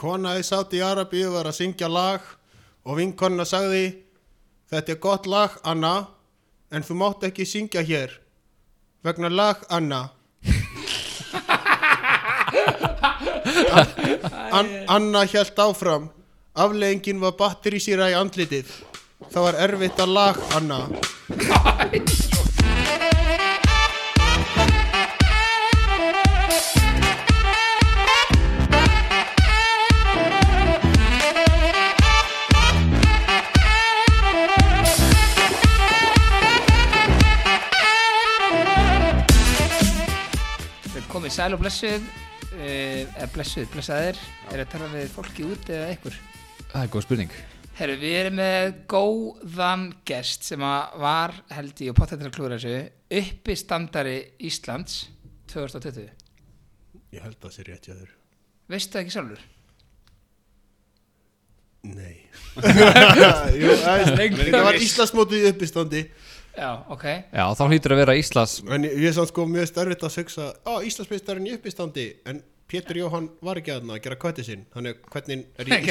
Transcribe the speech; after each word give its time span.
kona 0.00 0.38
í 0.40 0.44
Sáti 0.46 0.80
Arabíu 0.80 1.34
var 1.34 1.50
að 1.50 1.58
syngja 1.60 1.88
lag 1.90 2.24
og 2.88 2.96
vinkonna 2.96 3.44
sagði 3.44 3.84
Þetta 4.70 4.92
er 4.92 4.98
gott 5.02 5.24
lag, 5.26 5.54
Anna, 5.66 6.06
en 6.70 6.84
þú 6.86 6.94
mátt 7.00 7.24
ekki 7.26 7.42
syngja 7.42 7.82
hér 7.82 8.12
vegna 9.02 9.26
lag, 9.32 9.64
Anna. 9.66 10.00
An 14.54 14.70
Anna 14.86 15.26
hjælt 15.26 15.58
áfram. 15.58 16.08
Afleggingin 16.54 17.18
var 17.22 17.34
batterísýra 17.38 18.12
í 18.14 18.18
andlitið. 18.22 18.70
Það 19.30 19.46
var 19.48 19.62
erfitt 19.66 20.02
að 20.06 20.18
lag, 20.20 20.42
Anna. 20.54 20.84
sæl 41.40 41.56
og 41.56 41.62
blessuð 41.62 42.08
eða 42.60 43.28
blessuð, 43.32 43.68
blessaðir 43.72 44.18
er 44.50 44.60
að 44.60 44.72
tala 44.74 44.90
við 44.92 45.12
fólki 45.14 45.46
út 45.46 45.70
eða 45.72 45.88
einhver 45.94 46.18
Það 46.70 46.82
er 46.82 46.90
góð 46.92 47.06
spurning 47.06 47.36
Herru, 47.80 47.94
við 47.96 48.16
erum 48.18 48.36
með 48.36 48.72
góðan 48.90 49.86
gest 50.04 50.44
sem 50.50 50.60
að 50.66 50.98
var 51.00 51.32
held 51.54 51.80
ég 51.80 51.94
og 51.94 51.96
potættir 51.96 52.28
að 52.28 52.34
klúra 52.36 52.58
þessu 52.60 53.22
uppi 53.22 53.56
standari 53.56 54.16
Íslands 54.50 55.06
2020 55.48 56.10
Ég 57.10 57.24
held 57.24 57.38
að 57.38 57.46
það 57.46 57.54
sé 57.56 57.64
rétt 57.66 57.88
hjá 57.88 57.94
þér. 57.94 58.10
Veistu 58.70 58.94
það 58.94 59.00
ekki 59.00 59.14
sjálfur? 59.16 59.46
Nei. 61.90 62.16
Jú, 63.60 63.72
það 63.80 64.66
var 64.68 64.78
Íslandsmótið 64.78 65.46
í 65.46 65.50
uppistandi. 65.54 66.02
Já, 66.56 66.70
ok. 66.90 67.04
Já, 67.30 67.44
þá 67.56 67.62
hlýtur 67.70 67.94
að 67.94 68.00
vera 68.02 68.14
Íslands 68.18 68.56
En 68.66 68.86
ég 68.86 69.04
er 69.10 69.14
samt 69.14 69.30
sko 69.30 69.44
mjög 69.48 69.68
stærfitt 69.70 70.06
að 70.06 70.16
hugsa 70.20 70.48
Á, 70.66 70.72
Íslandsmeistarinn 70.86 71.46
í 71.46 71.54
uppistandi. 71.56 72.06
En 72.28 72.42
Pétur 72.70 72.98
Jóhann 73.00 73.28
var 73.42 73.58
ekki 73.58 73.72
aðna 73.74 73.96
að 73.96 74.04
gera 74.04 74.18
kvætti 74.22 74.46
sinn. 74.46 74.64
Þannig 74.74 75.00
hvernig 75.10 75.44
er 75.58 75.70
ég 75.70 75.86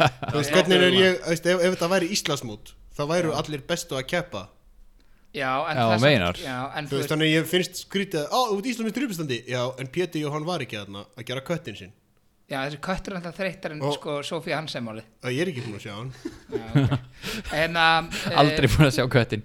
veist, 0.34 0.52
hvernig 0.52 0.76
er 0.76 0.96
ég, 0.96 1.20
veist, 1.24 1.46
ef, 1.48 1.60
ef 1.60 1.76
þetta 1.76 1.90
væri 1.94 2.10
Íslandsmót 2.16 2.74
þá 2.96 3.04
væru 3.14 3.36
allir 3.36 3.62
bestu 3.68 3.96
að 3.96 4.08
keppa. 4.12 4.46
Já, 5.30 5.52
en 5.70 5.78
Já, 5.78 5.84
það 5.86 6.04
meinar. 6.04 6.40
Já, 6.42 6.58
en 6.74 6.90
Þú 6.90 6.98
veist, 6.98 7.12
þannig 7.12 7.30
ég 7.30 7.48
finnst 7.48 7.84
skrítið 7.84 8.24
að, 8.24 8.32
Á, 8.34 8.40
þú 8.50 8.58
ert 8.58 8.70
Íslandsmeistar 8.72 9.04
í 9.04 9.08
uppistandi. 9.08 9.40
Já, 9.48 9.62
en 9.80 9.92
Pétur 9.94 10.24
Jóhann 10.24 10.48
var 10.48 10.64
ekki 10.64 10.80
aðna 10.80 11.06
að 11.14 11.28
gera 11.30 11.44
kvættin 11.46 11.78
sinn 11.78 11.96
Já, 12.50 12.58
þessi 12.66 12.78
köttur 12.82 13.14
er 13.14 13.18
alltaf 13.20 13.36
þreyttar 13.38 13.74
en 13.76 13.82
Og- 13.86 13.94
sko 13.94 14.16
Sofía 14.26 14.56
Hansen-máli 14.58 15.04
Það 15.22 15.34
ég 15.36 15.42
er 15.44 15.50
ekki 15.52 15.62
búin 15.68 15.76
að 15.78 15.84
sjá 15.86 15.92
hann. 15.94 16.12
Já, 16.50 16.66
ok. 16.82 17.50
En 17.60 17.76
að 17.78 18.20
Aldrei 18.42 18.70
búin 18.74 18.88
að 18.88 18.96
sjá 18.98 19.04
köttin 19.16 19.44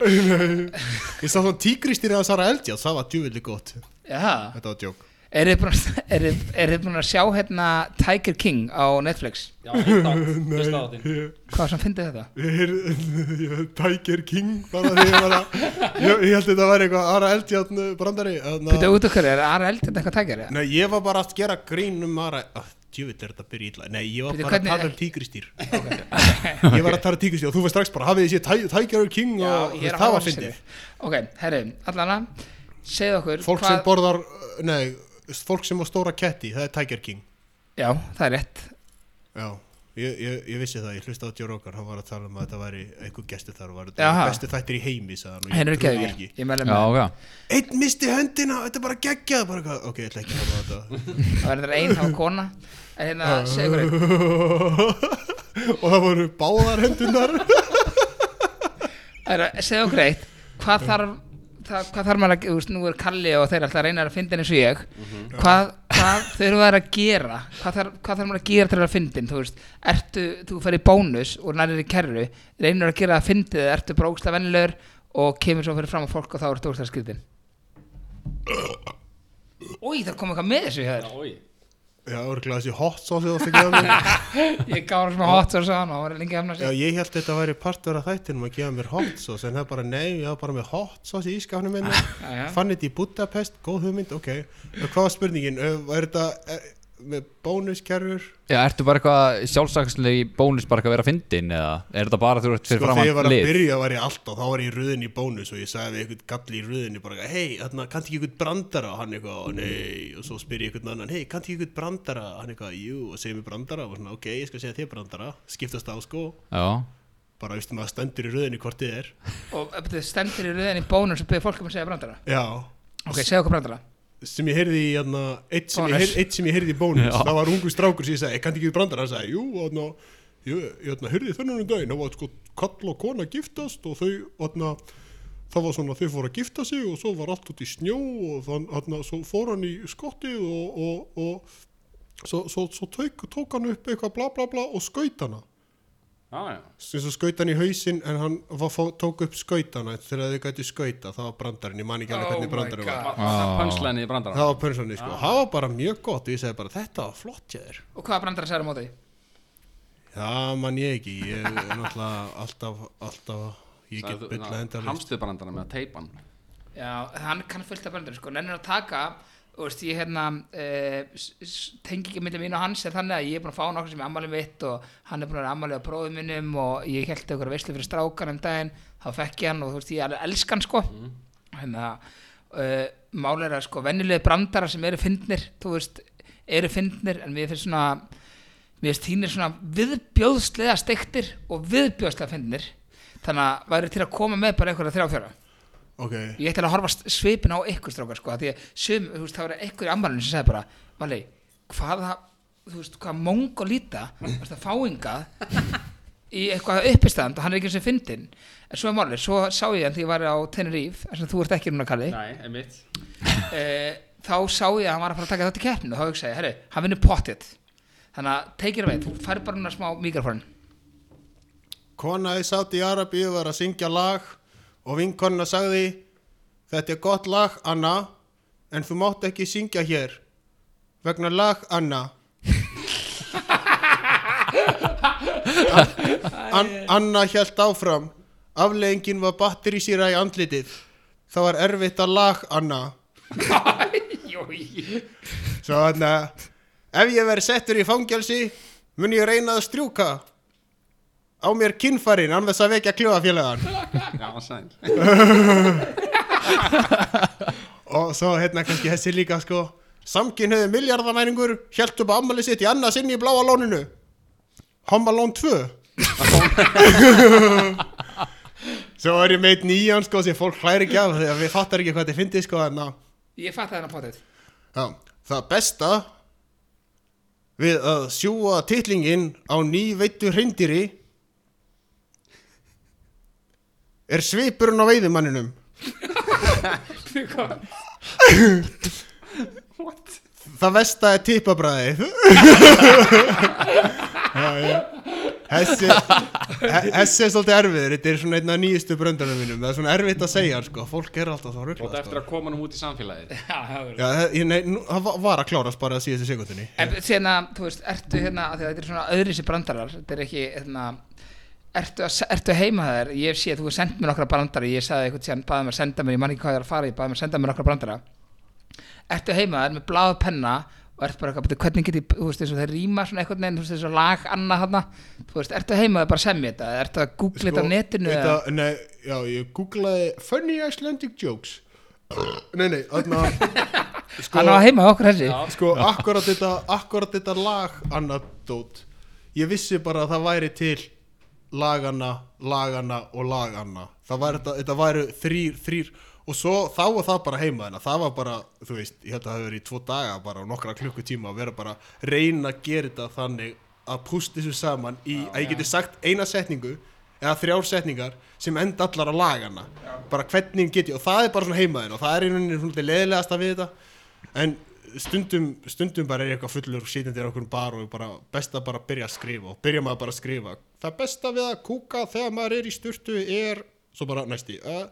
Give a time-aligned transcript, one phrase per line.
[1.24, 3.76] Ég sá svona tígristýri að Sara Eldjátt Það var djúvillig gott.
[4.10, 5.04] Já, Þetta var djók.
[5.36, 5.74] Er þið búin
[6.16, 6.26] er
[6.64, 7.66] er búin að sjá hérna
[8.00, 9.42] Tiger King á Netflix?
[9.66, 12.26] Já, hlusta á þinn Hvað sem fyndið þetta?
[13.76, 15.36] Tiger King bara því að
[16.06, 19.44] Ég, ég held þetta að vera eitthvað Ara Eldjátt brandari þarna- Býta út okkur, er
[19.50, 20.44] Ara Eld þetta eitthvað Tiger?
[20.46, 20.56] eða?
[20.56, 23.90] Nei, ég var bara að gera grín um Ara ah, Djúvill er þetta byrja ítla
[23.92, 25.46] Nei, ég var Bíddu, bara hvernig- að tala um tígristýr
[26.80, 29.10] Ég var að tala um tígristýr og þú var strax bara hafið þið séð Tiger
[29.16, 30.62] King Já, og ég er að það hafa var fyndið.
[31.10, 31.62] Ok, herri,
[31.92, 32.18] allana
[32.86, 34.22] segðu okkur Fólk sem borðar,
[34.66, 34.84] nei,
[35.46, 37.22] fólk sem á stóra ketti Það er Tiger King.
[37.76, 38.62] Já, það er rétt.
[39.36, 39.48] Já,
[39.96, 42.36] ég, ég, ég vissi það, ég hlusta á Joe Rogan Hann var að tala um
[42.38, 44.26] að þetta væri eitthvað gestur þar var þetta Jaha.
[44.30, 47.30] bestu þættir í heimi sagði hann, og ég Ég meðlum Já, með.
[47.58, 50.58] Einn misti höndina, þetta er bara geggjað bara, eitthvað, Ok, ég ætla ekki að hafa
[50.60, 50.80] þetta.
[51.42, 52.46] Það verður ein hafa kona
[52.96, 54.04] En hérna, segðu okkur
[55.82, 57.36] Og það voru báðar hendunar
[59.26, 60.28] Herra, segðu okkur eitt
[60.66, 61.16] Hvað þarf
[61.68, 64.06] það, hvað þarf maður að, þú veist, nú er Kalli og þeir alltaf að reyna
[64.06, 64.82] að finna eins og ég.
[65.36, 67.40] Hvað, hvað þau eru að gera?
[67.62, 70.78] Hvað þarf, hvað þarf maður að gera til að finna þú veist, ertu, þú fer
[70.78, 72.28] í bónus og nærið í kerru,
[72.66, 74.76] reynir að gera að finna þið, ertu bara ógsta vennilegur
[75.16, 77.22] og kemur svo fyrir fram á fólk og þá ertu ógsta skritin
[79.80, 81.08] Új, það kom eitthvað með þessu hér
[82.06, 83.32] Já, örgulega þessi hot sauce
[84.70, 87.98] Ég gáði svona hot sauce hann að hefna Já, ég held þetta að væri partur
[87.98, 90.58] af þættinum að gefa mér hot sauce En það er bara, nei, ég var bara
[90.60, 92.46] með hot sauce í ískafnum já.
[92.54, 95.58] Fann þetta í Budapest, góð hugmynd, ok Og Hvað var spurningin?
[95.66, 96.28] Er þetta
[97.12, 98.24] með bónuskerfur?
[98.50, 102.20] Já, ertu bara eitthvað sjálfsakslega í bónus bara eitthvað að vera fyndin eða er þetta
[102.22, 103.46] bara þú ert fyrir Sko, þegar ég var að lið?
[103.50, 106.04] byrja var ég alltaf, þá var ég í röðin í bónus og ég sagði við
[106.06, 108.92] einhvern galli í röðinni bara, hei, kanntu ekki einhvern brandara?
[108.96, 112.26] Og hann eitthvað, nei, og svo spyr ég einhvern annan, hei, kanntu ekki einhvern brandara?
[112.42, 115.32] Hann eitthvað, jú, og segir mér brandara og svona, ok, ég skal segja þér brandara,
[115.56, 116.68] skiptast á sko, Já,
[117.42, 119.10] bara, veist maður stendur í röðinni hvort þið er.
[119.58, 122.44] Og þetta stendur í röðin í bónus og byrja fólk um að segja brandara Já,
[123.06, 123.82] Ok, segja okkur brandara
[124.30, 127.08] sem ég heyrði í, hérna, eitt sem, ég heyrði, eitt sem ég heyrði í bónus,
[127.10, 127.18] Já.
[127.22, 129.06] það var ungu strákur sem ég sagði, kanntu ekki einhvern brandara?
[129.06, 129.88] Hann sagði, jú, þarna,
[130.50, 132.30] ég, ég hérna, heyrði þennan um daginn, það var sko
[132.62, 134.74] kall og kona að giftast og þau, þarna,
[135.56, 137.98] það var svona þau fóru að gifta sig og svo var allt út í snjó
[138.02, 143.28] og þann, þarna, svo fór hann í skottið og, og, og svo, svo, svo tók,
[143.32, 145.44] tók hann upp eitthvað bla bla bla og skaut hana
[146.36, 146.58] Já, já.
[146.84, 150.66] Sem svo skaut hann í hausinn en hann var, tók upp skautana þegar þau gæti
[150.68, 153.06] skauta, það var brandarinn ég man ekki alveg Oh hvernig my brandarinn var.
[153.06, 153.22] God.
[153.22, 156.36] Það er pönslæni í brandara það var pönsanni sko, það var bara mjög gott og
[156.36, 158.86] ég segi bara þetta var flott hjá þér Og hvaða brandara segir á móti?
[160.16, 162.12] það man ég ekki, ég er náttúrulega
[162.44, 166.12] alltaf, alltaf ég get bylla endalist Hamstuð brandara með að teipa hann
[166.76, 166.92] Já,
[167.24, 168.32] hann kann fullt af brandara sko.
[168.36, 169.02] Nennir að taka
[169.56, 171.22] Þú veist, ég hérna uh,
[171.88, 174.02] tengi ekki myndið mín og hans þannig að ég er búin að fá nokkuð sem
[174.02, 177.08] er ammálið mitt og hann er búin að vera ammálið á bróðum minnum og ég
[177.08, 178.74] held eitthvað veislu fyrir strákan um daginn
[179.06, 180.82] þá fekk ég hann og þú veist, ég alveg elskan sko.
[180.84, 181.14] Mm.
[181.62, 182.84] hérna uh,
[183.16, 186.04] mál er að sko, venjulegi brandara sem eru fyndnir, þú veist
[186.46, 187.86] eru fyndnir, en mér finnst svona
[188.82, 189.50] mér finnst þínir svona
[189.80, 192.68] viðbjóðslega steiktir og viðbjóðslega fyndnir.
[193.24, 195.32] Þannig að væri til að koma með bara einhverja þrjá
[195.96, 199.10] fjóra ok, ég ætti að horfa svipin á ykkur strákar sko, af því að sum,
[199.14, 200.64] þú veist, það var einhver í ammálinu sem sagði bara,
[201.00, 201.20] Vali,
[201.76, 202.14] hvaða
[202.66, 205.26] þú veist, hvað mongolíta varst að fáingað
[206.36, 209.42] í eitthvað uppistand og hann er ekki eins og fyndin en svo er málið, svo
[209.54, 212.10] sá ég hann því ég var á Tenerife, þess að þú ert ekki núna Kalli.
[212.12, 212.80] Nei, einmitt.
[213.54, 213.92] Uh,
[214.26, 216.10] þá sá ég að hann var að fara að taka þátt í keppninu og þá
[216.10, 217.46] hugsaði, ég, herru, hann vinnur pottið
[218.16, 220.42] þannig að take it away, þú fær bara núna smá mikrofón
[221.96, 224.26] Kona í Saudi Arabíu var að syngja lag
[224.86, 226.06] og vinkonna sagði
[226.66, 228.08] Þetta er gott lag, Anna,
[228.74, 230.16] en þú mátt ekki syngja hér
[231.06, 232.10] vegna lag, Anna.
[236.56, 238.10] An Anna hjælt áfram.
[238.56, 240.72] Afleggingin var batterísýra í andlitið.
[241.30, 242.82] Það var erfitt að lag, Anna.
[245.62, 246.50] Svo þannig að
[246.96, 248.40] ef ég verið settur í fangelsi,
[248.98, 250.10] mun ég reyna að strjúka
[251.46, 253.62] á mér kinnfærin án þess að vekja kljóðafélagan.
[254.18, 254.66] Já, sæl.
[257.96, 259.60] Og svo hérna kannski þessi líka sko.
[260.06, 263.82] Samkynniði miljardamæringur hjælt upp á ammali sitt í annað sinni í bláa lóninu.
[264.92, 265.40] Home Alone 2
[269.00, 271.80] svo er ég meit nýjan sko sem fólk hlæri ekki af því að við fattar
[271.82, 272.92] ekki hvað þetta fyndi sko en að
[273.46, 274.86] ég fatt að þennan pottið já,
[275.30, 275.92] það besta
[277.62, 280.84] við að sjúa titlingin á nýveittu hreindýri
[284.10, 285.52] er svipurinn á veiðumanninum
[290.56, 292.04] Það vesta er tippabræðið.
[294.36, 294.78] Já, já.
[295.46, 295.90] Þessi
[296.56, 297.94] Þessi er svolítið erfiður.
[297.96, 299.60] Þetta er svona einn af nýjustu bröndunum mínum.
[299.62, 300.86] Það er svona erfitt að segja sko.
[300.90, 303.34] Fólk er alltaf svo Og ruglað þetta eftir að koma nú út í samfélagið.
[303.36, 303.92] Já, já, já.
[304.00, 306.96] Já, það- ég- nei, nú, það va- var að klárast bara að síðustu sekundinni En
[306.96, 310.16] að, þú veist, ertu hérna, af því að þetta er svona öðri sér brandarar, þetta
[310.18, 310.84] er ekki, hérna,
[311.82, 314.86] ertu, að, ertu heima þær, ég hef séð, þú hefur sendt mér nokkra brandara, ég
[314.86, 316.72] sagði eitthvað síðan, baði mér að senda mér, ég man ekki hvað ég er að
[316.72, 317.98] fara, ég baði mér að senda mér nokkra brandara,
[319.16, 320.56] ertu heima þær með bláða penna
[320.96, 323.22] og ertu bara eitthvað, "Bíddu, hvernig get ég, þú veist, eins og þeir rýma svona
[323.26, 324.82] eitthvað neginn, þú veist, eins og lag annað þarna,
[325.28, 328.10] þú veist, ertu heima þær bara að semja þetta, ertu að googla þetta á netinu,
[328.16, 331.60] eða, Sko, Nei, já, ég googlaði Funny Icelandic Jokes.
[332.56, 333.22] Nei, nei, þarna
[334.22, 338.84] sko, hann á heima okkur þessi, sko akkurat þetta, akkurat þetta lag anadót
[339.36, 340.78] ég vissi bara að það væri til
[341.62, 345.92] lagana, lagana og lagana það væri, þetta, þetta væri þrýr, þrýr
[346.26, 349.22] og svo þá var það bara heima þennan það var bara, þú veist, ég held
[349.22, 352.52] að það hefur verið í tvo daga bara og nokkra klukkutíma að vera bara reyna
[352.52, 356.76] að gera þetta þannig að púst þessu saman í að ég geti sagt eina setningu
[357.22, 359.66] eða þrjár setningar sem enda allar á lagana
[360.12, 362.64] bara hvernig get ég og það er bara svona heimaðin og það er einhvern veginn
[362.64, 363.68] svona leðilegast að við þetta.
[364.36, 364.56] En
[365.02, 368.56] stundum, stundum bara er ég eitthvað fullur og sitjandi er okkur bar og bara best
[368.56, 371.62] að bara byrja að skrifa og byrja maður bara að skrifa það besta við að
[371.70, 373.64] kúka þegar maður er í sturtu er
[373.96, 374.90] svo bara næsti það,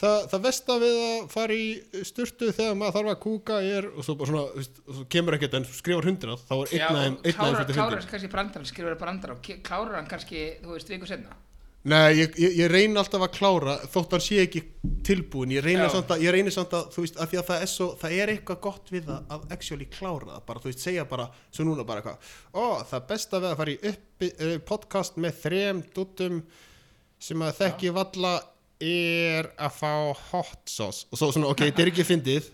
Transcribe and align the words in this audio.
það 0.00 0.38
besta 0.46 0.76
við 0.80 0.94
að 1.04 1.26
fara 1.34 1.56
í 1.58 1.66
sturtu 2.08 2.48
þegar 2.56 2.78
maður 2.80 2.94
þarf 2.96 3.10
að 3.12 3.18
kúka 3.26 3.58
er 3.60 3.90
og 3.90 4.06
svo 4.06 4.14
bara 4.20 4.30
svona, 4.32 4.44
þú 4.54 4.62
veist, 4.62 4.80
svo 4.88 5.04
kemur 5.12 5.36
ekkert 5.36 5.58
en 5.58 5.68
skrifar 5.68 6.08
hundrað 6.08 6.46
þá 6.48 6.54
er 6.56 6.72
einn 6.78 6.86
aðeim 6.88 7.18
og 7.18 7.28
einn 7.28 7.36
klárar, 7.76 8.08
kannski 8.14 8.32
brandara, 8.32 8.70
skrifur 8.70 8.94
það 8.94 9.02
brandara 9.04 9.36
og 9.36 9.52
klárar 9.68 9.98
hann 10.00 10.08
kannski, 10.08 10.46
þú 10.64 10.78
veist, 10.78 10.94
viku 10.94 11.10
senna, 11.10 11.36
Nei, 11.88 12.18
ég, 12.18 12.34
ég, 12.40 12.56
ég 12.58 12.68
reyni 12.70 12.98
alltaf 13.00 13.22
að 13.24 13.34
klára 13.38 13.76
þótt 13.88 14.16
hann 14.16 14.24
sé 14.24 14.40
ekki 14.42 14.62
tilbúin 15.06 15.54
ég 15.54 15.64
reyni, 15.64 15.84
Já. 15.86 15.92
samt 15.94 16.12
að, 16.12 16.24
ég 16.26 16.34
reyni 16.34 16.52
samt 16.52 16.74
að, 16.76 16.90
þú 16.94 17.04
veist, 17.04 17.16
að 17.18 17.30
því 17.32 17.40
að 17.40 17.46
það 17.48 17.64
er 17.64 17.72
svo 17.72 17.88
það 18.02 18.16
er 18.18 18.32
eitthvað 18.34 18.60
gott 18.66 18.92
við 18.92 19.08
það 19.08 19.32
að 19.36 19.46
actually 19.56 19.88
klára 19.94 20.30
það 20.34 20.44
bara, 20.50 20.62
þú 20.64 20.70
veist, 20.70 20.84
segja 20.84 21.06
bara, 21.08 21.28
svo 21.54 21.66
núna 21.68 21.86
bara 21.88 22.02
eitthvað 22.02 22.34
ó, 22.52 22.66
það 22.90 23.08
besta 23.12 23.40
við 23.40 23.50
að 23.50 23.58
fara 23.62 23.74
í 23.74 23.78
uppi, 23.92 24.30
uh, 24.34 24.54
podcast 24.68 25.18
með 25.24 25.40
þrem 25.46 25.82
duttum 25.96 26.38
sem 27.28 27.48
að 27.48 27.56
þekki 27.62 27.94
valla 27.96 28.34
er 28.78 29.48
að 29.58 29.74
fá 29.74 29.92
hot 30.30 30.70
sauce. 30.70 31.08
Og 31.10 31.18
svo 31.18 31.32
svona, 31.34 31.50
ok, 31.50 31.64
þetta 31.66 31.82
er 31.82 31.90
ekki 31.90 32.06
fyndið 32.06 32.52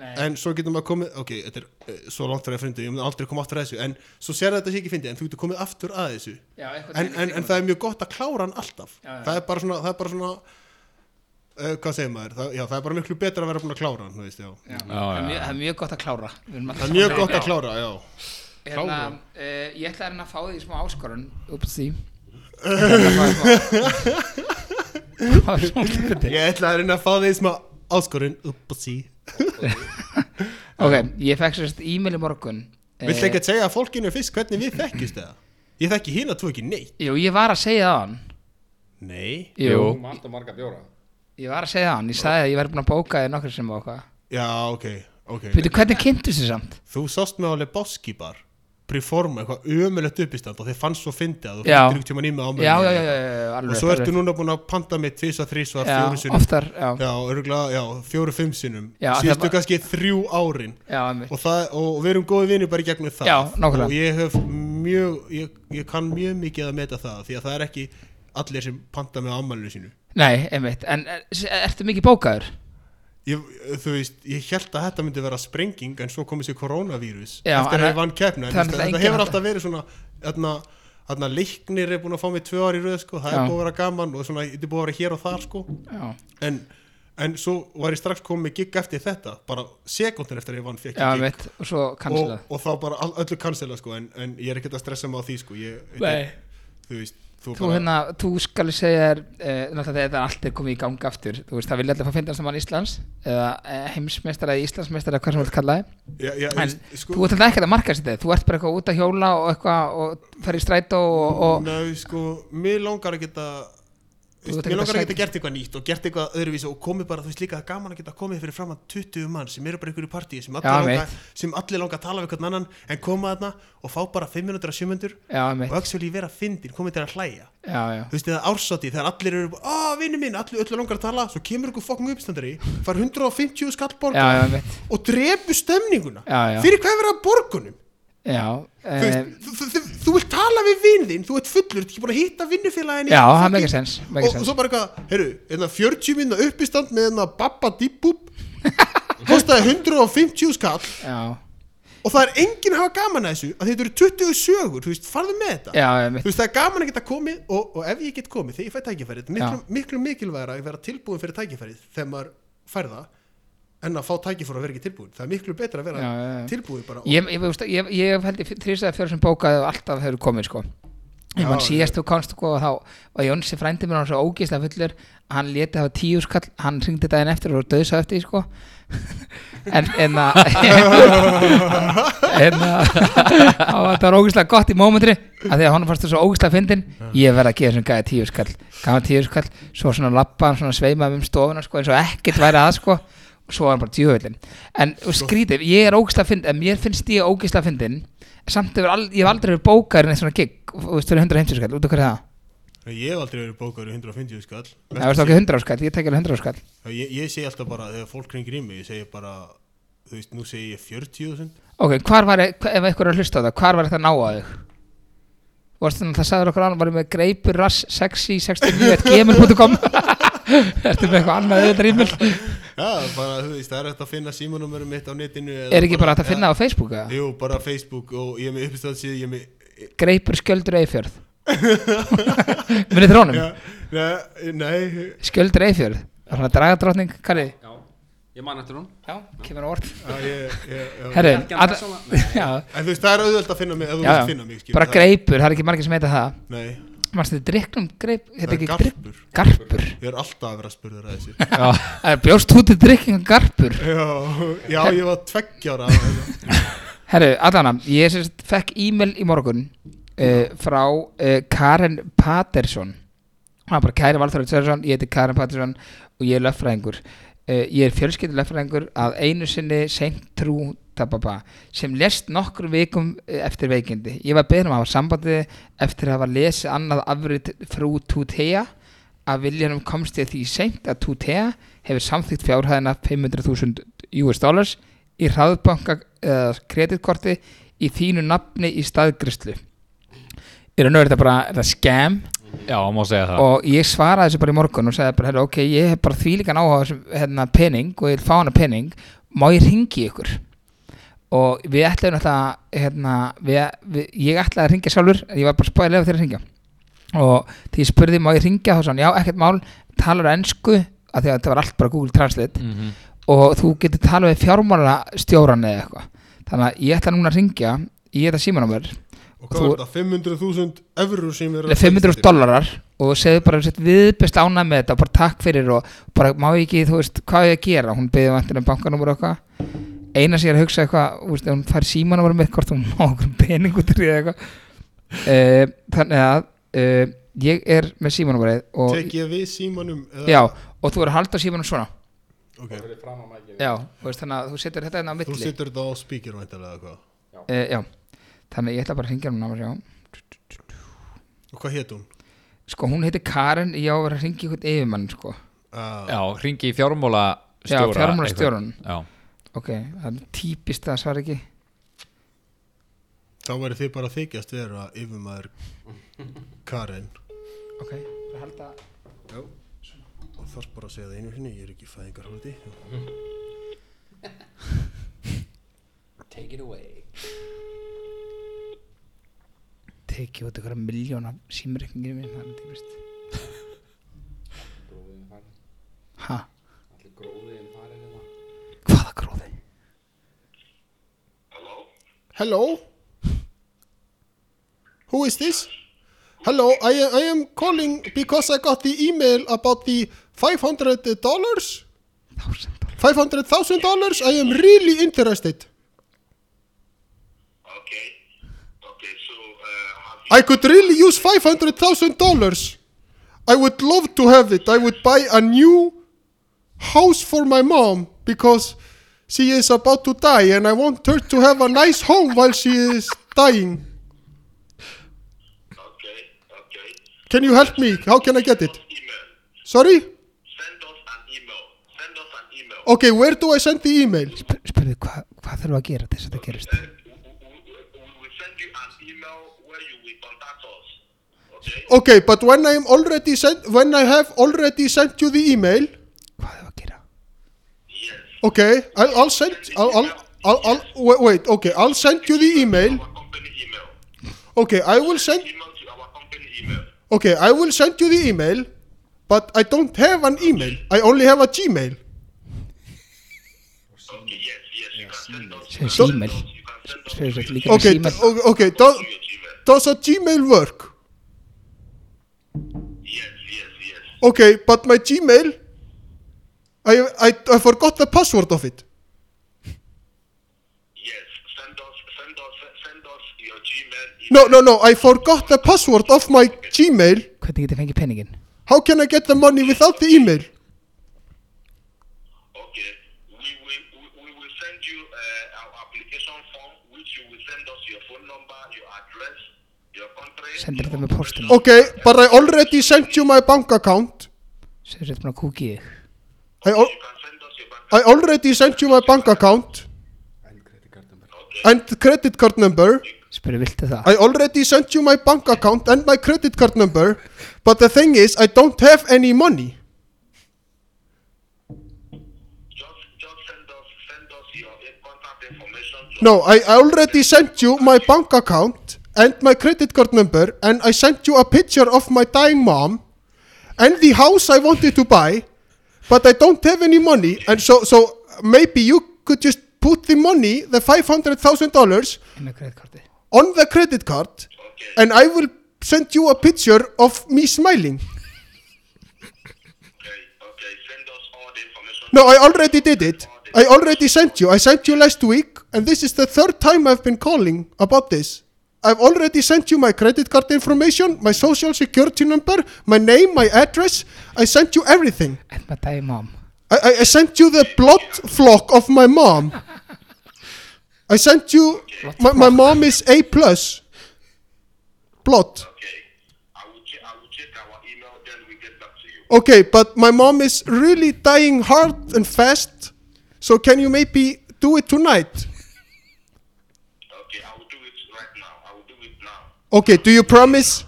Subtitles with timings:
[0.00, 2.86] nei, en svo getur maður komið, ok, þetta er uh, svo langt frá að fyndið,
[2.88, 5.18] ég mun aldrei koma aftur að þessu en svo sér þetta sé ekki fyndið, en
[5.20, 6.34] þú getur komið aftur að þessu.
[6.58, 8.92] Já, eitthvað en, en, en það er mjög gott að klára hann alltaf.
[9.04, 9.18] Já, já.
[9.28, 12.76] það er bara svona, það er bara svona uh, hvað segir maður, það, já, það
[12.80, 14.50] er bara miklu betra að vera búin að klára hann, þú veist, já.
[14.50, 16.30] Já, Já, það, er mjög, það er mjög gott að klára.
[16.48, 17.90] Það er mjög gott að klára, já.
[18.64, 19.06] Hérna, klára.
[19.36, 21.24] uh, Ég ætla að reyna að fá því smá áskorun.
[21.54, 21.86] Ups því
[25.34, 26.30] Það var smá fyndið.
[26.32, 27.50] ég ætla að reyna að fá því smá
[27.98, 28.36] áskorun.
[28.50, 28.94] Upp og sí
[30.84, 32.64] Ok, ég fekk sérst e-mail í morgun.
[32.98, 35.34] Eh, Viltu ekki að segja að fólkinu fyrst hvernig við þekkjust eða?
[35.82, 36.90] Ég þekki hinn að þú ekki neitt.
[37.02, 38.16] Jú, ég var að segja það hann.
[39.04, 39.30] Nei.
[39.54, 39.84] Jú, Jú.
[39.94, 40.80] Um allt og marga bjóra.
[41.40, 43.30] Ég var að segja það hann Ég sagði að ég væri búin að bóka þig
[43.34, 44.02] nokkur sem og hvað
[44.34, 44.84] Já, ok,
[45.34, 46.76] ok Veitu, hvernig kynntu sér samt?
[46.94, 48.38] Þú sást mig á Lebowski bar
[48.84, 52.50] Preforma, eitthvað ömulegt uppistand og þið fannst svo fyndið að þú ykkur tíma nýma á
[52.52, 55.14] mig Já, já, já, já, já, alveg Og svo ertu núna búin að panta mig
[55.16, 56.36] tvisa, þrísva, Já, fjóru sinnum.
[56.36, 58.52] oftar, já, Já, örgulega, já, fjóru, fimm
[59.32, 60.74] það var- kannski þrjú árin.
[61.30, 63.26] Og, það, og við erum góði vinni bara í gegnum það.
[63.26, 63.38] Já.
[63.84, 67.54] Og ég hef mjög, ég, ég kann mjög mikið að meta það Því að það
[67.54, 67.88] er ekki
[68.34, 69.90] allir sem panta með ámælinu sínu.
[70.14, 71.24] Nei, einmitt, en er,
[71.64, 72.44] ertu mikið bókaður?
[73.30, 73.48] Ég,
[73.82, 77.58] Þú veist, ég held að þetta myndi vera sprenging En svo komið sér koronavírus Já,
[77.62, 79.84] Eftir að ég vann það er þetta, hefur alltaf verið svona
[80.24, 80.54] Þarna,
[81.10, 83.18] þarna leiknir er búin að fá mig tvö ári í röð sko.
[83.20, 83.36] Það Já.
[83.36, 85.44] er búin að vera gaman Og svona, þetta er búin að vera hér og þar
[85.44, 85.66] sko.
[86.44, 86.64] En
[87.22, 90.80] en svo var ég strax komið gig eftir þetta bara sekundin eftir að ég vann
[90.82, 94.34] fekk já, gig mitt, og og, og þá bara all, öllu cancela sko en, en
[94.40, 96.32] ég er ekkert að stressa mig á því sko ég, Nei.
[96.88, 100.78] þú veist þú, Þú, hérna, þú skal segja þér uh, þetta allt er komið í
[100.80, 105.20] gang aftur veist, það vilja alltaf fá fyndast mann Íslands eða uh, heimsmeistara eða Íslandsmeistara
[105.20, 107.72] hvað sem þú vilt kalla þið já, já, en sko, þú ert alltaf ekkert að
[107.74, 109.50] marka sér þetta þú ert bara eitthvað út að hjóla og
[110.04, 113.56] og fer í strætó og, og Nei, sko, mér langar að
[114.44, 117.24] mér langar að að geta gert eitthvað nýtt og gert eitthvað öðruvísi og komið bara,
[117.24, 119.94] þú veist líka gaman að geta komið fyrir fram að 20 mann sem eru bara
[119.94, 121.16] í partíi sem, allir langa, mitt.
[121.42, 123.52] sem allir langa að tala við hvern annan en koma þarna
[123.84, 127.14] og fá bara 5 minútur að 7 minútur og actually vera fyndin, komið til að
[127.14, 127.46] hlæja.
[127.64, 128.02] Já, já.
[128.10, 131.24] Þú veist, eða ársátti þegar allir eru á, vinnu minn, allir öllu langar að tala
[131.32, 136.26] svo kemur ykkur fokkum uppstandari, far 150 skall já, borga já, mitt, og drepu stemninguna.
[136.28, 137.80] Já, fyrir hvað er að borgunum
[138.24, 138.44] já
[138.80, 141.74] þú, um, veist, þú, þú, þú, þú vilt tala við vinn þinn þú ert fullur,
[141.74, 144.48] þú ert ekki búin að hitta vinnufélagin já, það meikar sens, og, meikar og sens
[144.48, 148.30] svo bara eitthvað, heyrðu, hérna 40 minna uppistand með hérna babba dibbub
[149.30, 150.84] kostaði 150 skall.
[151.04, 151.18] Já,
[152.04, 154.92] og það er enginn að hafa gaman að þessu að þetta eru 20 sögur, þú
[154.92, 155.74] veist, farðu með þetta.
[155.78, 158.30] Já, já, þú veist, það er gaman að geta komið og, og ef ég get
[158.32, 162.10] komið, þegar ég fæ tækifærið er miklu, miklu mikilvægra að vera tilbúin fyrir tækifærið þegar
[162.12, 162.32] maður
[162.74, 163.06] fær það
[163.84, 165.10] en að fá tækifæri að vera ekki tilbúin.
[165.14, 168.42] Það er miklu betra að vera Já, tilbúin bara ég, ég, veist, ég, ég held
[168.42, 170.64] ég þrýstæði fyrir sem bókaði og alltaf hefur komið sko.
[171.34, 174.68] Ég mann síðast þú komst sko og þá og Jónsi frændi mér hann svo ógeðslega
[174.68, 174.94] fullur.
[175.26, 178.44] Að hann léti hafa tíu skall hann ringdi daginn eftir og döðsa eftir því, sko.
[179.74, 180.36] En en að
[182.36, 182.90] en að
[184.02, 185.14] það var ógeðslega gott í mómentri
[185.48, 186.82] að því að hann fannst það svo ógeðslega fyndin
[187.16, 190.50] ég verði að gefa þessum gæði tíu skall gaf hann tíu skall, svo svona lappa
[190.50, 192.98] hann svona sveimaði um stofuna sko eins og ekkert væri að sko.
[192.98, 194.36] og svo var hann bara djöfullin
[194.80, 197.98] en skrítið, ég er ógeðslega fyndin en mér finnst ég ógeðslega fyndin
[198.48, 201.10] samt hefur al, ég hef aldrei verið bókaður en eitt svona gig og þú veist,
[201.10, 202.22] fyrir 150 skall, út af hverju það?
[202.92, 206.08] ég hef aldrei verið bókaður í 150 skall Það veist ekki 100 skall, ég tek
[206.08, 206.58] alveg 100 skall
[206.92, 209.32] ég, ég segi alltaf bara, þegar fólk ringir í mig ég segi bara,
[210.08, 211.48] þú veist, nú segi ég 40.000
[211.84, 214.12] Ok, hvar var, ef eitthvað er að hlusta á það, hvar var þetta að ná
[214.12, 214.52] að þig?
[215.84, 219.74] Það sagður okkur annað, varum með greipur rass sexy 69 gmail.com
[220.88, 222.06] Ertu með eitthvað annað auðvitað rímil?
[222.74, 225.86] Já, bara, þú veist, það er hægt að finna símanúmerum mitt á netinu eða Er
[225.86, 227.04] ekki bara hægt að finna það á Facebook eða?
[227.14, 231.20] Jú, bara Facebook og ég er með uppistöðsíð, ég er með Greipur skjöldur eifjörð
[232.94, 233.38] Munið þér honum?
[233.38, 233.46] Já,
[233.94, 236.48] nei, nei, Skjöldur eifjörð Það er svona
[237.34, 237.52] er þið?
[237.64, 237.72] Já,
[238.40, 239.16] ég man eftir hún Já,
[239.46, 241.06] kemur á orð já, ég, ég, já.
[241.14, 242.02] Ekki hann alla- persónulega?
[242.14, 242.24] Nei.
[242.34, 244.46] já, En þú veist, það er auðvelt að finna mig, ef þú já, vilt finna
[244.48, 246.64] mig, já, skilur, bara það- greipur, það er ekki margir sem heita það Nei,
[247.14, 249.18] Manstu þið drikknum greip, það heita er garpur.
[249.38, 249.84] Garpur?
[250.02, 251.34] Ég er alltaf að vera að þessu.
[251.60, 251.68] Já,
[252.02, 253.76] Það er bjóst út í drikkinga garpur?
[253.78, 254.08] Já,
[254.72, 255.90] já, ég var tveggjára
[257.14, 259.66] Herru, Adana, ég sérst fekk e-mail í morgun
[260.18, 262.94] uh, frá uh, Karen Patterson
[263.68, 265.76] hann er bara Kæri Valþóri Sörjason, ég heiti Karen Patterson
[266.18, 271.38] og ég er löffræðingur uh, ég er fjölskyldur löffræðingur að einu sinni seint trú tababa,
[271.74, 274.18] sem lest nokkur vikum uh, eftir veikindi.
[274.24, 275.42] Ég var beðin um að hafa sambandi
[275.86, 278.64] eftir að hafa lesið annað afrið frú Tutea.
[279.24, 281.44] Að viljanum komst ég því seint að Tutea
[281.88, 283.86] hefur samþýtt fjárhæðina 500.000
[284.24, 284.74] US dollars
[285.16, 287.38] í hraðbanka eða kreditkorti
[287.80, 289.54] í þínu nafni í staðgrislu
[290.74, 292.16] í raun og veru þetta bara scam?
[292.66, 293.42] Já, má segja það.
[293.44, 296.18] Og ég svaraði þessu bara í morgun og sagði bara, herra, ok, ég hef bara
[296.18, 298.90] því líka á þessum hérna, pening og ég vil fá hana pening.
[299.34, 300.30] Má ég ringi ykkur
[301.34, 303.60] og við ætlaðum alltaf hérna, við,
[303.96, 306.42] við, ég ætlaði að ringja sjálfur ég var bara spáðið lefa þeirra að ringja
[307.14, 309.56] og því ég spurði má ég ringja þá sann, já, ekkert mál,
[310.00, 310.76] talar ennsku
[311.14, 312.60] af því að þetta var allt bara Google Translate.
[312.60, 312.92] Mhm.
[313.30, 316.08] og þú getur talað við fjármála stjóran eða eitthvað.
[316.50, 317.70] Þannig að ég ætla núna að ringja
[318.12, 318.88] í þetta símanúmer.
[319.40, 319.94] Og hvað Þú- var þetta?
[319.94, 322.68] 500.000 eurur sem er 500 dollarar.
[323.00, 326.50] Og segðu bara sett, viðbest ánað með þetta og bara takk fyrir og bara má
[326.58, 327.94] ég ekki, þú veist, hvað á ég að gera?
[327.96, 331.64] Hún beðið vantir um bankanúmer og eitthvað eina er að hugsa eitthvað, þú ef hún
[331.68, 334.46] fær símanúmer með hvort hún má okkur pening út í eitthvað.
[335.14, 336.40] Uh, þannig að
[336.80, 337.04] uh,
[337.44, 340.40] ég er með símanúmerið og, Tek ég við símanum eða- já,
[340.82, 341.86] og þú er að halda símanum svona.
[342.58, 343.58] Ok, Fyrir fram á mækið.
[343.58, 345.70] já, þú veist, þannig að þú setur þetta hérna á þú milli setur
[346.42, 346.98] þetta á hvað?
[347.44, 347.80] Uh, já,
[348.54, 349.82] þannig að ég ætla bara að ringja hún
[351.54, 352.04] Og hvað hétt hún?
[352.66, 355.34] sko, hún heitir Karen, ég á að vera að ringja ykkur yfirmann, sko.
[355.74, 357.24] Ah, Já, hringi í fjármála
[357.66, 359.02] já, fjármálastjóran Já,
[359.54, 361.36] Ok, það er típist að svara ekki.
[363.44, 365.46] Þá væri þið bara að þykjast vera yfirmaður
[366.66, 367.06] Karen.
[367.84, 368.68] Ok, það halda
[370.34, 372.52] og þarf bara að segja það einu sinni, ég er ekki fæðingarhóldi
[376.34, 376.90] Take it away.
[380.10, 382.88] Tekið út ykkur miljóna símreikningir minn Það er típist.
[384.90, 385.54] Bróðið er farin.
[392.34, 392.80] Hello?
[395.08, 395.68] Who is this?
[396.44, 401.84] Hello, I, I am calling because I got the email about the $500.
[402.98, 404.22] $500,000.
[404.22, 405.64] I am really interested.
[407.64, 408.06] Okay.
[408.82, 412.76] Okay, so uh, I could really use $500,000.
[413.46, 414.68] I would love to have it.
[414.68, 415.94] I would buy a new
[416.78, 418.74] house for my mom because
[419.26, 422.52] she is about to die and I want her to have a nice home while
[422.52, 423.84] she is dying.
[425.72, 426.18] okay,
[426.60, 426.88] okay.
[427.28, 427.96] Can you help me?
[428.04, 428.78] How can I get it?
[428.90, 429.22] Email.
[429.64, 430.00] Sorry?
[430.00, 431.62] Send us an email.
[431.98, 432.78] Send us an email.
[432.94, 434.28] Okay, where do I send the email?
[434.36, 437.76] Sp spurðu hvað hva þurfa að gera til þess að þetta gerist Uh, we, we,
[437.96, 440.86] we will send you an email where you will contact us.
[441.56, 441.82] Okay?
[441.98, 445.86] Okay, but when I am already sent when I have already sent you the email,
[448.48, 450.10] okay, I'll, I'll send I'll, I'll,
[450.44, 452.92] I'll, I'll wait, wait, okay, I'll send you the email.
[453.00, 454.34] Our company email.
[454.62, 456.84] Okay, I will send to our company email.
[457.12, 458.64] Okay, I will send you the email,
[459.28, 460.74] but I don't have an email.
[460.90, 461.96] I only have a Gmail.
[464.14, 464.90] Okay, yes, yes.
[464.98, 465.66] You can send us.
[465.78, 468.50] sem So- símel You can send us spurðu þetta líka með Okay, símel d- o-
[468.52, 469.64] okay, does, your Gmail.
[469.70, 470.78] does a Gmail work?
[472.54, 474.00] Yes, yes, yes.
[474.22, 475.48] Okay, but my Gmail,
[476.84, 478.84] I, I, I forgot the password of it.
[479.64, 481.26] Yes.
[481.56, 484.08] Send us send us send us your Gmail.
[484.30, 486.44] No, no, no, I forgot the password of my
[486.76, 487.18] Gmail.
[487.44, 488.30] hvernig getið fengið penningin
[488.66, 490.40] How can I get the money without the email?
[492.64, 492.90] Okay.
[493.32, 497.64] We will we, we will send you uh, our application form, which you will send
[497.74, 499.38] us your phone number, your address,
[499.96, 500.52] your country.
[500.64, 501.48] sendir your með postum.
[501.60, 504.28] Okay, but I already sent you my bank account.
[504.84, 506.03] sem þetta búin að kúki í þig
[506.66, 507.82] I, al- You can send us your bank.
[507.92, 509.86] I already sent you my bank account
[511.64, 512.90] and credit card number.
[513.34, 517.06] spurðu viltu það I already sent you my bank account and my credit card number,
[517.64, 519.70] but the thing is, I don't have any money.
[522.80, 524.74] Just just send us send us your
[525.06, 526.00] contact information.
[526.28, 530.80] No, I I already sent you my bank account and my credit card number, and
[530.82, 533.00] I sent you a picture of my dying mom
[533.78, 535.42] and the house I wanted to buy,
[536.08, 540.16] but I don't have any money, and so so maybe you could just put the
[540.16, 543.08] money, the five hundred thousand dollars, inn á kreditkortið eh?
[543.38, 544.28] on the credit card,
[544.74, 544.92] Okay.
[545.02, 545.48] and I will
[545.82, 547.96] send you a picture of me smiling.
[549.20, 550.18] Okay.
[550.50, 550.72] Okay.
[550.88, 552.08] Send us all the information.
[552.12, 553.26] No, I already did it.
[553.54, 554.50] I already sent you.
[554.50, 558.10] I sent you last week, and this is the third time I've been calling about
[558.10, 558.42] this.
[558.84, 563.46] I've already sent you my credit card information, my social security number, my name, my
[563.46, 564.04] address.
[564.36, 565.38] I sent you everything.
[565.50, 566.28] and my dying mom
[566.70, 569.52] I, I, I sent you the blood flock of my mom.
[571.08, 571.82] I sent you.
[572.20, 573.82] My, my mom is A plus.
[575.22, 575.46] Blood.
[575.46, 575.98] Okay.
[576.56, 577.00] I will check.
[577.04, 578.10] I will check our email.
[578.24, 579.38] Then we get back to you.
[579.38, 582.92] Okay, but my mom is really dying hard and fast.
[583.40, 585.46] So can you maybe do it tonight?
[587.24, 587.42] Okay.
[587.44, 588.54] I will do it right now.
[588.68, 589.52] I will do it now.
[589.74, 590.84] Okay, do you promise?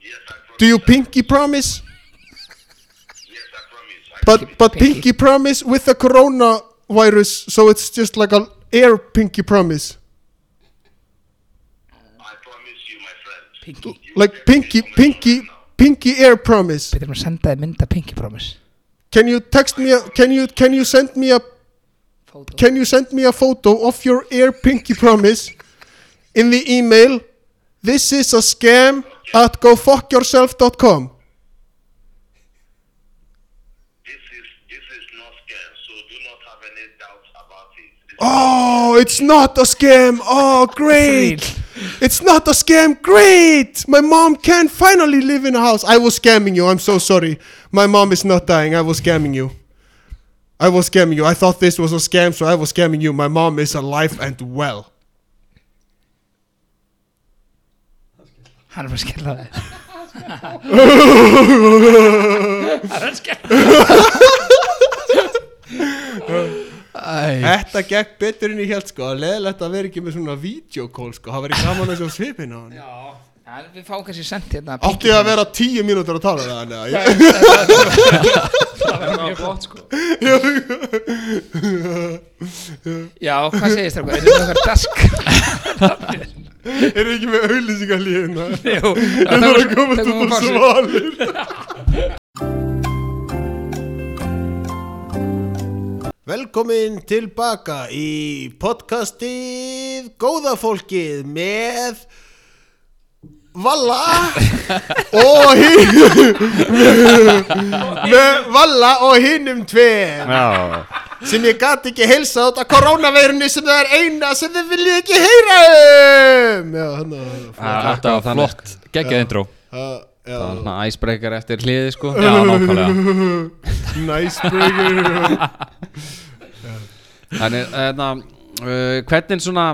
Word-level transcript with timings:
Yes, 0.00 0.16
I 0.28 0.32
promise. 0.32 0.58
Do 0.58 0.66
you 0.66 0.78
pinky 0.78 1.22
promise? 1.22 1.82
Yes, 3.28 3.44
I 3.52 3.60
promise. 3.68 4.02
I 4.16 4.20
But 4.24 4.56
but 4.58 4.72
Pinky. 4.72 4.94
pinky 4.94 5.12
promise 5.12 5.62
with 5.62 5.84
the 5.84 5.94
coronavirus, 5.94 7.50
so 7.50 7.68
it's 7.68 7.90
just 7.90 8.16
like 8.16 8.32
an 8.32 8.46
air 8.72 8.96
pinky 8.96 9.42
promise. 9.42 9.98
I 11.92 12.32
promise 12.40 12.80
you, 12.88 12.96
my 13.04 13.12
friend. 13.24 13.44
Pinky. 13.62 13.88
You 14.02 14.12
Like 14.16 14.46
pinky 14.46 14.80
pinky 14.96 15.42
pinky 15.76 16.16
air 16.24 16.36
promise. 16.36 16.94
Við 16.96 17.02
erum 17.04 17.12
að 17.14 17.22
senda 17.26 17.52
þið 17.52 17.60
mynda 17.66 17.86
Pinky 17.92 18.14
Promise 18.16 18.56
Can 19.12 19.28
you 19.28 19.40
text 19.40 19.78
me 19.78 19.92
a, 19.92 20.00
can 20.16 20.32
you 20.32 20.46
can 20.48 20.72
you 20.72 20.84
send 20.84 21.14
me 21.16 21.30
a 21.32 21.40
can 22.56 22.76
you 22.76 22.84
send 22.84 23.12
me 23.12 23.24
a 23.24 23.32
photo 23.32 23.86
of 23.88 24.04
your 24.04 24.24
air 24.30 24.52
pinky 24.52 24.94
promise 24.94 25.50
in 26.38 26.50
the 26.50 26.62
email? 26.78 27.20
This 27.82 28.12
is 28.12 28.32
a 28.32 28.42
scam 28.52 29.04
at 29.34 29.60
gofuckyourself.com. 29.60 31.10
This 34.06 34.22
is 34.38 34.46
this 34.72 34.86
is 34.98 35.06
not 35.20 35.32
scam, 35.42 35.70
so 35.86 35.92
do 36.10 36.16
not 36.28 36.40
have 36.48 36.60
any 36.70 36.86
doubts 37.02 37.30
about 37.34 37.70
it. 37.82 37.90
This 38.08 38.18
Oh, 38.20 38.96
it's 39.02 39.20
not 39.20 39.58
a 39.58 39.62
scam. 39.62 40.20
Oh, 40.22 40.66
great. 40.82 41.42
It's 42.00 42.20
not 42.22 42.46
a 42.48 42.52
scam. 42.52 43.00
Great. 43.02 43.86
My 43.88 44.00
mom 44.00 44.36
can 44.36 44.68
finally 44.68 45.20
live 45.20 45.44
in 45.44 45.54
a 45.56 45.60
house. 45.60 45.82
I 45.84 45.96
was 45.98 46.18
scamming 46.18 46.54
you. 46.54 46.66
I'm 46.66 46.78
so 46.78 46.98
sorry. 46.98 47.38
My 47.72 47.86
mom 47.86 48.12
is 48.12 48.24
not 48.24 48.46
dying. 48.46 48.74
I 48.74 48.80
was 48.80 49.00
scamming 49.00 49.34
you. 49.34 49.50
I 50.60 50.68
was 50.68 50.90
scamming 50.90 51.14
you. 51.14 51.24
I 51.24 51.34
thought 51.34 51.60
this 51.60 51.78
was 51.78 51.92
a 51.92 52.02
scam, 52.08 52.34
so 52.34 52.46
I 52.46 52.56
was 52.56 52.72
scamming 52.72 53.00
you. 53.00 53.12
My 53.12 53.28
mom 53.28 53.58
is 53.60 53.74
alive 53.74 54.20
and 54.20 54.40
well. 54.40 54.92
Hann 58.74 58.84
er 58.84 58.88
bara 58.88 58.98
að 58.98 59.04
skella 59.04 59.30
það 59.38 59.46
Hann 62.88 63.02
er 63.02 63.08
að 63.08 63.16
skella 63.18 63.46
Æ, 66.98 67.38
Þetta 67.44 67.82
gekk 67.88 68.10
betur 68.20 68.50
en 68.52 68.58
ég 68.62 68.68
held 68.74 68.86
sko. 68.90 69.04
Leðilegt 69.16 69.60
að 69.62 69.72
vera 69.76 69.86
ekki 69.90 70.00
með 70.02 70.12
svona 70.16 70.34
videokól 70.42 71.12
sko. 71.14 71.26
Það 71.34 71.42
verið 71.46 71.58
gaman 71.68 71.90
að 71.92 71.98
sjá 72.00 72.08
svipin 72.16 72.52
á 72.52 72.54
hann. 72.58 72.72
Já, 72.74 72.88
við 73.76 73.84
fáum 73.86 74.02
kannski 74.04 74.24
sendt 74.28 74.50
hérna 74.52 74.72
Átti 74.84 75.08
að 75.14 75.24
vera 75.30 75.44
tíu 75.56 75.82
mínútur 75.86 76.16
að 76.18 76.24
tala 76.26 76.40
við 76.42 76.52
hann. 76.58 76.72
eða? 76.74 76.86
Ég- 76.92 77.06
Það 78.78 78.98
var 79.04 79.10
mjög 79.22 79.36
flott 79.38 79.62
sko 79.66 79.78
Já, 83.28 83.36
hvað 83.52 83.68
segist 83.74 83.96
þér? 83.96 84.04
Er 84.08 84.12
þetta 84.18 84.44
okkar 84.44 84.58
dask? 84.68 84.94
Er 86.68 87.08
ekki 87.14 87.28
með 87.30 87.46
auðlýsingarlíðina? 87.48 88.48
Jú, 88.76 88.92
Það 89.24 89.46
er 89.48 89.60
að 89.62 89.74
komast 89.74 90.06
út 90.12 90.30
á 90.30 90.38
svalir 90.44 92.18
Velkomin 96.28 96.98
tilbaka 97.08 97.86
í 97.94 98.50
podcastið 98.60 100.10
Góða 100.20 100.54
fólkið 100.60 101.22
með 101.24 102.02
Valla 103.58 104.00
og 105.18 105.48
hinn 105.58 105.94
með 108.12 108.50
Valla 108.54 108.92
og 109.08 109.16
hinnum 109.24 109.64
tveir 109.68 110.28
Já, 110.28 110.44
sem 111.26 111.46
ég 111.48 111.58
gat 111.58 111.86
ekki 111.90 112.06
heilsa 112.06 112.48
át 112.48 112.60
að 112.62 112.68
koronaveirunni 112.74 113.48
sem 113.50 113.64
það 113.66 113.80
er 113.82 113.88
eina 114.02 114.34
sem 114.38 114.52
þið 114.54 114.70
viljið 114.74 114.98
ekki 115.00 115.22
heyra 115.24 115.56
um. 115.72 116.76
Já, 116.78 116.86
hann 116.98 117.16
Þetta 117.58 118.14
var 118.14 118.28
flott, 118.28 118.76
geggjað 118.94 119.24
intro. 119.24 119.44
Að 119.72 119.96
það 120.28 120.44
var 120.44 120.56
svona 120.60 120.78
icebreaker 120.88 121.36
eftir 121.40 121.64
hliði 121.64 121.92
sko. 121.96 122.14
Já, 122.14 122.32
nákvæmlega. 122.52 122.92
Nice 124.06 124.50
breaker. 124.52 124.96
Þannig, 127.38 127.74
hérna, 127.74 128.08
uh, 128.64 128.98
hvernig 129.08 129.42
svona 129.44 129.68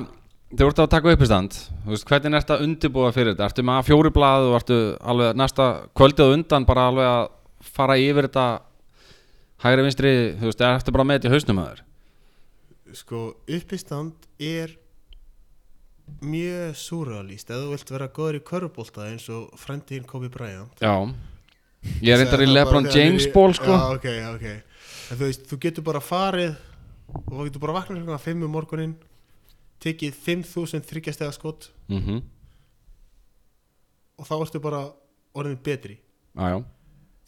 Þú 0.55 0.69
ert 0.71 0.81
að 0.85 0.91
taka 0.93 1.11
upp 1.15 1.23
í 1.25 1.27
stand 1.27 1.55
þú 1.57 1.93
veist, 1.93 2.07
Hvernig 2.07 2.37
ertu 2.39 2.55
að 2.55 2.65
undirbúa 2.67 3.11
fyrir 3.15 3.33
þetta? 3.35 3.49
Ertu 3.51 3.65
með 3.67 3.81
að 3.81 3.89
fjóri 3.89 4.13
blað 4.15 4.49
og 4.49 4.57
ertu 4.61 4.79
alveg 5.03 5.39
næsta 5.41 5.67
kvöldið 5.99 6.31
á 6.31 6.35
undan 6.37 6.67
bara 6.69 6.85
alveg 6.91 7.09
að 7.11 7.25
fara 7.75 7.97
yfir 7.99 8.29
þetta 8.29 8.47
hægri 9.65 9.85
vinstri, 9.87 10.15
þú 10.39 10.49
veist, 10.51 10.65
ertu 10.69 10.95
bara 10.95 11.07
með 11.09 11.19
þetta 11.19 11.31
í 11.31 11.35
hausnum 11.35 11.61
að 11.63 11.69
þér? 11.71 11.85
Sko, 12.95 13.21
uppistand 13.57 14.29
er 14.39 14.75
mjög 16.25 16.77
súralíst 16.79 17.49
ef 17.51 17.63
þú 17.63 17.71
vilt 17.73 17.93
vera 17.95 18.11
góður 18.13 18.39
í 18.39 18.43
körfbólta 18.51 19.09
eins 19.09 19.25
og 19.33 19.55
frendiðin 19.59 20.05
Kobe 20.09 20.29
Bryant. 20.33 20.85
Já. 20.85 20.93
Ég 22.05 22.21
reyndar 22.21 22.45
í 22.45 22.49
það 22.49 22.55
Lebron 22.55 22.91
James 22.93 23.27
ból 23.33 23.57
sko. 23.57 23.73
Já, 23.73 23.97
ok, 23.97 24.07
ok. 24.35 24.47
En 25.11 25.19
þú 25.19 25.25
veist, 25.25 25.49
þú 25.49 25.59
getur 25.65 25.87
bara 25.89 26.05
farið 26.05 26.55
og 27.15 27.33
þú 27.33 27.49
getur 27.49 27.65
bara 27.65 27.79
vaknað 27.81 28.05
klukkan 28.05 28.25
5 28.29 28.47
um 28.47 28.55
morgunin 28.55 28.95
tekið 29.85 30.21
5000 30.29 30.87
þryggjastega 30.93 31.35
skot. 31.37 31.71
Mm 31.89 32.23
og 34.15 34.29
þá 34.29 34.35
ertu 34.37 34.61
bara 34.63 34.81
orðin 35.35 35.59
betri. 35.59 35.97
Já, 36.39 36.55
já 36.55 36.74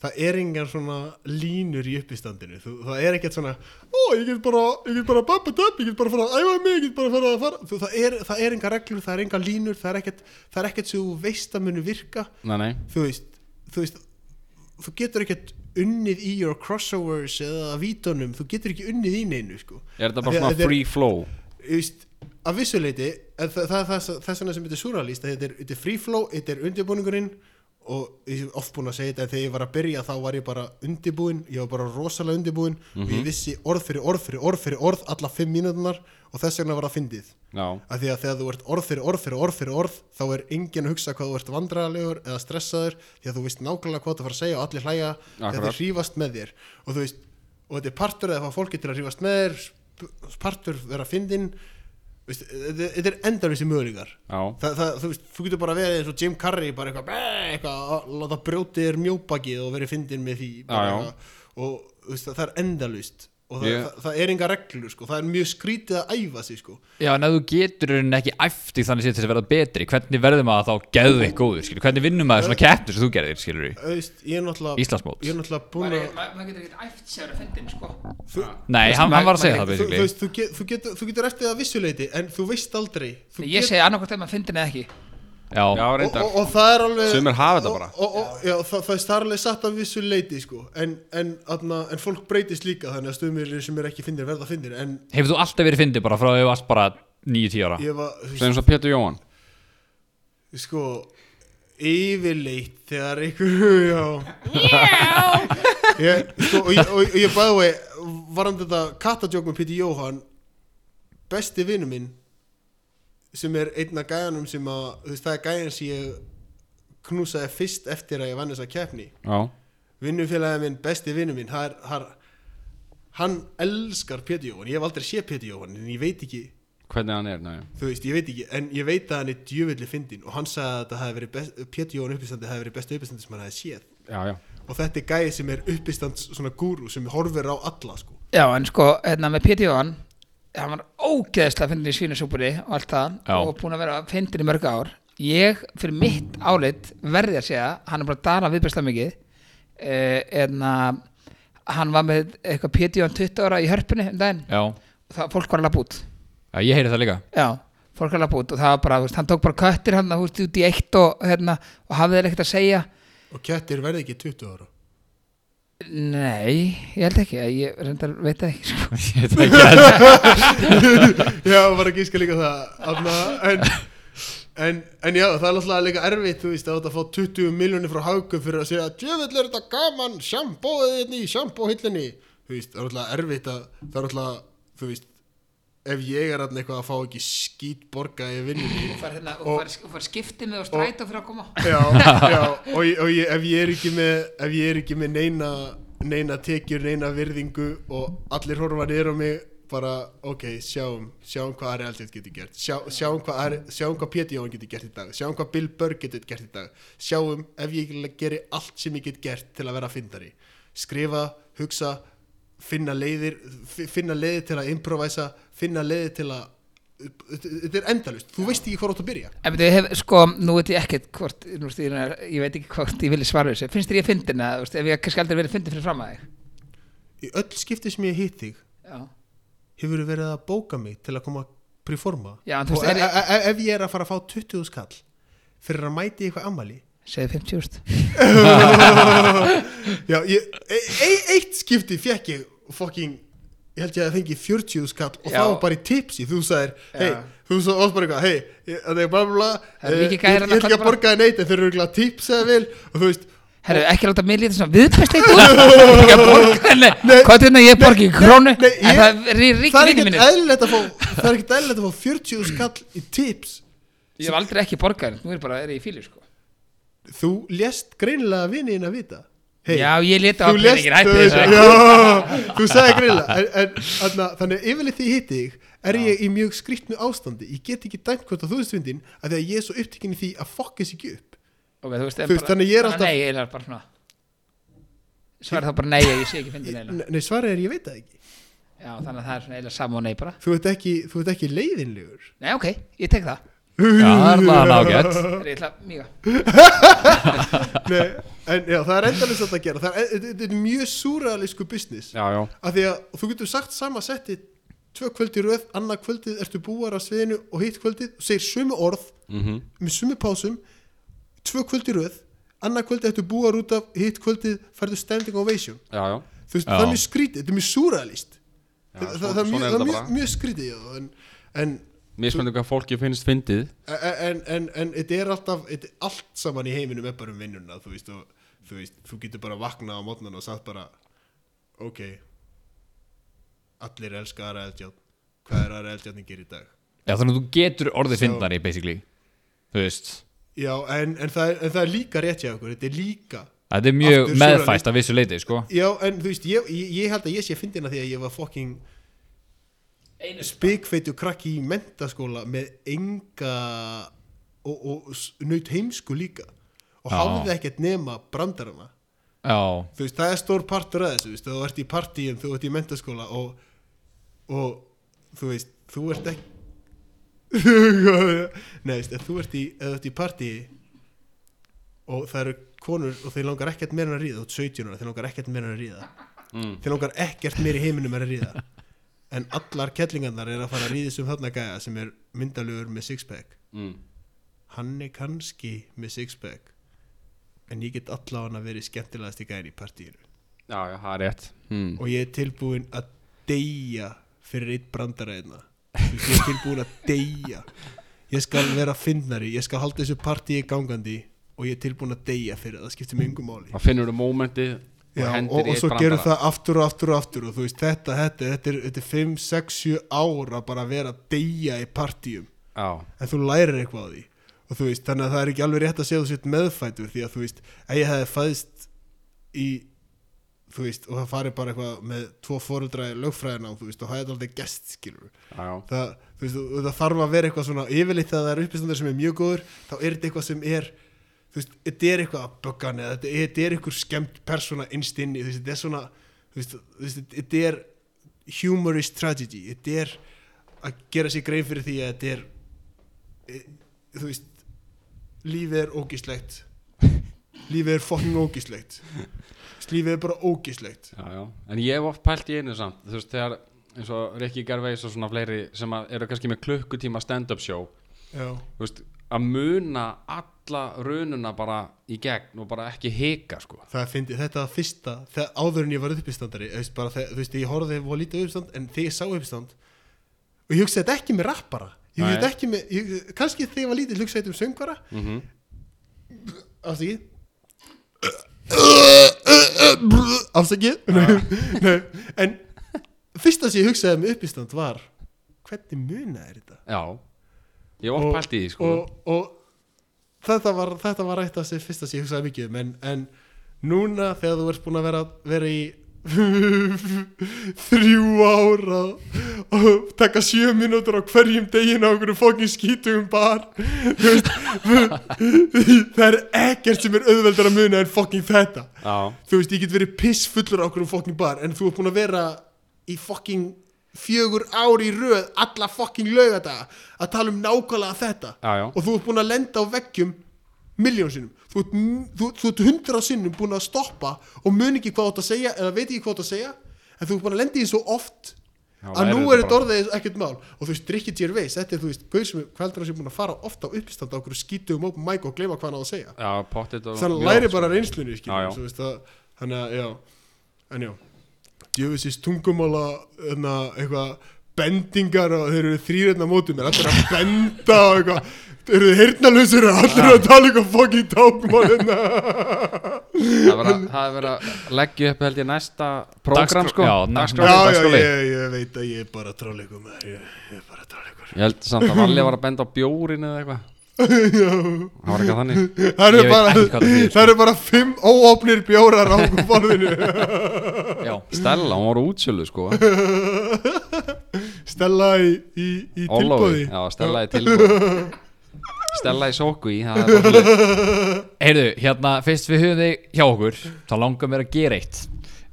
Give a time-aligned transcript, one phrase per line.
[0.03, 0.97] það er engan svona
[1.29, 2.59] línur í uppistandinu.
[2.63, 5.91] Þú, það er ekkert svona ó, ég get bara, ég get bara babba upp ég
[5.91, 7.61] get bara fara að æfa mig, ég get bara fara að fara.
[7.71, 10.63] Þú, það, er, það er enga reglur, það er enga línur það er ekkert, það
[10.63, 12.27] er ekkert sem þú veist að munu virka.
[12.45, 12.71] Nei, nei.
[12.93, 13.41] Þú veist,
[13.73, 14.03] þú veist
[14.85, 19.59] þú getur ekkert unnið í your crossovers eða vítunum, þú getur ekki unnið í neinu
[19.61, 19.81] sko.
[19.99, 21.25] Er þetta bara að svona er- free flow?
[21.67, 22.07] Þú veist,
[22.47, 24.79] að vissuleiti það, það, það, það, þess vegna sem þetta
[25.33, 27.31] er er, þetta er free flow, þetta er undirbúningurinn
[27.93, 30.13] og ég hef oft búin að segja þetta en þegar ég var að byrja þá
[30.25, 34.25] var ég bara undirbúinn ég var bara rosalega undirbúinn og ég vissi orð fyrir orð
[34.27, 36.01] fyrir orð fyrir orð alla fimm mínútunar
[36.33, 37.29] og þess vegna var það fyndið.
[37.89, 40.43] Af því að þegar þú ert orð fyrir orð fyrir orð fyrir orð þá er
[40.57, 44.19] enginn að hugsa hvað þú ert vandræðalegur eða stressaður því að þú veist nákvæmlega hvað
[44.19, 46.53] þú fara að segja og allir hlæja þegar þeir hrífast með þér.
[46.85, 47.23] Og þú veist,
[47.71, 51.63] og þetta er partur eða fólki til að hrífast með þér partur vera fyndin veist,
[52.27, 54.11] þetta er endarvísi möguleikar.
[54.27, 58.39] Þa, það, þú veist, þú getur bara verið eins og Jim Carrey bara eitthvað, láta
[58.49, 61.13] brjótið þér mjóbakið og verið fyndin með því Já, já.
[61.63, 61.77] og
[62.11, 65.07] veist, það er endalust og það, Ég- það, það er enga reglur sko.
[65.07, 66.73] það er mjög skrítið að æfa sig sko.
[66.99, 70.23] Já, en ef þú getur í rauninni ekki æft í þannig að verða betri hvernig
[70.25, 73.77] verður maður þá geðveik góður, skilur hvernig vinnur maður svona keppnir sem þú gerðir, skilur
[73.77, 73.95] Þú
[74.35, 75.23] er náttúrulega Íslandsmót.
[75.23, 77.95] ég er náttúrulega búin að ma- maður getur ekkert æft sér að fyndin sko.
[78.67, 81.25] Nei, hann, hann var að segja það þú, þú, þú, get, þú, getur, þú getur
[81.31, 83.13] eftir það vissuleiti en þú veist aldrei.
[83.37, 84.87] Þú ég segi annarkvæmt að maður fyndin eða ekki
[85.47, 86.23] Já, já, og, reyndar.
[86.27, 87.87] og, og það er alveg Sumir hafa þetta og- bara.
[88.03, 90.63] og, og, já, það, það, það er alveg satt af vissu leiti sko.
[90.75, 94.49] en, en, atna, en fólk breytist líka þannig að stöðmýlir sem er ekki fyndir verða
[94.49, 96.89] fyndir en hefur þú alltaf verið fyndið bara frá að þú varst bara
[97.27, 97.79] 9-10 ára?
[97.83, 99.21] Ég var Sem svo Pétur Jóhann.
[100.57, 100.83] Sko
[101.79, 103.57] yfirleitt þegar ykkur
[103.93, 104.05] já.
[106.03, 107.71] Ég, sko, og, ég, og, og ég bæði vei
[108.37, 110.19] varan þetta kattadjók með Píti Jóhann
[111.33, 112.11] besti vinnu minn
[113.37, 116.17] sem er einn af gæjanum sem að þú veist, það er gæjan sem ég
[117.07, 119.07] knúsaði fyrst eftir að ég vann þessa keppni.
[119.23, 119.39] Já,
[120.03, 122.35] vinnufélagi minn, besti vinnu minn það er, það er,
[123.21, 126.43] hann elskar Pétur Jóhann, ég hef aldrei séð Pétur Jóhann en ég veit ekki,
[126.93, 127.61] hvernig hann er, nei.
[127.81, 130.51] Þú veist, ég veit ekki en ég veit að hann er djöfelli fyndin og hann
[130.51, 133.47] sagði að þetta hafi verið best, Pétur Jóhann uppistandi hafi verið bestu uppistandi sem hann
[133.47, 133.87] hafi séð.
[134.07, 134.35] Já, já,
[134.67, 138.19] og þetta er gæði sem er uppistands svona gúru sem horfir á alla sko.
[138.35, 139.95] Já en sko hérna með Pétur Jóhann
[140.57, 143.35] hann var ógeðslega fyndin í svínusúpunni og allt það Já.
[143.37, 144.91] og búin að vera fyndin í mörg ár.
[145.23, 150.21] Ég fyrir mitt álit verði að segja hann er bara að dala viðbærslega mikið uh,
[150.43, 151.01] en að
[151.77, 154.45] hann var með eitthvað Pétur Jóhann 20 ára í hörpunni um daginn.
[154.47, 155.99] Já, og það, fólk var að lappa út.
[156.53, 157.17] Já ég heyri það líka.
[157.35, 157.49] Já,
[157.99, 159.99] fólk er að lappa út og það var bara, þú veist, hann tók bara köttir
[159.99, 161.59] hann út í eitt og, hérna,
[161.91, 162.83] og hafði þeir ekkert að segja.
[163.35, 164.71] Og kettir verði ekki 20 ára
[165.85, 168.97] Nei, ég held ekki, ég reyndar veit það ekki sko.
[169.21, 169.59] Ég veit ekki
[171.21, 173.11] að já, var að gíska líka það
[173.51, 173.67] en,
[174.57, 177.93] en, en já, það er alltaf líka erfitt þú veist, að þetta fá 20 miljónir
[177.93, 182.73] frá haugum fyrir að segja, djöfull er þetta gaman sjampóið þinn í sjampóhillinni þú veist,
[182.73, 184.41] það er alltaf erfitt að það er alltaf,
[184.81, 185.07] þú veist
[185.95, 188.43] ef ég er alltaf eitthvað að fá ekki skít borga í
[188.93, 191.49] og fær, hérna, Og- og fær, og fær skipti með og stræta fyrir að koma.
[191.63, 191.81] Já,
[192.35, 192.43] já,
[192.75, 194.15] og, og ég, ef ég er ekki með
[194.71, 195.51] er ekki með neina
[196.07, 199.37] neina tekjur, neina virðingu og allir horfa niður á mig
[199.71, 203.41] bara, ok, sjáum, sjáum hvað Ari Aldreit getur gert, Sjá, sjáum hvað
[203.99, 205.09] hvað Péti Jóhann getur gert í dag.
[205.17, 206.69] Sjáum hvað Bill Burr getur gert í dag.
[207.03, 210.31] Sjáum ef ég geri allt sem ég get gert til að vera fyndari.
[210.77, 211.25] Skrifa,
[211.59, 211.97] hugsa
[212.59, 213.37] finna leiðir,
[213.69, 216.45] fi- finna leiðir til að improvæsa, finna leiðir til að
[216.97, 220.55] þetta er endalust, þú veist ekki hvað átt að byrja En ég hef, sko, nú
[220.57, 221.97] veit ég ekkert hvort, nú veist, ég,
[222.33, 223.69] ég veit ekki hvort ég vilja svara þessu.
[223.75, 224.07] Finnst þér ég
[224.47, 226.25] að, þú veist, ef ég kannski aldrei verið fyndin fyrir fram að þig?
[227.27, 228.99] Í öll skipti sem ég hitt þig Já,
[229.85, 231.53] hefur verið að bóka mig til að koma að
[231.87, 232.33] preforma.
[232.49, 234.65] Já, þú og veist, er- e e ef ég er að fara að fá 20
[234.73, 234.97] skall
[235.61, 237.77] fyrir að mæti eitthvað ammali segðu 50 úrst
[240.09, 243.17] já, ég, e e eitt skipti fekk ég fucking
[243.77, 245.37] ég held ég að það fengi 40 skall og Já.
[245.37, 247.11] það var bara í tipsi, þú sagðir hei,
[247.51, 248.39] þú sagði oss bara eitthvað, hei
[248.87, 249.49] það er bara bla,
[249.83, 250.89] Það er eh, mikið ég gæjar ég ætla ekki að bara.
[250.91, 252.65] borga þér neitt en þeir eru ekki að tipsa þér vel.
[252.93, 253.27] Og þú veist,
[253.67, 255.35] Herru, ekki láta mér lítið svona viðpæst eitt að
[257.27, 257.63] Hvað er þetta?
[257.67, 258.53] Ég borga í krónu.
[258.57, 260.81] nei, ég- En það er rík það er vinni ekkert minni eðlilegt að fá
[261.17, 263.51] það er ekkert eðlilegt að fá 40 skall í tips.
[264.23, 266.21] Ég hef aldrei ekki borgað Nú er bara, er ég í fílu sko.
[267.21, 269.19] Þú lést greinilega viniðin að vita
[269.67, 271.41] hey, Já, ég leta á lést peningin Hætti þú, þessu.
[271.53, 276.23] Já, þú sagði greinilega en, en, þarna, þannig yfirleitt því ég hitti þig er ég
[276.23, 277.49] í mjög skrýtnu ástandi.
[277.53, 279.77] Ég get ekki dæmt hvort að þú veist fyndin að því að ég er svo
[279.83, 281.37] upptekinn í því að fokka sér ekki upp.
[281.83, 283.53] Ok, þú veist, en Þú veist, bara- þannig ég er bara alltaf- Nei, ég er
[283.53, 283.83] bara svona
[285.47, 287.11] Svarið þá bara nei, ég sé ekki fyndin eiginlega.
[287.13, 288.17] Nei, svarið er ég veit það ekki.
[288.77, 290.33] Já, þannig að það er svona sama og nei bara.
[290.43, 290.95] Þú ert ekki,
[291.33, 292.31] ekki leiðinlegur.
[292.41, 292.67] Nei, ok,
[293.01, 293.39] ég tek það.
[293.45, 295.09] Já, það er alveg nágætt.
[295.17, 295.73] Það er eitthvað
[297.93, 298.07] Nei,
[298.53, 299.83] en já, það er endalist að gera.
[299.85, 302.13] Það er, þetta þetta er mjög súrealísku business.
[302.17, 304.39] Já, já, af því að þú getur sagt sama setti
[304.97, 308.79] tvö kvöldi röð, annað kvöldið ertu búar á sviðinu og hitt kvöldið og segir sömu
[308.87, 310.57] orð mhm, með sömu pásum
[311.45, 312.15] tvö kvöldi röð,
[312.65, 315.77] annað kvöldið ertu búar út af hitt kvöldið færðu standing ovation.
[315.93, 316.19] Já, já.
[316.47, 316.77] Veist, Já.
[316.77, 318.37] það er mjög skrítið, þetta er mjög súrealist
[318.97, 321.09] Já, það, er mjög, þetta mjög, mjög skrítið en,
[322.17, 323.67] en Mismöndu hvað fólki finnst fyndið.
[323.93, 327.77] En, en, en þetta er alltaf er allt saman í heiminum er bara um vinnuna
[327.85, 330.87] þú veist, og, þú veist, þú getur bara vaknað á mótnan og sagt bara
[331.85, 332.01] ok
[333.87, 335.03] allir elska aðra eldjátt
[335.47, 336.65] hvað er aðra eldjáttning gerir í dag?
[337.07, 338.97] Já, þannig að þú getur orðið fyndari, basically
[339.75, 340.09] Þú veist.
[340.57, 343.45] Já, en, en, það er, en það er líka rétt hjá okkur þetta er líka
[343.67, 345.57] Þetta er mjög meðfæst að vissu leiti, sko.
[345.75, 348.21] Já, en þú veist, ég, ég, ég held að ég sé fyndina því að ég
[348.23, 348.77] var fucking
[350.47, 353.55] spikfeitu krakki í mentaskóla með enga
[354.67, 356.47] og, og s- naut heimsku líka.
[357.07, 357.17] Og Já.
[357.21, 358.89] hafði ekkert nema brandarana.
[359.47, 359.59] Já,
[359.95, 362.55] þú veist, það er stór partur af þessu, þú veist, þú ert í partíum, þú
[362.57, 363.53] ert í mentaskóla og,
[364.51, 364.81] og
[365.39, 366.53] þú veist, þú ert ekki
[368.87, 370.57] Nei, veist, þú ert í, ef þú ert í partíi
[372.11, 374.89] og það eru konur og þeir langar ekkert meira en að ríða, þú ert 17
[374.91, 376.09] ára, þeir langar ekkert meira en að ríða.
[376.57, 376.75] Mm.
[376.83, 378.51] þeir langar ekkert meira í heiminum en að ríða
[379.35, 383.09] en allar kettlingarnar er að fara að ríða sem þarna gæja sem er myndalugur með
[383.11, 383.57] sixpack.
[383.77, 383.97] Mm.
[384.77, 386.73] hann er kannski með sixpack
[387.71, 390.23] en ég get allavega að verið skemmtilegast í gæðin í partíinu.
[390.67, 391.47] Já, já, það er rétt.
[391.71, 391.93] Mm.
[392.01, 393.11] og ég er tilbúin að
[393.47, 394.11] deyja
[394.47, 394.91] fyrir eitt
[395.97, 397.63] þú veist, ég er tilbúin að deyja.
[398.35, 401.21] Ég skal vera fyndnari ég skal halda þessu partíi gangandi
[401.57, 403.71] og ég er tilbúin að deyja fyrir það, skiptir mig yngu máli.
[403.73, 407.13] Það finnur þú mómenti og Já, og, og eitt svo gerur það aftur og aftur
[407.13, 410.85] og aftur og þú veist, þetta, þetta, þetta er, er 5, 6, 7 ára bara
[410.85, 412.47] að vera að deyja í partíum.
[412.77, 414.25] Já, en þú lærir eitthvað á því.
[414.67, 417.13] Og þú veist, þannig að það er ekki alveg rétt að segja þú sétt meðfættur
[417.13, 418.89] því að þú veist, að ég hefði fæðst
[419.57, 419.69] í
[420.77, 424.03] þú veist, og það fari bara eitthvað með tvo fóreldra í lögfræðina og þú veist,
[424.03, 425.31] og það er aldrei gest, skilur
[425.89, 429.01] það, þú veist, og það þarf að vera eitthvað svona yfirleitt þegar það er uppistandar
[429.01, 430.91] sem er mjög góður þá er þetta eitthvað sem er
[431.57, 435.41] þú veist, þetta er eitthvað að böggan eða þetta, er eitthvað skemmt persóna innst inni
[435.41, 436.03] þú veist, þetta er svona
[436.53, 437.79] þú veist, þetta er
[438.61, 439.63] humorous tragedy.
[439.73, 440.13] Þetta er
[440.87, 442.45] að gera sér grein fyrir því að þetta er
[443.49, 443.63] e,
[444.19, 444.53] þú veist
[445.47, 446.61] lífið er ógislegt.
[447.73, 449.01] Lífið er fucking ógislegt.
[449.87, 451.13] Lífið er bara ógislegt.
[451.15, 453.01] Já, já, en ég hef oft pælt í einu samt.
[453.07, 453.59] Þú veist, þegar
[453.97, 457.87] eins og Ricky Gervais og svona fleiri sem eru kannski með klukkutíma stand-up show
[458.35, 458.99] já, Þú veist,
[459.33, 463.81] að muna alla rununa bara í gegn og bara ekki hika, sko.
[463.91, 467.55] Það fyndi þetta að fyrsta þegar áður en ég var uppistandari bara þegar, þú veist,
[467.59, 469.71] ég horfði og lítið uppstand en þegar ég sá uppstand
[470.67, 471.89] og ég hugsaði þetta ekki með rappara.
[472.17, 472.37] Ég hugsaði Nei.
[472.37, 473.05] þetta ekki með, ég,
[473.39, 474.97] kannski þegar ég var lítið hugsaði þetta um söngvara.
[475.11, 475.39] Mm -hmm.
[476.83, 477.21] afsakið.
[480.57, 480.97] Afsakið
[481.87, 481.99] Nei,
[482.43, 482.57] en
[483.39, 484.99] fyrsta sem ég hugsaði með uppistand var
[485.67, 486.79] hvernig muna er þetta?
[486.87, 487.19] Já,
[488.05, 488.93] ég hef oft pælt í því, sko.
[488.93, 489.45] og, og
[490.47, 493.29] þetta var, þetta var rætt að sem fyrsta sem ég hugsaði mikið um en, en
[493.87, 495.23] núna þegar þú ert búin að vera,
[495.55, 495.81] vera í
[497.87, 499.01] þrjú ára
[499.77, 503.69] og taka sjö mínútur á hverjum degin á okkur fókin skítugum bar
[506.17, 508.89] það er ekkert sem er auðveldar að muna en fókin þetta.
[509.03, 512.01] Já, þú veist, ég get verið piss fullur á okkur fokking bar en þú ert
[512.01, 512.45] búin að vera
[513.07, 513.71] í fokking
[514.21, 516.89] fjögur ári í röð alla fokking laugadaga
[517.21, 518.53] að tala um nákvæmlega þetta.
[518.63, 518.87] Já, já.
[518.91, 520.35] Og þú ert búin að lenda á veggjum
[521.07, 521.53] miljón sinnum.
[521.73, 521.97] Þú ert,
[522.39, 525.51] þú, þú ert hundra sinnum búin að stoppa og mun ekki hvað þú átt að
[525.51, 526.71] segja eða veit ekki hvað þú átt að segja
[527.17, 528.55] en þú ert búin að lenda í því svo oft
[528.97, 530.55] Já, að nú er þetta orðið ekkert mál.
[530.57, 533.29] Og þú veist, Ricky Gervais, þetta er þú veist sem hvað heldur að sé búin
[533.31, 535.99] að fara ofta á uppistand á okkur skítu um open mic og gleyma hvað hann
[535.99, 536.33] á að segja.
[537.21, 537.93] Þannig læri oft, bara sko.
[537.93, 538.39] reynslunni
[539.61, 540.09] þannig að, já
[541.97, 543.05] djöfisins tungumála
[543.49, 544.37] hérna, eitthvað
[544.77, 548.51] bendingar og þeir eru þrýrðna mótið mér allir að benda og eitthvað.
[548.87, 552.17] Þeir eru heyrnalausir og allir að tala eitthvað fokkin tákmál hérna
[553.37, 556.07] Það er verið að- leggja upp held ég næsta
[556.45, 557.03] prógram Dagskrá- sko.
[557.03, 560.39] já, Dagskrá- já, já, ég, ég veit að ég er bara tráleikum ég,
[560.71, 563.59] ég er bara tráleikur Ég held samt að Valli var að benda á bjórin eða
[563.61, 563.81] eitthvað
[564.17, 565.81] Það var eitthvað þannig.
[566.17, 567.57] Það eru bara, sko.
[567.59, 569.37] bara fimm óopnir bjórar á
[569.69, 570.15] borðinu.
[571.27, 572.89] Já, Stella, hún var útsölu sko.
[574.89, 578.11] Stella í, í, í tilbúði já, Stella í tilbúði
[579.21, 580.19] Stella í sóku í er
[581.61, 585.23] heyrðu, hérna, fyrst við höfum þig hjá okkur þá langar mér að gera eitt.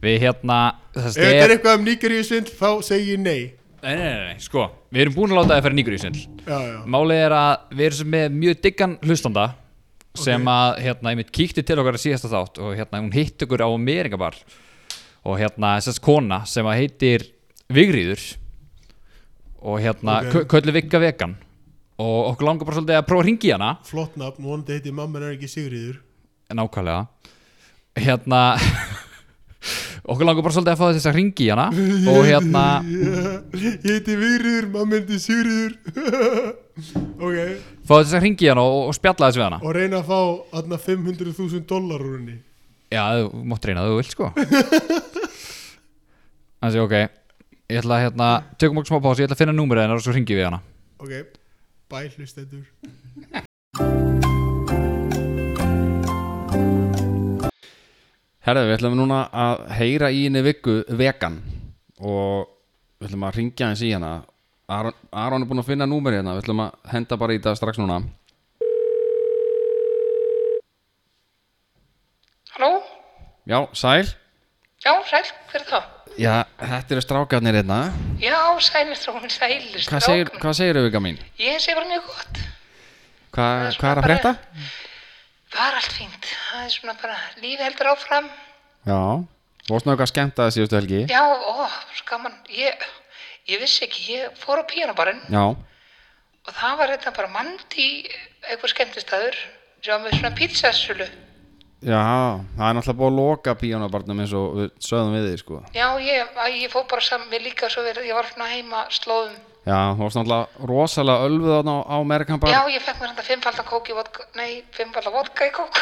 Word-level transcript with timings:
Við 0.04 0.24
hérna, 0.26 0.60
þess 0.96 1.16
ef 1.16 1.28
þetta 1.28 1.44
er 1.48 1.56
eitthvað 1.56 1.78
um 1.80 1.86
nýgeríu 1.88 2.24
svindl 2.28 2.56
þá 2.60 2.70
segi 2.90 3.14
ég 3.14 3.24
nei 3.24 3.42
Nei, 3.84 3.96
nei, 4.00 4.04
nei, 4.04 4.28
nei, 4.30 4.40
sko, 4.40 4.70
við 4.94 5.04
erum 5.04 5.16
búin 5.18 5.34
að 5.34 5.42
láta 5.42 5.58
það 5.58 5.66
fyrir 5.66 5.78
nýgur 5.80 5.96
í 5.96 6.00
já, 6.00 6.60
Málið 6.88 7.22
er 7.26 7.36
að 7.36 7.74
við 7.76 7.86
erum 7.90 8.12
með 8.14 8.38
mjög 8.38 8.62
diggan 8.64 8.94
hlustanda 9.04 9.48
sem 10.24 10.48
að, 10.48 10.78
hérna, 10.86 11.12
ég 11.12 11.20
mitt 11.20 11.34
kíkti 11.34 11.64
til 11.66 11.78
okkar 11.82 11.98
að 11.98 12.04
síðasta 12.06 12.32
þátt 12.32 12.62
og 12.64 12.78
hérna, 12.78 13.02
hún 13.02 13.16
hitt 13.16 13.44
okkur 13.44 13.66
á 13.66 13.70
meringabar 13.82 14.38
og 15.24 15.40
hérna, 15.42 15.74
þessast 15.82 16.04
kona 16.06 16.44
sem 16.48 16.68
að 16.70 16.80
heitir 16.80 17.28
Vigriður 17.74 18.24
og 19.64 19.82
hérna, 19.84 20.22
Ok. 20.22 20.32
okay. 20.32 20.50
köllu 20.54 20.76
Vigga 20.76 21.02
vegan. 21.04 21.36
Og 22.04 22.32
okkur 22.34 22.48
langar 22.48 22.68
bara 22.68 22.80
svolítið 22.80 22.98
að 23.00 23.06
prófa 23.08 23.24
að 23.24 23.28
ringi 23.30 23.52
hana. 23.54 23.70
Flott 23.88 24.16
nafn, 24.20 24.44
vonandi 24.44 24.76
heiti 24.78 24.92
mamma 24.96 25.22
er 25.22 25.36
ekki 25.36 25.52
Sigriður 25.52 26.02
nákvæmlega. 26.54 27.08
Hérna 27.96 28.42
okkur 30.04 30.28
langar 30.28 30.44
bara 30.46 30.56
svolítið 30.56 30.74
að 30.74 30.82
fá 30.82 30.88
þess 30.90 31.10
að 31.10 31.18
ringi 31.20 31.48
hana 31.50 31.68
og 32.14 32.20
hérna 32.28 32.64
ég 32.88 33.86
heiti 33.88 34.18
Vigriður, 34.20 34.70
mamma 34.74 35.00
heiti 35.00 35.20
Sigriður 35.24 35.78
ok. 37.26 37.38
Fá 37.86 37.94
þess 38.00 38.16
að 38.18 38.24
ringi 38.26 38.50
hana 38.50 38.64
og, 38.66 38.90
og 38.90 38.98
spjalla 38.98 39.30
þess 39.30 39.40
við 39.40 39.46
hana. 39.48 39.60
Og 39.62 39.76
reyna 39.78 40.00
að 40.02 40.10
fá 40.10 40.20
aðna 40.60 40.80
500.000 40.82 41.66
dólar 41.70 42.04
úr 42.04 42.18
henni. 42.18 42.38
Já, 42.94 43.04
þú 43.18 43.44
mátt 43.50 43.68
reyna 43.68 43.84
að 43.84 43.92
þú 43.92 44.00
vilt 44.00 44.14
sko. 44.14 44.32
Þannig, 46.64 46.82
ok. 46.86 46.96
Ég 47.74 47.82
ætla 47.82 47.98
að 47.98 48.06
hérna, 48.08 48.30
tökum 48.62 48.82
okkur 48.82 48.94
smá 48.94 49.04
pásu. 49.04 49.24
Ég 49.24 49.30
ætla 49.30 49.38
að 49.40 49.44
finna 49.44 49.58
númerið 49.58 49.88
hennar 49.88 50.02
og 50.02 50.06
svo 50.06 50.16
ringi 50.16 50.38
við 50.38 50.50
hana. 50.50 50.64
Ok, 51.04 51.14
bæ 51.92 52.00
hlustendur 52.16 52.66
Herðu, 58.44 58.64
við 58.68 58.76
ætlum 58.78 58.96
núna 59.00 59.20
að 59.32 59.62
heyra 59.78 60.10
í 60.12 60.26
henni 60.26 60.42
vikku 60.44 60.74
vegan 61.00 61.38
og 62.04 62.50
við 63.00 63.08
ætlum 63.10 63.26
að 63.30 63.38
ringja 63.40 63.70
hans 63.70 63.84
í 63.88 63.92
hana 63.96 64.10
Aron, 64.74 64.96
Aron 65.12 65.44
er 65.44 65.48
búinn 65.50 65.62
að 65.64 65.70
finna 65.70 65.88
númerið 65.88 66.20
hérna 66.22 66.34
við 66.36 66.44
ætlum 66.44 66.64
að 66.66 66.92
henda 66.92 67.18
bara 67.22 67.36
í 67.38 67.42
það 67.44 67.58
strax 67.60 67.80
núna 67.80 68.02
Halló? 72.54 72.72
Já, 73.50 73.60
sæl 73.76 74.04
Já, 74.84 74.92
sæl, 75.08 75.24
hver 75.52 75.62
er 75.64 75.68
það? 75.72 75.90
Já, 76.20 76.34
þetta 76.60 76.94
eru 76.98 77.04
strákarnir 77.08 77.56
hérna 77.62 77.80
Já, 78.22 78.38
sælir 78.62 79.00
strókun, 79.00 79.32
sælir 79.32 79.88
Hvað 79.88 80.04
segir, 80.10 80.32
hvað 80.44 80.58
segir 80.60 80.82
vika 80.90 81.02
mín? 81.04 81.20
Ég 81.40 81.62
segi 81.64 81.78
bara 81.80 81.88
mjög 81.90 82.10
gott. 82.12 82.42
Hva, 83.34 83.48
hvað 83.48 83.64
er 83.72 83.72
að 83.72 83.82
bara- 83.82 84.04
frétta? 84.10 84.34
Það 84.36 84.82
er 85.70 85.76
allt 85.80 85.94
fínt. 85.94 86.28
Það 86.52 86.64
er 86.66 86.74
svona 86.74 86.96
bara, 87.02 87.18
lífi 87.42 87.64
heldur 87.64 87.90
áfram. 87.94 88.30
Já, 88.88 88.98
vorst 89.70 89.86
nú 89.88 89.94
eitthvað 89.94 90.12
skemmt 90.12 90.40
að 90.44 90.50
síðustu 90.58 90.76
helgi 90.76 91.02
Já, 91.08 91.22
ó, 91.24 91.68
skaman. 92.02 92.34
Ég, 92.52 92.82
ég 93.48 93.62
vissi 93.64 93.86
ekki, 93.86 94.02
ég 94.18 94.34
fór 94.42 94.60
á 94.60 94.68
píanobarinn 94.68 95.22
Já, 95.32 95.44
og 96.44 96.52
það 96.58 96.74
var 96.82 96.92
þetta 96.98 97.14
bara 97.16 97.30
mandi 97.32 97.86
eitthvað 98.50 98.74
skemmtistæður 98.74 99.38
sem 99.84 100.04
með 100.04 100.18
svona 100.18 100.34
pizzasölu. 100.36 101.08
já, 101.84 102.02
það 102.58 102.68
er 102.68 102.76
náttúrulega 102.76 103.00
búið 103.00 103.10
að 103.14 103.18
loka 103.22 103.56
píjónabarnum 103.60 104.20
eins 104.24 104.34
og 104.40 104.54
við 104.60 104.70
sögðum 104.84 105.16
við 105.16 105.26
því 105.30 105.40
sko 105.42 105.62
Já, 105.76 105.88
ég, 106.00 106.38
ég 106.60 106.72
fór 106.72 106.86
bara 106.92 107.04
saman, 107.08 107.28
mér 107.32 107.44
líka 107.48 107.70
svo 107.72 107.84
verið, 107.88 108.08
ég 108.12 108.16
var 108.20 108.28
svona 108.32 108.48
heima 108.52 108.84
slóðum. 108.92 109.40
Já, 109.64 109.96
þú 109.96 110.02
varst 110.04 110.18
náttúrulega 110.20 110.68
rosalega 110.68 111.28
ölfuð 111.30 111.52
þarna 111.54 111.74
á, 111.74 111.80
á 111.88 111.96
Amerikan 112.04 112.42
Já, 112.52 112.62
ég 112.68 112.84
fekk 112.84 112.98
mér 113.00 113.12
þetta 113.14 113.24
fimmfaldan 113.30 113.68
kók 113.70 113.88
í 113.88 113.96
vodka, 113.96 114.26
nei, 114.36 114.50
fimmfaldan 114.76 115.14
vodka 115.16 115.48
í 115.48 115.54
kók. 115.56 115.78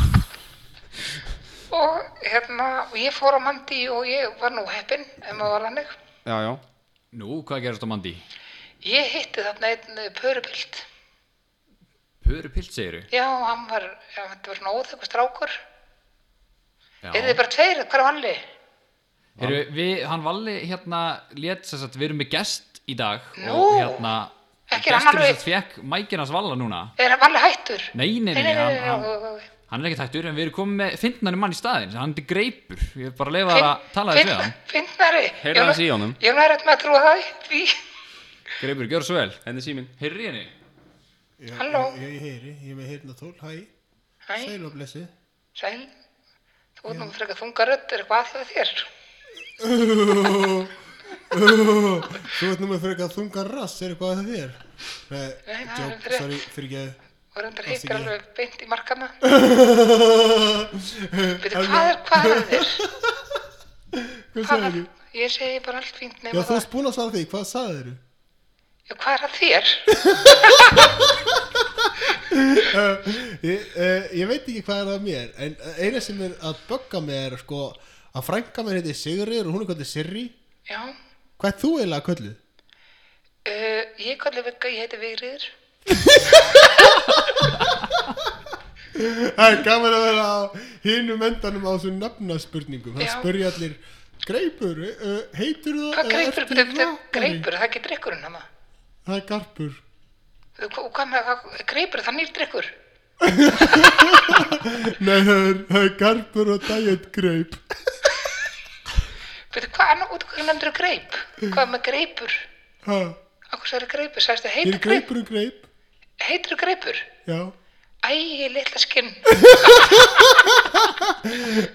og 1.80 2.22
hérna, 2.24 2.68
og 2.86 2.96
ég 2.96 3.12
fór 3.12 3.36
á 3.36 3.40
mandi 3.44 3.82
og 3.92 4.08
ég 4.08 4.32
var 4.40 4.54
nú 4.56 4.64
heppinn, 4.64 5.04
ef 5.20 5.34
maður 5.36 5.52
var 5.58 5.66
hannig. 5.68 5.90
já, 6.24 6.36
já. 6.46 6.52
Nú, 7.20 7.42
hvað 7.44 7.66
gerast 7.66 7.84
á 7.84 7.88
mandi? 7.90 8.14
Ég 8.86 9.12
hitti 9.12 9.44
þarna 9.44 9.74
einn 9.74 10.00
pörupilt. 10.16 10.80
Pöru 12.24 12.48
pilt 12.54 12.70
segiru 12.70 13.00
Já, 13.10 13.26
hann 13.26 13.66
var, 13.68 13.82
já, 14.14 14.22
þetta 14.22 14.52
var 14.52 14.60
svona 14.60 14.74
óþekku 14.78 15.08
strákur. 15.08 15.52
Já. 17.02 17.10
Er 17.12 17.28
þið 17.28 17.36
bara 17.42 17.52
tveir, 17.56 17.82
hvað 17.84 18.00
er 18.00 18.06
valli? 18.06 18.34
Heru, 19.40 19.60
við, 19.72 20.02
Hann 20.08 20.24
Valli 20.24 20.54
hérna 20.68 21.00
lét 21.38 21.64
þess 21.64 21.86
að 21.86 21.96
við 21.96 22.06
erum 22.10 22.18
með 22.20 22.32
gest 22.34 22.69
í 22.90 22.96
dag 22.98 23.24
Nú, 23.44 23.54
og 23.54 23.78
hérna 23.78 24.12
ekki 24.70 24.90
er 24.92 24.98
hann 24.98 25.06
gesturinn 25.06 25.22
alveg- 25.24 25.40
sem 25.40 25.54
fekk 25.54 25.80
mækinans 25.94 26.30
Valla 26.34 26.54
núna 26.58 26.82
Er 27.00 27.14
hann 27.14 27.22
valli 27.24 27.40
hættur? 27.46 27.86
Nei, 27.94 28.10
nei, 28.20 28.34
nei, 28.34 28.42
Nei, 28.42 28.52
nei, 28.54 28.54
hann, 28.86 29.02
hann, 29.06 29.40
hann 29.70 29.84
er 29.84 29.90
ekki 29.90 29.98
tættur 30.02 30.28
en 30.30 30.34
við 30.38 30.44
erum 30.48 30.56
komið 30.60 30.76
með 30.82 30.96
fyndnari 31.04 31.40
mann 31.42 31.54
í 31.54 31.58
staðinn 31.58 31.96
hann 31.98 32.14
er 32.18 32.26
greipur, 32.32 32.80
ég 32.98 33.10
er 33.10 33.16
bara 33.18 33.30
að 33.30 33.36
leifa 33.38 33.56
það 33.56 33.66
að 33.70 33.90
tala 33.94 34.14
þess 34.16 34.26
við 34.30 34.34
hann 34.40 34.54
Finnari. 34.74 35.24
Heyrðu 35.42 35.62
aðeins 35.64 35.82
í 35.84 35.90
honum. 35.94 36.14
Ég 36.22 36.30
er 36.34 36.38
nært 36.50 36.64
með 36.66 36.74
að 36.74 36.80
trúa 36.84 37.00
það 37.06 37.22
því. 37.48 37.62
Greipur, 38.60 38.88
gjör 38.90 39.04
svo 39.06 39.14
vel 39.20 39.30
Henni 39.46 39.62
síminn 39.64 39.86
Heyrri 40.00 40.26
henni 40.26 40.46
Já, 41.40 41.54
Halló? 41.60 41.82
Ég, 41.96 42.10
ég 42.18 42.24
heyri, 42.26 42.50
ég 42.66 42.74
er 42.74 42.76
með 42.82 42.90
heyrna 42.90 43.14
tól, 43.16 43.30
hæ, 43.40 43.52
Hæ, 44.26 44.34
sæl 44.44 44.64
og 44.68 44.74
blessi 44.74 45.06
sæl. 45.56 45.86
Þú 46.80 46.90
ert 46.92 46.98
nú 47.00 47.06
frekar 47.14 47.38
þunga 47.38 47.64
rödd, 47.70 47.86
er 47.94 48.02
eitthvað 48.02 48.20
að 48.20 48.50
hjá 48.52 48.64
þér? 48.66 48.70
Þú 51.30 52.48
ert 52.50 52.58
nú 52.60 52.66
með 52.72 52.80
fyrir 52.82 53.00
að 53.04 53.12
þunga 53.14 53.42
rass, 53.46 53.76
er 53.84 53.92
eitthvað 53.94 54.18
að 54.18 54.30
þér? 54.32 54.50
Nei, 55.10 55.28
það 55.46 55.54
er 55.54 55.66
joke, 55.78 56.10
sorry, 56.16 56.38
fyrir 56.56 56.68
ekki 56.70 57.08
Og 57.30 57.38
reyndar 57.44 57.64
ekki. 57.70 57.90
alveg 57.94 58.22
beint 58.34 58.58
í 58.58 58.66
markana. 58.66 59.06
Veitu, 61.44 61.60
hvað 61.70 61.86
er, 61.86 61.96
hvað 62.08 62.22
er 62.26 62.42
þér? 62.50 62.66
Hvað 63.90 64.40
Hvað 64.40 64.46
sagði 64.50 64.66
er, 64.66 64.74
þú? 64.74 64.82
ég 65.20 65.28
segi 65.36 65.58
bara 65.66 65.78
allt 65.82 65.96
fínt 66.00 66.18
Já, 66.22 66.30
þú 66.30 66.40
það. 66.40 66.50
varst 66.56 66.72
búin 66.74 66.88
að 66.90 66.96
svara 66.98 67.14
því, 67.14 67.22
hvað 67.30 67.44
sagði 67.50 67.74
þeirru? 67.78 67.94
Já, 68.90 68.94
hvað 69.04 69.12
er 69.14 69.22
að 69.28 69.34
þér? 69.38 69.66
Ég, 72.30 73.62
uh, 73.74 74.04
ég 74.14 74.28
veit 74.30 74.44
ekki 74.46 74.60
hvað 74.62 74.80
er 74.84 74.88
að 74.92 75.02
mér 75.02 75.30
En 75.42 75.54
eina 75.82 75.98
sem 76.02 76.18
er 76.22 76.32
að 76.46 76.60
bögga 76.68 77.00
er 77.16 77.34
sko 77.40 77.62
Að 78.14 78.26
frænka 78.26 78.62
mér 78.66 78.78
heiti 78.78 78.94
Sigrir 78.94 79.46
og 79.48 79.54
hún 79.56 79.64
er 79.64 79.70
kallið 79.72 79.88
Sirri 79.90 80.22
Já, 80.68 80.78
Hvað 81.40 81.50
er 81.52 81.58
þú 81.62 81.70
eiginlega 81.78 82.06
kallið? 82.10 82.36
uh, 83.50 83.82
ég 84.04 84.18
kalli 84.20 84.42
Vigga, 84.46 84.68
ég 84.68 84.80
heiti 84.84 84.98
Vigriður. 85.00 85.44
Það 89.00 89.46
er 89.46 89.62
gaman 89.64 89.94
að 89.96 90.02
vera 90.04 90.24
á 90.28 90.38
hinum 90.84 91.22
endanum 91.24 91.64
á 91.64 91.70
þessum 91.72 91.96
nafnaspurningum 92.02 92.96
Það 92.98 93.06
Já. 93.06 93.12
spurja 93.14 93.46
allir 93.52 93.76
Greipur, 94.26 94.76
uh, 94.84 95.22
heitur 95.38 95.78
það 95.78 95.94
Hvað 95.96 96.10
greipur, 96.12 96.42
ertu 96.44 96.54
greipur, 96.54 96.76
rakari?" 96.76 96.98
greipur, 97.16 97.54
það 97.56 97.64
ekki 97.70 97.80
drikkurinn 97.86 98.26
hana. 98.26 98.42
Það 99.06 99.16
er 99.16 99.24
garpur 99.30 99.72
Og 100.60 100.90
hvað 100.92 101.06
með, 101.14 101.20
hvað, 101.30 101.38
greipur, 101.72 102.02
það 102.04 102.16
nýr 102.18 102.32
drikkur. 102.36 102.66
Nei, 105.06 105.20
það 105.24 105.40
er, 105.48 105.56
það 105.70 105.80
er 105.86 105.94
garpur 106.02 106.50
og 106.56 106.66
diet 106.68 107.08
greip 107.16 107.56
Veitu, 109.50 109.66
hvað 109.74 109.88
er 109.92 109.96
nú 109.98 110.04
út, 110.14 110.22
hvað 110.30 110.46
nefndur 110.46 110.70
greip? 110.76 111.10
Hvað 111.40 111.66
með 111.72 111.80
greipur? 111.88 112.32
Ha, 112.86 112.98
Akkur 113.50 113.66
sagði 113.72 113.86
greipur, 113.90 114.22
ég 114.22 114.44
er 114.46 114.54
heitir 114.54 114.78
greip? 114.78 115.08
greipur 115.08 115.16
um 115.18 115.24
greip 115.26 115.66
Heitir 116.22 116.54
greipur? 116.60 116.96
Já 117.26 117.50
Æ, 118.00 118.16
litla 118.48 118.80
skinn. 118.80 119.10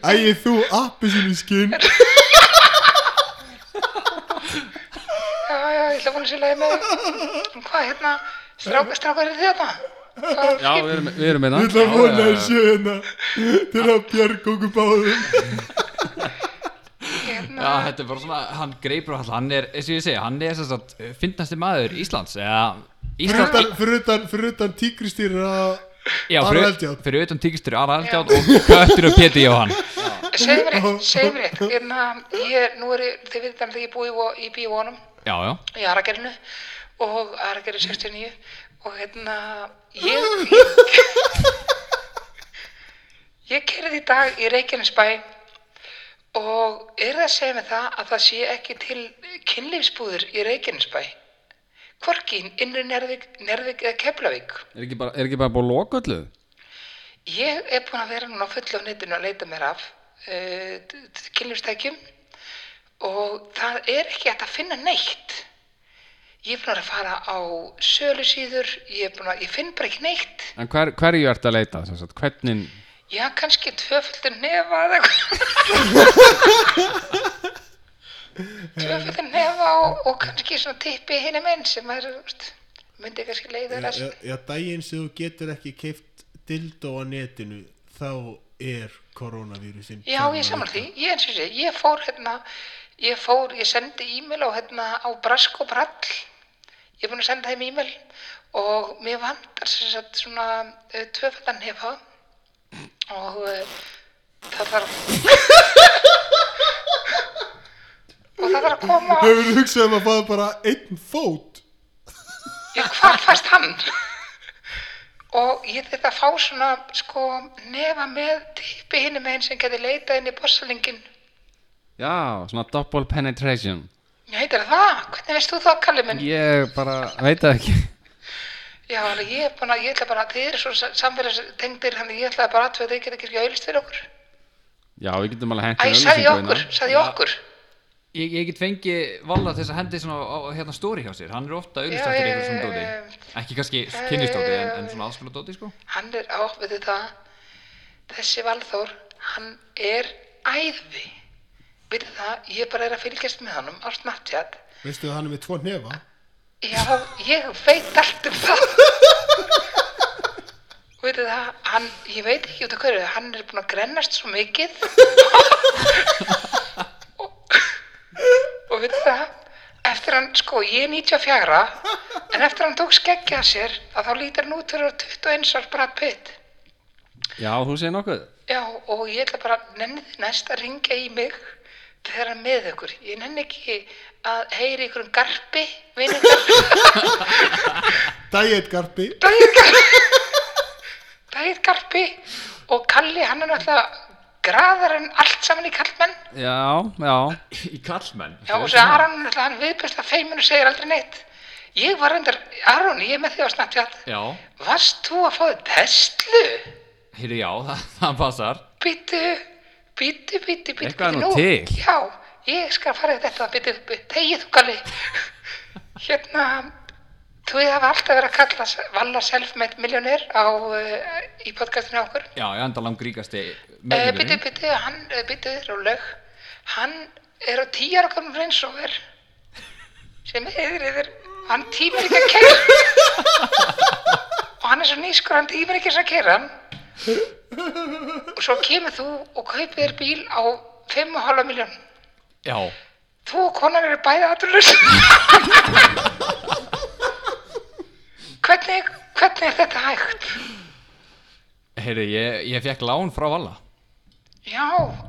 Ægir 0.09 0.33
þú 0.41 0.53
appi 0.73 1.05
sinni 1.13 1.35
skinn 1.37 1.69
ég 5.75 5.99
ætla 5.99 6.09
að 6.09 6.15
vona 6.15 6.27
sér 6.29 6.39
leiði 6.41 6.57
með 6.61 6.69
þig. 6.71 6.81
Hvað 7.67 7.83
hérna, 7.89 8.11
strákar, 8.57 8.95
strákar 8.97 9.27
er? 9.29 9.35
Hvað 10.15 10.49
er 10.49 10.57
Já, 10.63 10.71
við 10.79 10.91
erum, 10.95 11.07
við 11.19 11.27
erum 11.29 11.41
með 11.45 11.51
Ég 11.59 11.65
ætla 11.69 11.81
að 11.83 11.93
vona 11.93 12.23
þessu 12.31 12.57
hérna 12.65 12.95
til 13.75 13.85
að 13.85 13.99
bjarga 14.11 14.47
okkur 14.55 14.71
báðum. 14.79 15.19
Já, 17.55 17.71
þetta 17.87 18.03
er 18.03 18.07
bara 18.09 18.19
svona, 18.23 18.39
hann 18.59 18.75
greipur 18.83 19.15
all, 19.17 19.29
hann 19.31 19.49
er, 19.55 19.67
eins 19.73 19.87
og 19.89 19.95
ég 19.95 20.03
segi, 20.05 20.17
hann 20.19 20.41
er 20.43 20.55
þess 20.57 20.73
að 20.75 21.13
finnasti 21.21 21.57
maður 21.61 21.95
Íslands, 22.03 22.35
eða 22.35 22.61
Fyrir 23.15 23.29
Íslands, 23.29 23.53
utan, 23.55 23.75
fyrir 23.79 23.99
utan, 24.01 24.25
fyrir 24.31 24.49
utan 24.53 24.73
tígristýra 24.75 25.51
já, 26.29 26.39
Ara 26.41 26.49
fyrir, 26.51 26.65
Eldjárn. 26.69 26.97
fyrir 27.05 27.23
utan 27.25 27.39
tíkistur 27.45 27.77
Ara 27.79 27.95
Eldjátt 28.01 28.33
og 28.35 28.49
Köttur 28.67 29.07
og 29.09 29.15
Pétur 29.15 29.41
Jóhann. 29.45 29.71
segðu 30.35 30.65
mér 30.67 30.75
eitt, 30.81 31.05
segðu 31.07 31.31
mér 31.37 31.45
eitt. 31.47 31.61
Hérna, 31.71 31.99
ég, 32.51 32.75
nú 32.81 32.91
er, 32.93 33.05
ég- 33.07 33.29
þið 33.31 33.45
veit 33.47 33.61
þannig 33.61 33.77
að 33.79 33.85
ég 33.85 33.93
búi 33.95 34.09
í, 34.43 34.49
bíónum 34.57 34.97
Já, 35.25 35.35
já, 35.47 35.53
í 35.79 35.85
Aragerinu 35.89 36.33
og 37.07 37.31
Aragerir 37.49 37.79
69 37.79 38.29
og 38.85 38.93
hérna, 38.99 39.37
ég, 39.95 40.03
ég, 40.59 41.05
ég 43.55 43.65
kerði 43.69 43.99
í 44.01 44.05
dag 44.05 44.37
í 44.41 44.49
Reykjanesbæ 44.53 45.05
og 46.35 47.01
er 47.01 47.17
það 47.17 47.25
að 47.25 47.35
segja 47.35 47.57
mig 47.57 47.67
það 47.69 47.85
að 47.99 48.09
það 48.13 48.23
sé 48.27 48.39
ekki 48.53 48.79
til 48.85 49.01
kynlífsbúður 49.51 50.25
í 50.31 50.47
Reykjanesbæ? 50.49 51.03
Hvorki 52.05 52.41
innri 52.61 52.83
Nervik, 52.85 53.29
Nervik 53.41 53.85
eða 53.85 53.99
Keflavík. 54.01 54.57
Er 54.75 54.83
ekki 54.85 54.97
bara, 54.99 55.15
er 55.15 55.29
ekki 55.29 55.39
bara 55.39 55.53
búið 55.55 55.71
loköllu? 55.71 56.23
ég 57.25 57.65
er 57.73 57.85
búin 57.87 58.03
að 58.03 58.13
vera 58.13 58.29
núna 58.29 58.47
full 58.49 58.77
á 58.77 58.79
netinu 58.85 59.17
að 59.17 59.25
leita 59.25 59.47
mér 59.49 59.65
af 59.71 59.81
uh, 60.29 60.77
kynlífstækjum. 61.37 61.97
Og 63.05 63.49
það 63.57 63.89
er 63.91 64.07
ekki 64.07 64.31
að 64.31 64.47
finna 64.49 64.77
neitt. 64.79 65.41
Ég 66.45 66.59
er 66.59 66.63
búin 66.63 66.79
að 66.79 66.87
fara 66.87 67.15
á 67.25 67.37
sölusíður 67.81 68.69
ég, 68.93 69.17
að, 69.17 69.41
ég 69.41 69.51
finn 69.51 69.73
bara 69.75 69.89
ekki 69.89 70.05
neitt. 70.05 70.49
En 70.61 70.69
hver, 70.71 70.93
hverju 70.99 71.29
ert 71.31 71.47
að 71.49 71.57
leita? 71.57 71.83
Hvernig, 72.21 72.67
já, 73.11 73.29
kannski 73.35 73.71
tvöföldur 73.71 74.35
nefa 74.41 74.83
eða 74.85 74.95
eitthvað. 74.99 75.29
Tvöföldur 78.75 79.27
nefa 79.31 79.67
og, 79.79 80.01
og 80.09 80.19
kannski 80.19 80.57
svona 80.59 80.79
tippi 80.83 81.19
hinni 81.23 81.41
menn 81.45 81.65
sem 81.69 81.89
er, 81.93 82.07
veist, 82.17 82.49
myndi 82.99 83.23
kannski 83.27 83.51
leiða 83.53 83.79
Já, 83.79 83.91
já, 83.91 84.09
já, 84.31 84.35
daginn 84.47 84.83
sem 84.83 85.05
þú 85.05 85.11
getur 85.19 85.53
ekki 85.53 85.71
keift 85.83 86.25
dildó 86.49 86.97
á 86.99 87.03
netinu 87.07 87.61
þá 87.95 88.11
er 88.59 88.91
koronavírusin 89.15 90.03
Já, 90.07 90.23
ég 90.35 90.47
saman 90.47 90.69
því, 90.71 90.83
ég 90.99 91.23
sé, 91.23 91.47
ég 91.47 91.75
fór 91.75 92.03
hérna, 92.03 92.39
ég 93.03 93.19
fór, 93.19 93.55
ég 93.55 93.67
sendi 93.69 94.07
e-mail 94.17 94.43
á 94.47 94.49
hérna 94.57 94.87
á 94.99 95.09
Brask 95.23 95.55
og 95.63 95.69
Brall, 95.71 96.11
ég 96.99 97.07
er 97.07 97.13
búin 97.13 97.23
að 97.23 97.29
senda 97.31 97.53
þeim 97.53 97.69
e-mail 97.69 97.93
og 98.55 98.99
mér 99.03 99.23
sem 99.67 99.89
sagt 99.91 100.19
svona 100.21 100.47
uh, 100.63 101.07
tvöfaldan 101.15 101.63
hefa 101.63 101.95
og 103.13 103.37
uh, 103.45 103.75
það 104.55 104.71
þarf, 104.71 104.89
og 108.35 108.49
það 108.49 108.55
þarf 108.55 108.71
að 108.71 108.81
koma, 108.87 109.19
Hefur 109.21 109.43
þú 109.49 109.53
hugsað 109.59 109.85
um 109.89 109.95
að 109.99 110.07
fáða 110.09 110.25
bara 110.31 110.47
einn 110.71 110.99
fót? 111.11 111.61
ég 112.75 112.89
hvar 112.99 113.17
fæst 113.23 113.47
hann? 113.53 113.69
Og 115.35 115.65
ég 115.67 115.87
þetta 115.91 116.09
að 116.11 116.17
fá 116.19 116.27
svona, 116.39 116.69
sko, 116.95 117.23
nefa 117.71 118.05
með 118.11 118.37
tippi 118.59 119.01
hinum 119.05 119.25
einn 119.27 119.43
sem 119.43 119.59
geti 119.59 119.79
leitað 119.83 120.21
inn 120.21 120.29
í 120.31 120.35
bossalingin. 120.37 120.99
já, 121.99 122.13
svona 122.51 122.65
double 122.71 123.05
penetration 123.07 123.83
Já, 124.25 124.39
heitir 124.41 124.63
það? 124.65 125.03
Hvernig 125.13 125.35
veist 125.37 125.51
þú 125.53 125.59
það, 125.61 125.75
Kalli 125.85 126.03
minn? 126.07 126.21
Ég 126.25 126.71
bara 126.75 126.95
veit 127.21 127.43
ekki 127.45 127.75
Já, 128.85 128.99
alveg, 129.01 129.31
ég 129.33 129.47
er 129.47 129.53
búin 129.57 129.73
að, 129.73 129.81
ég 129.87 129.95
ætla 129.95 130.05
bara, 130.11 130.27
þið 130.29 130.47
eru 130.51 130.59
svo 130.61 130.91
samfélagstengdir, 130.93 131.95
þannig 131.97 132.19
ég 132.21 132.29
ætla 132.29 132.45
bara 132.53 132.67
að 132.69 132.83
þau 132.83 132.99
geta 133.01 133.17
ekki 133.17 133.39
auðlist 133.41 133.65
fyrir 133.65 133.81
okkur. 133.81 133.97
Já, 135.01 135.11
við 135.19 135.33
getum 135.33 135.55
alveg 135.55 135.65
hengt 135.71 135.81
Æ, 135.81 135.87
sagði 135.99 136.27
okkur, 136.31 136.61
sagði 136.77 136.97
okkur. 136.99 137.33
Ég, 138.15 138.31
ég 138.31 138.45
get 138.47 138.59
fengið 138.61 139.25
Valla 139.27 139.51
þess 139.57 139.73
að 139.73 139.79
hendi 139.81 139.99
svona 139.99 140.21
á, 140.23 140.37
á 140.47 140.49
hérna 140.55 140.75
stóri 140.75 141.03
hjá 141.03 141.11
sér, 141.17 141.33
hann 141.35 141.49
er 141.49 141.57
ofta 141.57 141.81
auðvist 141.83 141.99
Já, 141.99 142.13
eftir 142.13 142.29
já, 142.29 142.29
eitthvað 142.29 142.47
svona 142.47 142.69
dóti. 142.69 143.25
Ekki 143.41 143.57
kannski 143.57 143.81
kynlistóti, 144.07 144.53
en, 144.55 144.71
en 144.77 144.87
svona 144.93 145.09
aðskona 145.09 145.33
dóti, 145.35 145.57
sko. 145.57 145.71
Hann 145.97 146.13
er 146.15 146.29
á, 146.31 146.39
veitu 146.61 146.79
það, 146.85 147.03
þessi 148.13 148.45
Valþór, 148.47 148.95
hann 149.33 149.51
er 149.75 150.11
æði. 150.47 151.05
Veitu 151.91 152.13
það, 152.15 152.53
ég 152.55 152.71
bara 152.71 152.87
er 152.87 152.95
að 152.95 153.03
fylgjast 153.03 153.43
með 153.43 153.59
honum 153.59 153.81
á 153.83 153.89
Snapchat. 153.97 154.59
Veistu 154.85 155.09
að 155.09 155.17
hann 155.17 155.27
er 155.27 155.35
með 155.35 155.43
tvo 155.49 155.59
nefa? 155.65 155.99
Já, 156.65 156.83
ég 157.27 157.47
veit 157.65 157.97
allt 158.01 158.29
um 158.29 158.37
það. 158.41 158.61
Veitu 161.05 161.25
það, 161.27 161.49
hann, 161.69 161.87
ég 162.09 162.25
veit 162.25 162.45
ekki 162.47 162.65
út 162.65 162.73
af 162.73 162.81
hverju, 162.81 163.01
hann 163.13 163.27
er 163.37 163.43
búin 163.45 163.61
að 163.61 163.67
grennast 163.75 164.15
svo 164.17 164.31
mikið. 164.33 164.71
og, 167.21 167.57
og 168.71 168.79
veitu 168.81 169.01
það, 169.03 169.25
eftir 169.91 170.17
hann, 170.17 170.31
sko, 170.41 170.63
ég 170.65 170.87
er 170.87 170.93
94, 170.95 171.59
en 172.33 172.47
eftir 172.47 172.65
hann 172.65 172.79
tók 172.79 172.95
skeggja 172.97 173.43
sér, 173.45 173.75
að 173.93 174.09
þá 174.09 174.13
lítur 174.23 174.47
hann 174.47 174.57
út 174.57 174.73
fyrir 174.73 174.97
21 175.05 175.53
árs 175.61 175.69
Brad 175.75 175.93
Pitt. 175.99 176.33
Já, 177.37 177.51
þú 177.67 177.75
segir 177.77 177.93
nokkuð 177.93 178.23
Já, 178.45 178.61
og 178.93 179.07
ég 179.09 179.23
ætla 179.25 179.39
bara, 179.41 179.55
nennið 179.79 180.17
næst 180.21 180.49
að 180.53 180.61
ringja 180.61 180.97
í 181.01 181.07
mig 181.13 181.33
er 182.13 182.33
með 182.39 182.69
ykkur. 182.71 182.91
Ég 183.05 183.19
nenni 183.19 183.43
ekki 183.45 183.77
að 184.25 184.41
heyri 184.57 184.87
ykkur 184.89 185.05
um 185.05 185.11
garpi, 185.15 185.63
vinningar. 185.97 186.39
Diet 188.35 188.67
Garpi 188.71 189.09
Dægir 191.35 191.59
Garpi 191.65 192.03
og 192.73 192.85
Kalli, 192.89 193.21
hann 193.21 193.43
er 193.43 193.51
náttúrulega 193.51 194.03
graðar 194.45 194.95
en 194.99 195.07
allt 195.21 195.45
saman 195.45 195.65
í 195.67 195.71
kallmenn. 195.73 196.13
Já, 196.37 196.85
já 197.01 197.15
Í 197.73 197.79
kallmenn. 197.85 198.35
Já, 198.47 198.55
og 198.59 198.69
svo 198.69 198.81
Aron, 198.81 199.17
náttúrulega, 199.23 199.47
hann 199.49 199.59
viðbjöst 199.61 200.01
að 200.01 200.09
feiminn 200.11 200.41
og 200.41 200.47
segir 200.47 200.69
aldrei 200.69 200.89
neitt. 200.89 201.19
Ég 201.75 201.97
var 201.99 202.13
reyndar, 202.13 202.37
Aron, 202.71 203.01
ég 203.03 203.17
er 203.17 203.23
með 203.23 203.35
því 203.35 203.49
á. 203.49 203.85
Já, 204.07 204.21
Varst 204.63 205.01
þú 205.09 205.25
að 205.27 205.37
fá 205.37 205.45
þið 205.49 205.63
Tesla? 205.73 206.43
heyrðu 207.15 207.39
já, 207.39 207.49
það, 207.67 207.83
það 207.99 208.15
passar. 208.21 208.61
Býttu, 208.83 209.21
býttu, 209.99 210.39
býttu, 210.45 210.75
býttu, 210.75 210.87
Eitthvað 210.89 211.19
nú 211.19 211.29
til. 211.35 211.67
Já, 211.79 211.97
ég 212.49 212.73
skal 212.75 212.95
fara 212.97 213.19
þetta, 213.23 213.47
býttu, 213.53 213.75
tegið 214.11 214.43
þú 214.43 214.49
Kalli. 214.57 214.75
Hérna, 216.05 216.45
þú 217.49 217.63
hafa 217.69 217.91
alltaf 217.93 218.11
verið 218.17 218.29
að 218.29 218.35
kalla 218.39 218.89
Valla 218.97 219.21
self-made 219.23 219.79
millionær 219.83 220.25
á, 220.35 220.43
uh, 220.51 221.19
í 221.47 221.53
podcastinu 221.55 222.01
okkur. 222.03 222.25
Já, 222.35 222.47
ég 222.57 222.65
enda 222.67 222.83
langt 222.83 223.03
ríkasti 223.05 223.45
Uh, 223.85 223.91
meðlumurinn. 223.91 224.17
byttu, 224.17 224.35
byttu, 224.41 224.69
hann, 224.81 224.95
uh, 225.13 225.19
byttu, 225.29 225.51
róleg, 225.67 226.05
hann 226.73 226.93
er 227.45 227.59
á 227.61 227.65
ára 227.69 228.09
komum 228.09 228.33
Range 228.33 228.57
Rover 228.63 228.93
sem 230.31 230.47
heiður 230.49 230.85
yfir, 230.89 231.09
hann 231.51 231.65
tímir 231.69 232.07
ekki 232.07 232.17
að 232.17 232.31
kæra 232.33 232.53
og 234.63 234.65
hann 234.71 234.81
er 234.81 234.89
svo 234.89 234.97
nýskur, 235.03 235.37
hann 235.37 235.51
tímir 235.51 235.77
ekki 235.77 235.93
að 235.93 236.09
kæra 236.09 236.39
hann 236.39 236.49
og 238.35 238.41
svo 238.43 238.55
kemur 238.65 238.93
þú 238.95 239.05
og 239.35 239.43
kaupir 239.49 239.75
þér 239.85 239.93
bíl 239.99 240.21
á 240.31 240.41
5,5 240.93 241.45
miljón 241.49 241.71
Já, 242.45 242.57
þú 243.25 243.37
og 243.47 243.53
konan 243.57 243.87
eru 243.87 243.97
bæði 244.05 244.27
aðurlust 244.29 244.75
hvernig, 248.45 248.89
hvernig 249.17 249.47
er 249.49 249.55
þetta 249.61 249.79
hægt? 249.87 250.27
heyrðu, 251.85 252.05
ég, 252.09 252.41
ég 252.53 252.63
fekk 252.63 252.81
lán 252.87 253.09
frá 253.13 253.27
Valla. 253.33 253.55
Já, 254.45 254.65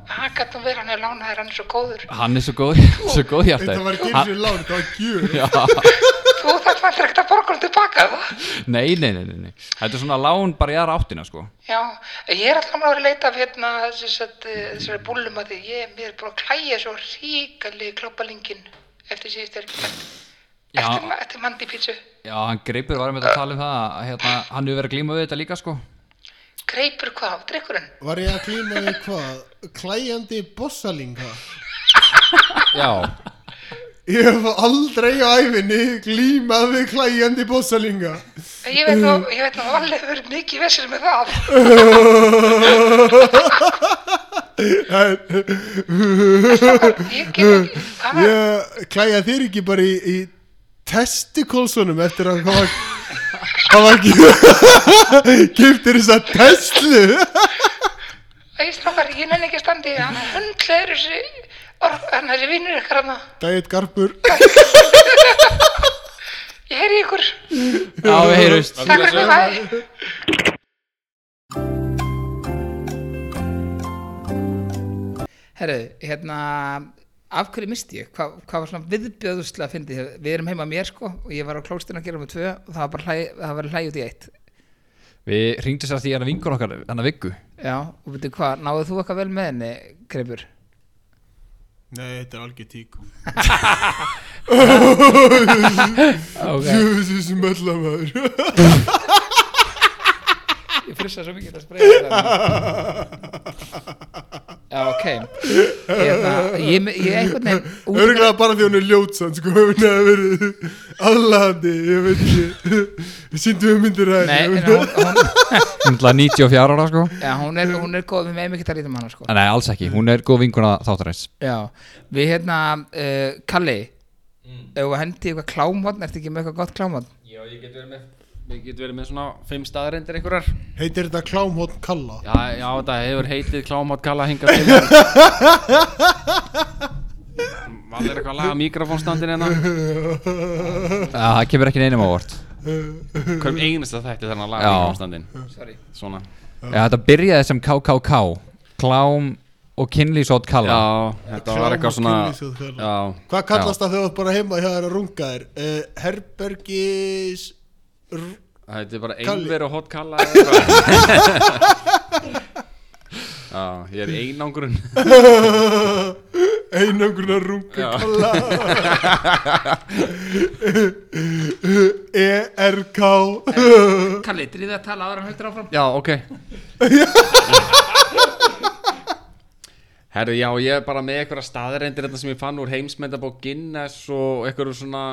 það 0.08 0.28
gæti 0.38 0.56
nú 0.56 0.62
verið 0.64 0.78
hann 0.80 0.90
er 0.94 1.00
lánaðir, 1.02 1.40
hann 1.42 1.50
er 1.50 1.56
svo 1.58 1.64
góður 1.68 2.04
Hann 2.18 2.38
er 2.38 2.44
svo 2.44 2.52
góð, 2.56 2.78
svo 3.12 3.24
góð 3.28 3.48
hjarta. 3.50 3.66
Þetta 3.68 3.82
var 3.84 3.96
ekki 3.98 4.12
eins 4.12 4.30
og 4.32 4.38
lán, 4.40 4.60
þetta 4.62 4.76
var 4.78 4.86
gjör 4.96 5.34
Já, 5.36 5.46
þú 6.40 6.54
þarf 6.64 6.80
það 6.80 7.00
ekkert 7.02 7.20
að 7.20 7.26
borga 7.32 7.52
hann 7.52 7.60
tilbaka 7.66 8.06
það 8.12 8.30
nei, 8.72 8.86
nei, 9.02 9.10
nei, 9.12 9.24
nei, 9.28 9.36
nei. 9.42 9.52
Þetta 9.76 9.90
er 9.90 10.02
svona 10.06 10.16
lán 10.24 10.54
bara 10.56 10.72
í 10.72 10.78
aðra 10.80 10.94
áttina, 10.96 11.24
sko. 11.28 11.42
Já, 11.68 11.80
ég 12.32 12.46
er 12.48 12.60
alltaf 12.62 12.86
að 12.88 13.02
leita 13.04 13.28
af 13.28 13.36
hérna 13.42 13.72
þessari, 13.90 14.54
þessari 14.78 15.02
búllum 15.10 15.36
að 15.42 15.52
því 15.52 15.58
ég 15.74 15.92
mér 15.98 16.08
er 16.14 16.16
búin 16.22 16.32
að 16.32 16.40
klæja 16.46 16.78
svo 16.86 16.94
ríkalegi 16.96 17.92
klopalingin 18.00 18.62
eftir 19.12 19.34
síðust 19.34 19.60
er 19.60 19.68
Já, 20.76 20.80
eftir, 20.80 21.12
eftir 21.20 21.44
mandi 21.44 21.68
pítsu 21.68 21.92
já, 22.26 22.34
hann 22.40 22.58
greipur 22.66 22.98
var 23.00 23.12
með 23.14 23.28
að 23.28 23.36
tala 23.38 23.54
um 23.54 23.60
það 23.60 23.76
að 23.84 24.08
hérna, 24.10 24.32
hann 24.48 24.66
hefur 24.72 24.80
verið 24.80 24.88
að 24.90 24.96
glíma 24.96 25.16
við 25.20 25.22
þetta 25.26 25.38
líka, 25.42 25.60
sko. 25.60 25.76
Greipur 26.70 27.12
hvað, 27.16 27.38
drikkurinn 27.50 27.88
Var 28.08 28.22
ég 28.24 28.34
að 28.34 28.44
klíma 28.48 28.82
við 28.88 29.00
hvað? 29.06 29.36
Klæjandi 29.76 30.42
bossalinga? 30.56 31.30
Já, 32.76 32.90
Ég 34.06 34.22
hef 34.22 34.44
aldrei 34.62 35.18
á 35.18 35.34
æfinni 35.42 35.98
glímað 36.04 36.68
við 36.76 36.84
klæjandi 36.92 37.42
bossalinga. 37.48 38.12
Ég 38.70 38.86
veit 38.86 39.00
nú, 39.02 39.26
ég 39.34 39.42
veit 39.42 39.56
nú 39.58 39.64
alveg 39.74 40.04
verið 40.06 40.28
mikið 40.30 40.62
vessir 40.62 40.86
með 40.86 41.02
það. 41.02 41.26
Klæja 48.94 49.20
þér 49.26 49.42
ekki 49.48 49.62
bara 49.66 49.82
í, 49.82 49.98
í 49.98 50.16
testikolsunum 50.86 51.98
eftir 52.06 52.30
að 52.30 52.46
hann 53.76 53.84
var 53.84 53.98
var 54.00 55.46
kiptir 55.58 55.98
þess 56.00 56.12
að 56.16 56.22
Tesla 56.32 57.02
Æ, 58.56 58.72
strákar, 58.72 59.10
ég 59.12 59.28
nenni 59.28 59.46
ekki 59.50 59.58
að 59.58 59.64
standi 59.66 59.92
hann 59.98 60.16
hundleður 60.32 60.90
þessi 60.94 61.18
orð, 61.84 62.00
hann 62.08 62.30
þessi 62.32 62.46
vinnur 62.48 62.78
ykkar 62.80 62.98
hann 63.02 63.10
Dæit 63.42 63.66
Garpur. 63.68 64.10
Ég 66.66 66.80
heyri 66.80 66.96
ykkur. 67.04 67.22
Já, 68.02 68.16
við 68.26 68.36
heyrust 68.40 68.74
takk 68.80 68.88
fyrir 69.04 69.22
mig, 69.22 69.28
bæ 69.30 69.38
Herru, 75.56 75.78
hérna 76.02 76.38
af 77.30 77.50
hverju 77.54 77.68
misti 77.70 78.00
ég? 78.02 78.08
Hva, 78.14 78.28
hvað 78.46 78.62
var 78.62 78.70
svona 78.70 78.90
viðbjöðuslega 78.92 79.66
að 79.66 79.72
fyndi 79.74 79.98
við 80.22 80.32
erum 80.36 80.50
heima 80.52 80.66
mér 80.70 80.86
sko 80.88 81.10
og 81.10 81.30
ég 81.34 81.46
var 81.48 81.58
á 81.58 81.66
klóstinu 81.66 81.98
að 82.00 82.06
gera 82.08 82.20
með 82.22 82.32
tvö 82.34 82.48
og 82.52 82.72
það 82.72 82.82
var 82.82 82.92
bara 82.94 83.06
hlæ, 83.06 83.16
það 83.40 83.56
var 83.58 83.70
hlæ 83.72 83.80
út 83.90 83.98
í 83.98 84.04
eitt. 84.06 84.28
Við 85.26 85.46
ringdum 85.66 85.90
sér 85.90 85.98
að 85.98 86.04
því 86.04 86.12
að 86.14 86.28
vingur 86.28 86.54
okkar 86.54 86.74
Þannig 86.86 87.08
vikku 87.08 87.30
já, 87.58 87.76
og 87.82 88.08
veitu 88.14 88.30
hvað, 88.36 88.60
náðu 88.62 88.84
þú 88.86 89.00
eitthvað 89.02 89.20
vel 89.22 89.32
með 89.34 89.48
henni 89.50 89.70
Greipur? 90.12 90.44
Nei, 91.96 92.08
þetta 92.20 92.36
er 92.36 92.42
algjör 92.46 92.68
tík. 92.70 92.90
Ok, 96.46 96.66
Þessi 96.66 97.16
smella 97.26 97.74
maður 97.80 98.06
ég 98.06 98.14
frissa 100.98 101.24
svo 101.26 101.34
mikið 101.36 101.56
að 101.56 101.64
spreja 101.66 101.86
það 102.06 103.36
já, 104.76 104.80
ok. 104.90 105.04
Hérna, 105.88 106.32
ég, 106.60 106.88
ég 107.00 107.14
einhvern 107.20 107.46
veginn 107.46 107.62
út- 107.86 108.00
Örgulega 108.02 108.32
bara 108.36 108.56
því 108.58 108.66
hún 108.66 108.78
er 108.80 108.84
ljótsann 108.90 109.34
sko 109.36 109.52
hefur 109.54 109.78
neða 109.80 110.02
verið 110.08 110.42
aðlandi 111.10 111.72
ég 111.86 112.02
veit 112.06 112.24
ekki. 112.26 112.82
Við 113.32 113.42
síndum 113.44 113.70
við 113.70 113.80
myndir 113.86 114.10
að 114.18 114.26
Nei, 114.30 114.40
en 114.44 114.50
hún, 114.66 114.84
hún, 114.96 115.22
Hún 115.86 115.98
er 116.10 116.18
94 116.18 116.76
ára 116.76 116.86
sko. 116.90 117.04
Já, 117.22 117.32
hún, 117.40 117.60
er, 117.62 117.72
hún 117.78 117.94
er 118.00 118.04
góð, 118.10 118.28
við 118.30 118.36
meðum 118.40 118.56
ekki 118.58 118.66
að 118.68 118.80
líta 118.80 118.90
um 118.90 118.98
hana 119.00 119.12
sko. 119.12 119.28
Nei, 119.30 119.44
alls 119.46 119.70
ekki, 119.72 119.88
hún 119.94 120.10
er 120.12 120.24
góð 120.26 120.42
vinkuna 120.44 120.72
þáttarins. 120.86 121.22
Já, 121.44 121.56
við 122.18 122.32
hérna 122.34 122.58
uh, 122.82 123.30
Kalli 123.48 123.78
ef 124.76 124.82
við 124.84 124.98
hendi 125.00 125.30
eitthvað 125.32 125.48
klámhotn, 125.54 126.04
ertu 126.04 126.20
ekki 126.20 126.30
með 126.34 126.42
eitthvað 126.42 126.58
gott 126.60 126.74
klámhotn? 126.76 127.08
Já, 127.26 127.40
ég 127.48 127.62
get 127.62 127.72
verið 127.72 127.88
með 127.94 128.04
Við 128.46 128.60
getum 128.62 128.84
verið 128.84 128.94
með 128.94 129.06
svona 129.08 129.22
fimm 129.48 129.64
staðarindir 129.66 130.16
einhverjar. 130.20 130.48
Heitir 130.78 131.08
þetta 131.08 131.22
klámhótt 131.26 131.72
kalla? 131.82 132.20
Já, 132.22 132.34
já, 132.54 132.66
þetta 132.78 132.98
hefur 133.02 133.28
heitið 133.32 133.64
klámátt 133.66 134.02
kalla 134.04 134.26
hingað 134.30 134.48
til 134.54 134.66
Valur 137.96 138.12
eitthvað 138.12 138.30
að 138.30 138.38
laga 138.38 138.54
mikrofónstandin 138.60 139.32
hérna. 139.34 139.48
Það 141.16 141.40
kemur 141.50 141.70
ekki 141.72 141.82
neinum 141.82 142.04
ávart 142.06 142.36
Hverjum 142.66 143.58
einasta 143.62 144.02
þætti 144.04 144.30
þannig 144.30 144.44
að 144.46 144.52
laga 144.54 144.70
mikrofónstandin 144.76 145.26
Sorry. 145.56 145.74
Svona. 145.96 146.22
Já, 146.62 146.78
þetta 146.84 147.02
byrjaði 147.10 147.50
sem 147.50 147.64
KKK 147.66 148.12
Klám 148.78 149.32
og 149.76 149.90
kynlísótt 149.92 150.46
kalla. 150.48 150.70
Já, 150.70 150.80
þetta 151.34 151.58
var 151.60 151.74
eitthvað 151.74 151.98
svona 151.98 152.14
Já, 152.30 152.94
Hvað 153.32 153.46
kallast 153.50 153.82
það 153.82 153.90
þegar 153.98 154.06
þú 154.06 154.16
bara 154.22 154.38
heima 154.38 154.62
hjá 154.62 154.70
þér 154.70 154.86
að 154.86 154.94
runga 154.94 155.34
þér? 155.34 155.42
Uh, 155.58 155.82
herbergis 156.06 157.48
þetta 158.10 158.96
er 158.96 159.00
bara 159.02 159.16
einver 159.22 159.62
og 159.66 159.70
hot 159.76 159.88
kalla 159.92 160.16
eða 160.22 160.32
eitthvað. 160.32 160.56
Já, 163.56 163.64
ég 163.94 164.00
er 164.04 164.10
einangrun. 164.12 164.74
Einangrun 166.76 167.30
að 167.30 167.44
runga 167.46 167.88
kalla 168.02 168.30
ERK 172.12 172.98
Kalli, 174.26 174.44
drýði 174.52 174.74
að 174.76 174.84
tala 174.84 175.04
hann 175.08 175.24
höfður 175.24 175.48
áfram. 175.52 175.68
Já, 175.72 175.84
ok. 175.96 176.10
Herru, 180.16 180.32
já, 180.36 180.48
ég 180.64 180.72
er 180.80 180.84
bara 180.84 181.02
með 181.04 181.18
einhverja 181.22 181.44
staðreindir 181.48 182.04
þetta 182.08 182.18
sem 182.20 182.32
ég 182.34 182.40
fann 182.40 182.60
úr 182.60 182.72
heimsmyndabók 182.72 183.36
Guinness 183.44 183.96
og 184.12 184.46
einhverju 184.50 184.74
svona 184.82 185.04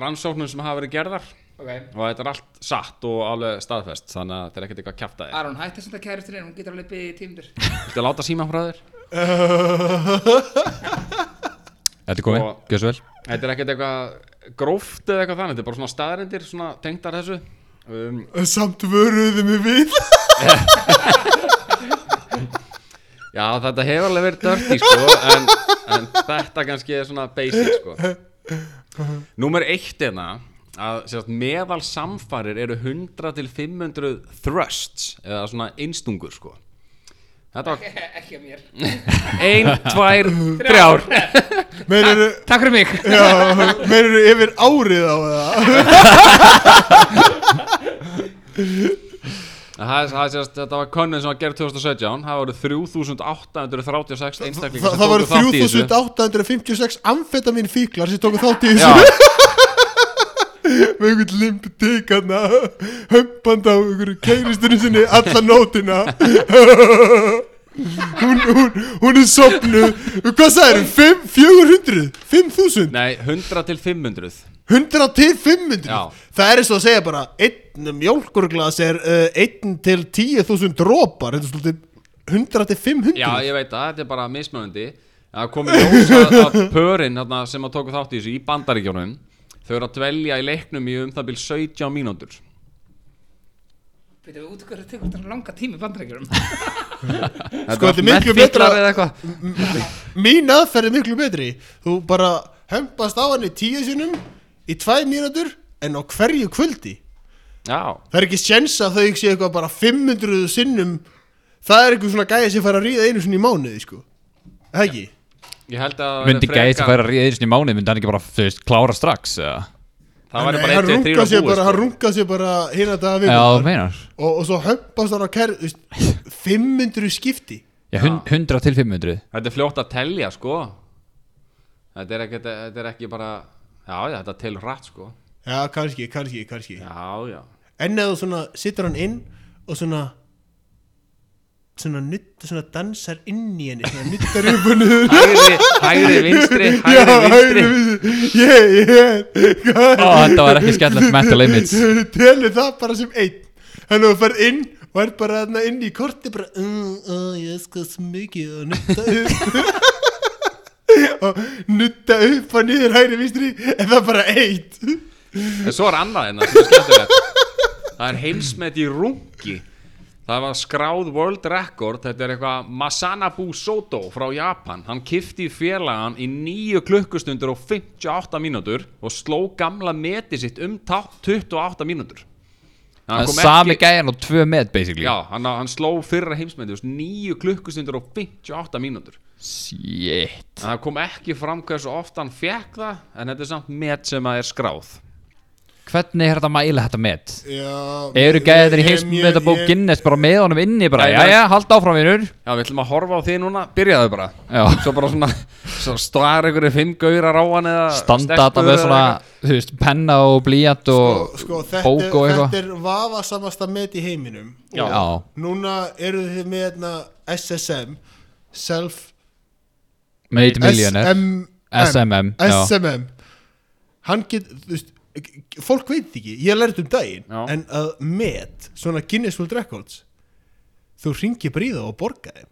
rannsóknum 0.00 0.48
sem 0.48 0.60
hafa 0.64 0.78
verið 0.80 0.94
gerðar 0.96 1.24
Ok. 1.62 1.70
Og 1.94 2.02
þetta 2.08 2.24
er 2.24 2.28
allt 2.32 2.62
satt 2.66 3.04
og 3.06 3.20
alveg 3.28 3.60
staðfest 3.62 4.10
þannig 4.10 4.34
að 4.34 4.42
þetta 4.48 4.58
er 4.58 4.64
ekkert 4.66 4.80
eitthvað 4.82 4.98
kjafta 4.98 5.22
þér. 5.28 5.34
Aron, 5.38 5.58
hætti 5.60 5.78
að 5.78 5.84
senda 5.86 6.00
kærustur 6.02 6.34
inn, 6.34 6.46
hún 6.48 6.56
getur 6.56 6.74
alveg 6.74 6.88
byggðið 6.90 7.06
í 7.06 7.14
tímundur 7.20 7.46
Þetta 7.62 8.04
láta 8.06 8.26
síma 8.26 8.46
frá 8.50 8.60
þér? 8.66 8.78
Þetta 12.02 12.18
er 12.18 12.24
komið, 12.26 12.42
svo 12.74 12.88
vel. 12.88 12.98
Þetta 13.28 13.46
er 13.46 13.52
ekkert 13.54 13.72
eitthvað 13.76 13.98
gróft 14.58 15.04
eða 15.06 15.20
eitthvað 15.22 15.38
þannig 15.42 15.54
Þetta 15.54 15.62
er 15.62 15.68
bara 15.70 15.78
svona 15.78 15.94
staðreindir, 15.94 16.42
svona 16.48 16.68
tengdar 16.82 17.18
þessu. 17.20 17.38
Um, 17.82 18.18
Samt 18.46 18.80
vöruðu 18.90 19.42
mig 19.46 19.60
við. 19.62 19.88
Já, 23.32 23.46
þetta 23.64 23.84
hefur 23.88 24.10
alveg 24.10 24.24
verið 24.26 24.42
dirty 24.44 24.76
sko 24.82 25.04
en, 25.32 25.46
en 25.96 26.02
þetta 26.18 26.64
kannski 26.68 26.92
er 26.98 27.06
svona 27.08 27.24
basic 27.32 27.70
sko. 27.78 27.94
Númer 29.42 29.64
eitt 29.72 29.96
hérna 30.02 30.26
að 30.80 31.02
sérst, 31.12 31.28
meðal 31.28 31.82
samfarir 31.84 32.56
eru 32.62 32.76
100 32.80 33.34
til 33.36 33.48
500 33.52 34.12
thrusts 34.44 35.16
eða 35.24 35.42
svona 35.50 35.70
einstungur 35.76 36.32
sko. 36.32 36.54
Þetta 37.52 37.74
var 37.74 37.78
Ekki 38.22 38.38
að 38.38 38.44
mér. 38.46 38.60
Ein, 39.50 39.68
tvær, 39.92 40.30
þrjár. 40.62 41.00
Meinirðu, 41.92 42.28
Takk 42.48 42.62
fyrir 42.64 42.74
mig. 42.78 42.88
Já, 43.04 43.24
meinirðu 43.90 44.22
yfir 44.32 44.50
árið 44.56 45.04
á 45.04 45.16
það 45.26 45.52
Það 49.82 50.10
það 50.12 50.26
sérst, 50.34 50.52
þetta 50.58 50.78
var 50.78 50.88
könnun 50.94 51.22
sem 51.24 51.30
var 51.32 51.38
gerð 51.40 51.56
2017 51.58 52.24
það 52.26 52.36
voru 52.42 52.52
3836 52.54 54.42
einstaklingar 54.46 54.98
Það 55.00 55.10
voru 55.12 55.24
tóku 55.26 55.32
þátt 55.32 55.56
í 55.56 55.62
þessu. 55.62 55.80
3856 55.88 56.98
amfetamin 57.12 57.70
fíklar 57.72 58.12
sem 58.12 58.20
tóku 58.22 58.38
þátt 58.42 58.66
í 58.68 58.74
Já, 58.76 58.92
þessu 58.92 59.71
með 60.98 61.08
einhvern 61.10 61.38
limp 61.42 61.68
dik 61.82 62.12
hann 62.14 62.34
hömpand 63.12 63.68
á 63.68 63.74
einhverju 63.76 64.18
keiristunni 64.24 64.78
sinni 64.82 65.06
alla 65.08 65.42
nótina. 65.46 66.02
Hún, 67.72 68.40
hún, 68.52 68.66
hún 69.00 69.16
er 69.16 69.28
sopnu 69.32 69.86
hvað 70.26 70.50
sagður, 70.52 70.82
400 71.32 72.02
5000, 72.28 72.90
nei, 72.92 73.14
100 73.24 73.62
til 73.70 73.78
500 73.80 74.28
100 74.68 75.06
til 75.16 75.32
500 75.40 75.88
Já. 75.88 76.02
það 76.36 76.50
er 76.50 76.60
eins 76.60 76.70
og 76.70 76.76
að 76.76 76.84
segja 76.84 77.04
bara 77.06 77.22
einn 77.40 77.88
mjólkurglas 77.96 78.78
er 78.84 79.00
uh, 79.00 79.24
1 79.32 79.80
til 79.88 80.04
10.000 80.04 80.76
drópar 80.78 81.38
þetta 81.38 81.48
er 81.48 81.54
svolítið 81.54 81.80
100 82.28 82.68
til 82.70 82.80
500 82.84 83.18
Já, 83.24 83.30
ég 83.40 83.56
veit 83.56 83.72
það, 83.72 83.88
þetta 83.88 84.04
er 84.04 84.10
bara 84.12 84.28
mismunandi. 84.30 84.86
Það 85.32 85.50
komið 85.54 85.78
ljós 85.80 86.10
að, 86.12 86.34
að 86.44 86.56
pörin 86.76 87.16
þarna, 87.22 87.40
sem 87.48 87.64
að 87.64 87.72
tóku 87.78 87.94
þátt 87.94 88.12
í 88.12 88.18
þessu 88.20 88.32
í 88.36 88.40
bandaríkjónum 88.46 89.14
þau 89.72 89.78
eru 89.80 89.86
að 89.88 89.94
dvelja 89.96 90.36
í 90.36 90.44
leiknum 90.44 90.88
í 90.92 90.96
um 91.00 91.12
það 91.16 91.28
byrj 91.30 91.42
17 91.48 91.92
mínútur. 91.94 92.34
Við 94.22 94.42
út 94.46 94.60
hverju 94.68 94.84
tekur 94.86 95.08
þetta 95.10 95.26
langa 95.32 95.52
tími 95.58 95.74
í 95.74 95.80
bandarækjurum 95.82 96.26
Þetta 96.30 97.74
Sko, 97.74 97.88
þetta 97.88 98.02
er 98.02 98.06
miklu 98.06 98.34
betra- 98.36 98.68
fíklar 98.68 98.76
eða 98.78 98.90
eitthvað. 98.92 99.24
Mín 100.26 100.52
aðferð 100.54 100.88
er 100.90 100.94
miklu 100.94 101.16
betri. 101.18 101.48
Þú 101.82 101.96
bara 102.06 102.28
hömpast 102.70 103.18
á 103.18 103.24
henni 103.32 103.50
tíu 103.50 103.80
sinum 103.82 104.12
í 104.70 104.76
tvæ 104.78 105.00
mínútur 105.10 105.50
en 105.82 105.98
á 105.98 106.02
hverju 106.06 106.52
kvöldi? 106.54 106.94
Já, 107.66 107.98
það 108.12 108.20
er 108.20 108.26
ekki 108.28 108.38
sjens 108.44 108.76
að 108.84 109.00
þau 109.00 109.18
sé 109.18 109.32
eitthvað 109.32 109.52
bara 109.56 109.72
500 109.72 110.46
sinnum. 110.54 110.94
Það 111.66 111.82
er 111.88 111.96
eitthvað 111.96 112.14
svona 112.14 112.28
gæði 112.30 112.52
sem 112.54 112.64
fær 112.68 112.78
að 112.78 112.86
ríða 112.86 113.08
einu 113.10 113.24
sinni 113.26 113.40
í 113.40 113.42
mánuði 113.42 113.82
sko. 113.82 114.00
Það 114.70 114.86
ekki? 114.86 115.04
Ég 115.70 115.78
held 115.78 116.00
að 116.02 116.26
Myndi 116.26 116.48
gæði 116.50 116.74
sem 116.78 116.88
færa 116.88 117.06
í 117.12 117.48
mánuð 117.52 117.76
Myndi 117.76 117.90
hann 117.92 118.00
ekki 118.00 118.10
bara, 118.10 118.22
þú 118.22 118.46
veist, 118.48 118.64
klára 118.66 118.96
strax 118.96 119.38
eða? 119.38 119.60
Það 120.32 120.46
væri 120.48 120.58
Nei, 120.58 120.62
bara 120.64 120.76
hann 120.78 120.90
1, 120.90 121.02
2, 121.04 121.04
3 121.04 121.12
rungar 121.12 121.22
og 121.22 121.28
sér 121.28 121.42
búið 121.42 121.50
bara, 121.50 121.64
hann 121.66 121.74
sko. 121.76 121.82
rungar 121.82 122.12
sér 122.16 122.28
bara 122.30 122.52
hérna 122.72 122.96
daga 122.96 123.26
Já, 123.28 123.36
þú 123.36 123.52
vikur 123.52 123.66
meinar. 123.68 123.98
Og, 124.16 124.30
og 124.32 124.46
svo 124.48 124.60
hömpast 124.64 125.12
hann 125.16 125.24
á 125.26 125.30
kerð 125.36 125.58
þú 125.60 125.68
veist, 125.68 125.80
500 126.42 127.10
skipti. 127.12 127.58
Já, 127.92 128.00
hun- 128.00 128.22
100 128.24 128.62
til 128.64 128.74
500 128.78 129.18
Þetta 129.28 129.50
er 129.50 129.56
fljótt 129.58 129.80
að 129.82 129.90
telja 129.92 130.30
sko. 130.32 130.60
Þetta 131.92 132.16
er 132.16 132.24
ekki, 132.26 132.40
þetta 132.46 132.80
er 132.80 132.88
ekki 132.94 133.10
bara 133.12 133.30
Já, 133.82 133.98
já, 134.08 134.16
þetta 134.22 134.34
telur 134.38 134.62
hratt 134.64 134.88
sko. 134.88 135.10
Já, 135.44 135.68
kannski, 135.74 136.06
kannski, 136.08 136.44
kannski. 136.46 136.78
Já, 136.78 137.28
já. 137.28 137.40
En 137.82 137.98
eða 137.98 138.16
svona 138.16 138.42
sittur 138.54 138.86
hann 138.86 138.96
inn 138.96 139.16
og 139.66 139.76
svona 139.76 140.12
svona 141.82 142.00
nutt, 142.04 142.28
svona 142.46 142.62
dansar 142.74 143.18
inn 143.30 143.56
í 143.60 143.70
henni 143.72 143.88
svona 143.88 144.04
nuttar 144.10 144.48
upp 144.52 144.68
og 144.72 144.78
niður. 144.80 145.08
Hægri, 145.12 145.56
hægri, 145.82 146.20
vinstri, 146.26 146.68
Já, 146.94 147.02
hægri, 147.32 147.64
vinstri. 147.68 148.12
Ég, 148.42 148.76
ég 148.78 149.72
Ó, 149.72 150.10
þetta 150.22 150.46
var 150.46 150.60
ekki 150.60 150.76
skemmtilegt 150.78 151.14
mental 151.18 151.46
image 151.46 152.06
Telur 152.14 152.54
það 152.54 152.70
bara 152.82 152.98
sem 153.00 153.18
einn. 153.18 153.40
Þannig 153.88 154.06
að 154.06 154.06
þú 154.06 154.20
ferð 154.22 154.44
inn 154.48 154.62
og 154.92 155.02
er 155.02 155.12
bara 155.22 155.42
þarna 155.42 155.64
inn 155.68 155.82
í 155.82 155.90
korti 155.96 156.32
bara 156.32 156.48
mm, 156.52 156.92
oh, 157.16 157.34
ég 157.40 157.60
skal 157.64 157.88
smikið 157.88 158.54
og 158.60 158.72
nutta 158.72 159.02
upp. 159.18 159.90
Og 161.22 161.38
nutta 161.72 162.18
upp 162.26 162.54
og 162.58 162.66
niður 162.68 162.92
hægri 162.92 163.16
vinstri 163.16 163.46
en 163.78 163.86
það 163.86 163.94
er 163.96 164.02
bara 164.04 164.24
eitt. 164.28 164.74
En 165.32 165.72
svo 165.72 165.86
er 165.88 165.96
annað 166.02 166.26
hérna 166.28 166.48
sem 166.50 166.58
er 166.60 166.66
skemmtilegt. 166.68 167.14
Það 167.92 168.08
er 168.08 168.18
heimsmet 168.20 168.80
í 168.82 168.88
rungi 168.90 169.54
Það 170.22 170.42
var 170.44 170.54
skráð 170.54 171.08
world 171.12 171.46
record. 171.50 172.02
Þetta 172.04 172.24
er 172.24 172.32
eitthvað 172.36 172.68
Masanabu 172.82 173.48
Soto 173.58 174.04
frá 174.14 174.28
Japan. 174.36 174.84
Hann 174.86 175.00
kifti 175.02 175.48
félagan 175.50 176.14
í 176.14 176.28
9 176.30 176.82
klukkustundur 176.86 177.50
og 177.56 177.58
58 177.58 178.38
mínútur 178.42 178.84
og 179.02 179.10
sló 179.10 179.48
gamla 179.58 179.92
meti 179.92 180.38
sitt 180.38 180.60
um 180.62 180.78
tá- 180.78 181.08
28 181.26 181.84
mínútur. 181.88 182.22
Hann 183.08 183.26
kom 183.26 183.34
Sami 183.34 183.74
ekki- 183.74 183.82
gæjan 183.82 184.08
og 184.08 184.16
tvö 184.22 184.46
met 184.46 184.72
basically. 184.72 185.02
Já, 185.04 185.26
hann, 185.28 185.44
hann 185.44 185.66
sló 185.66 186.00
fyrra 186.06 186.36
heimsmeti 186.38 186.78
9 186.86 187.34
klukkustundur 187.34 187.96
og 187.96 188.14
58 188.14 188.78
mínútur. 188.78 189.18
Shit. 189.42 190.54
Það 190.62 190.80
kom 190.84 190.98
ekki 191.02 191.34
fram 191.34 191.62
hversu 191.66 191.90
oft 191.90 192.14
hann 192.16 192.30
fekk 192.30 192.76
það 192.78 192.96
En 193.18 193.28
þetta 193.32 193.40
er 193.40 193.48
samt 193.50 193.68
met 193.68 194.06
sem 194.06 194.22
að 194.22 194.38
er 194.38 194.46
skráð 194.46 194.92
Hvernig 195.90 196.24
er 196.30 196.38
þetta 196.38 196.48
að 196.48 196.52
mæla 196.54 196.82
þetta 196.86 196.98
met? 197.04 197.32
Já, 197.52 197.72
Eru 198.22 198.40
gæðir 198.46 198.80
í 198.80 198.84
heimsmetabók 198.86 199.58
Guinness 199.66 200.00
bara 200.04 200.16
með 200.16 200.36
honum 200.40 200.60
inni 200.62 200.88
bara? 200.92 201.08
Nei, 201.10 201.16
Já, 201.18 201.32
já, 201.34 201.40
halda 201.50 201.76
áfram 201.76 201.96
vinnur 201.98 202.22
Já, 202.22 202.52
við 202.54 202.62
ætlum 202.62 202.80
að 202.84 202.88
horfa 202.92 203.18
á 203.18 203.20
því 203.26 203.34
núna, 203.42 203.64
byrjaðu 203.76 204.12
bara. 204.14 204.28
Já. 204.46 204.62
Svo 204.84 204.92
bara 204.96 205.10
svona, 205.12 205.28
svo 205.82 205.96
star 206.00 206.48
einhverju 206.48 206.70
fimm 206.78 206.94
gaurar 207.02 207.36
á 207.36 207.44
hann 207.50 207.68
eða 207.72 207.90
Standa 207.98 208.38
stelpur 208.38 208.46
þetta 208.46 208.64
með 208.68 208.80
svona, 208.84 209.02
þú 209.42 209.52
veist, 209.58 209.74
penna 209.82 210.16
og 210.30 210.38
blíjant 210.46 210.92
og 210.94 211.36
Sko, 211.42 211.60
þetta, 211.66 211.82
bók 211.84 212.16
og 212.22 212.26
eitthvað. 212.30 212.54
þetta 212.54 212.62
er 212.62 212.82
vafasamasta 212.86 213.68
met 213.74 213.98
í 213.98 214.06
heiminum. 214.06 214.48
Já. 214.72 214.86
Já, 214.86 215.02
Núna 215.44 215.76
eru 215.98 216.24
þið 216.30 216.48
með 216.54 216.64
hérna, 216.68 216.94
SSM 217.36 217.98
Self 218.52 219.02
made 220.32 220.60
millionaire. 220.62 221.12
SMM 221.12 221.44
SMM. 221.72 222.32
SMM 222.48 223.06
Hann 224.08 224.24
get, 224.30 224.48
þú 224.64 224.72
veist 224.78 224.88
Fólk 225.60 225.90
veit 225.92 226.14
ekki, 226.16 226.38
ég 226.40 226.56
lærði 226.56 226.84
um 226.84 226.88
daginn 226.92 227.26
Já. 227.28 227.42
En 227.52 227.66
að 227.68 227.90
met, 228.00 228.70
svona 228.78 229.02
Guinness 229.04 229.40
World 229.40 229.56
Records 229.58 230.02
Þú 231.02 231.12
ringir 231.18 231.52
bríða 231.54 231.82
og 231.88 231.96
borga 232.00 232.32
þeim 232.36 232.48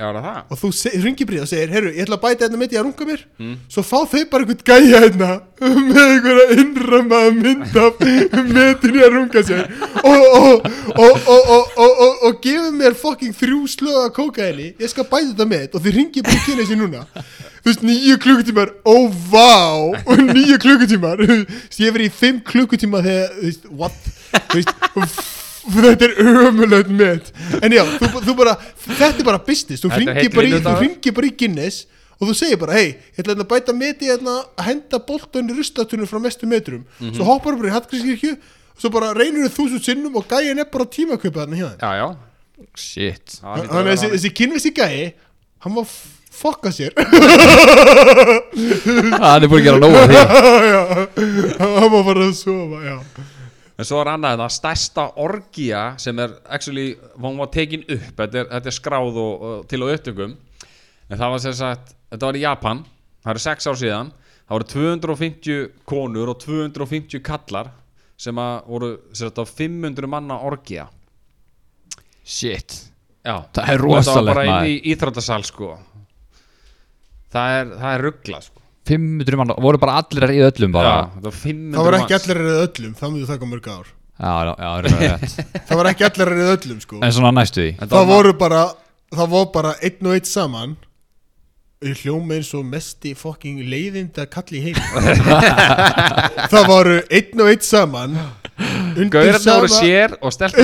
Já, 0.00 0.06
er 0.08 0.16
það 0.16 0.24
það? 0.24 0.36
og 0.48 0.60
þú 0.60 0.68
ringir 1.04 1.26
bríð 1.28 1.42
og 1.44 1.48
segir 1.50 1.72
herru, 1.74 1.90
ég 1.92 2.06
ætla 2.06 2.16
að 2.16 2.22
bæta 2.22 2.46
hérna 2.46 2.58
mitt 2.60 2.72
í 2.72 2.78
að 2.80 2.86
runga 2.86 3.06
mér. 3.10 3.24
Mm. 3.36 3.56
svo 3.68 3.82
fá 3.84 3.98
þau 4.08 4.22
bara 4.32 4.46
einhvern 4.46 4.62
gæja 4.70 5.00
hérna 5.04 5.30
með 5.60 6.00
einhverja 6.06 6.46
innramaða 6.62 7.34
mynd 7.36 7.76
af 7.82 8.00
metin 8.00 8.96
í 8.96 9.02
að 9.04 9.12
runga 9.18 9.42
sér. 9.44 9.68
Og, 10.08 10.64
gefið 12.40 12.78
mér 12.78 12.96
fucking 12.96 13.36
þrjú 13.36 13.60
slöga 13.74 14.08
kókaini, 14.16 14.70
ég 14.80 14.92
skal 14.92 15.04
bæta 15.04 15.34
þetta 15.34 15.48
með 15.52 15.76
og 15.76 15.84
þið 15.84 15.98
ringir 15.98 16.24
bara 16.24 16.38
í 16.38 16.44
kynni 16.46 16.68
sér 16.70 16.80
núna. 16.80 17.04
Þú 17.60 17.68
veist, 17.68 17.82
nýju 17.84 18.16
klukkutímar, 18.24 18.70
ó 18.88 18.96
vá! 19.28 19.52
Og 20.08 20.22
nýju 20.30 20.56
klukkutímar 20.62 21.20
Þú 21.20 21.28
veist, 21.44 21.76
ég 21.76 21.92
verið 21.92 22.08
í 22.08 22.14
fimm 22.22 22.40
klukkutíma 22.40 23.04
þegar, 23.04 23.36
þú 23.36 23.44
veist, 23.50 23.68
what? 23.82 24.00
Þú 24.48 24.62
veist, 24.62 24.72
þetta 25.60 26.06
er 26.08 26.12
ömulegt 26.48 26.90
með 26.96 27.30
en 27.62 27.72
já, 27.76 27.82
þú, 28.00 28.06
þú 28.26 28.34
bara 28.38 28.54
þetta 28.86 29.10
er 29.20 29.26
bara 29.28 29.40
business, 29.44 29.82
þú 29.84 29.90
ringir 29.96 30.30
bara, 30.34 30.46
í- 30.48 30.60
þú 30.64 30.74
bara 31.18 31.26
í 31.28 31.34
Guinness 31.42 31.82
og 32.20 32.28
þú 32.30 32.34
segir 32.36 32.58
bara, 32.60 32.72
hei, 32.76 32.88
ég 33.16 33.20
ætla 33.20 33.32
hérna 33.34 33.44
að 33.46 33.50
bæta 33.52 33.72
meti 33.76 34.08
hérna 34.10 34.34
að 34.56 34.64
henda 34.70 34.98
boltan 35.08 35.48
í 35.48 35.56
rustatunum 35.56 36.08
frá 36.08 36.18
mestu 36.20 36.46
metrum, 36.48 36.82
Mhm. 37.00 37.14
svo 37.16 37.24
hoppar 37.28 37.54
þú 37.54 37.62
bara 37.62 37.70
í 37.70 37.74
Hallgrímskirkju, 37.76 38.32
svo 38.80 38.88
bara 38.92 39.12
reynir 39.16 39.48
þau 39.48 39.56
þúsund 39.58 39.84
sinnum 39.84 40.16
og 40.16 40.24
gæin 40.28 40.58
er 40.58 40.64
bara 40.72 40.84
þarna 41.40 41.56
hjá 41.56 41.68
þeim 41.70 41.80
Já, 41.80 41.90
já. 42.00 42.08
Shit. 42.76 43.40
Þannig 43.40 43.70
að 43.72 43.88
þessi, 43.94 44.08
þessi 44.16 44.30
kynvesti 44.36 44.70
gæi 44.76 45.12
hann 45.64 45.74
var 45.74 45.86
fokka 46.30 46.68
sér. 46.72 46.92
Það 48.00 49.44
er 49.44 49.48
búin 49.50 49.60
að 49.60 49.66
gera 49.66 49.80
nóg 49.80 49.96
af 49.96 50.04
því. 50.08 50.16
Hann 51.60 51.90
var 51.92 52.04
bara 52.06 52.26
að 52.28 52.34
sofa 52.38 52.80
já. 52.84 52.96
En 53.80 53.86
svo 53.88 54.00
er 54.02 54.10
annað 54.12 54.42
það 54.42 54.52
stærsta 54.58 55.04
orgía 55.24 55.82
sem 56.02 56.18
er 56.20 56.34
actually, 56.52 56.90
hún 57.16 57.38
var 57.40 57.48
tekin 57.54 57.84
upp 57.86 58.18
þetta 58.18 58.42
er, 58.42 58.48
þetta 58.50 58.68
er 58.72 58.76
skráð 58.76 59.20
og, 59.22 59.44
og 59.50 59.62
til 59.70 59.80
á 59.80 59.86
upptökum. 59.94 60.34
En 61.08 61.16
það 61.18 61.32
var 61.34 61.42
sem 61.46 61.56
sagt 61.56 61.94
þetta 62.12 62.28
var 62.28 62.38
í 62.38 62.42
Japan, 62.44 62.82
það 63.24 63.32
eru 63.34 63.42
sex 63.46 63.70
ár 63.70 63.78
síðan 63.80 64.12
það 64.44 64.54
voru 64.56 64.68
250 64.74 65.64
konur 65.88 66.32
og 66.34 66.40
250 66.44 67.22
kallar 67.24 67.72
sem 68.20 68.36
að 68.42 68.54
voru 68.68 68.92
sem 69.14 69.30
sagt 69.30 69.40
á 69.40 69.44
500 69.48 70.10
manna 70.12 70.36
orgía. 70.44 70.88
Shit. 72.20 72.76
Já, 73.24 73.36
Það 73.54 73.68
er 73.72 73.82
Og 73.84 73.90
þetta 73.90 73.90
var 73.90 73.96
rosalegt, 73.96 74.34
bara 74.34 74.44
inn 74.44 74.52
maður. 74.54 74.70
í 74.70 74.92
íþróttasal 74.92 75.42
sko. 75.44 75.70
Það 77.30 77.56
er, 77.56 77.72
það 77.80 77.94
er 77.94 78.04
ruggla 78.06 78.40
sko 78.44 78.59
500 78.90 79.40
mann, 79.40 79.54
voru 79.64 79.80
bara 79.82 79.96
allir 80.02 80.34
í 80.34 80.42
öllum 80.50 80.74
bara. 80.76 80.90
Já, 80.92 81.08
þetta 81.16 81.30
var 81.30 81.38
500 81.46 81.78
það 81.78 81.88
var 81.88 81.98
ekki 82.00 82.12
manns. 82.14 82.28
allir 82.28 82.42
reyða 82.44 82.66
öllum 82.68 82.92
það 83.00 83.14
myndi 83.14 83.30
taka 83.30 83.50
mörg 83.54 83.70
ár. 83.78 83.88
Já, 84.20 84.34
já, 84.44 84.52
já, 84.52 84.68
það 84.68 84.78
er 84.78 84.84
rétt. 85.00 85.40
Það 85.70 85.78
var 85.80 85.88
ekki 85.94 86.04
allir 86.10 86.28
reyða 86.34 86.54
öllum 86.58 86.80
sko. 86.84 86.98
En 87.06 87.12
svona 87.16 87.30
næstu 87.38 87.62
því. 87.64 87.70
Það 87.80 87.94
var- 87.96 88.08
voru 88.10 88.32
bara 88.44 88.62
það 89.16 89.30
voru 89.32 89.50
bara 89.54 89.70
einn 89.80 90.06
og 90.10 90.16
einn 90.18 90.28
saman 90.28 90.74
í 91.80 91.94
hljóma 92.02 92.36
eins 92.36 92.50
og 92.58 92.66
mesti 92.68 93.14
fucking 93.16 93.62
leiðinda 93.72 94.26
kalli 94.28 94.60
heim 94.66 94.76
það 96.52 96.66
voru 96.68 96.98
einn 97.08 97.40
og 97.40 97.48
einn 97.54 97.64
saman 97.64 98.18
undir 98.60 99.10
Gaurarnir 99.14 99.54
voru 99.54 99.68
sér 99.72 100.14
og 100.20 100.32
sér 100.34 100.50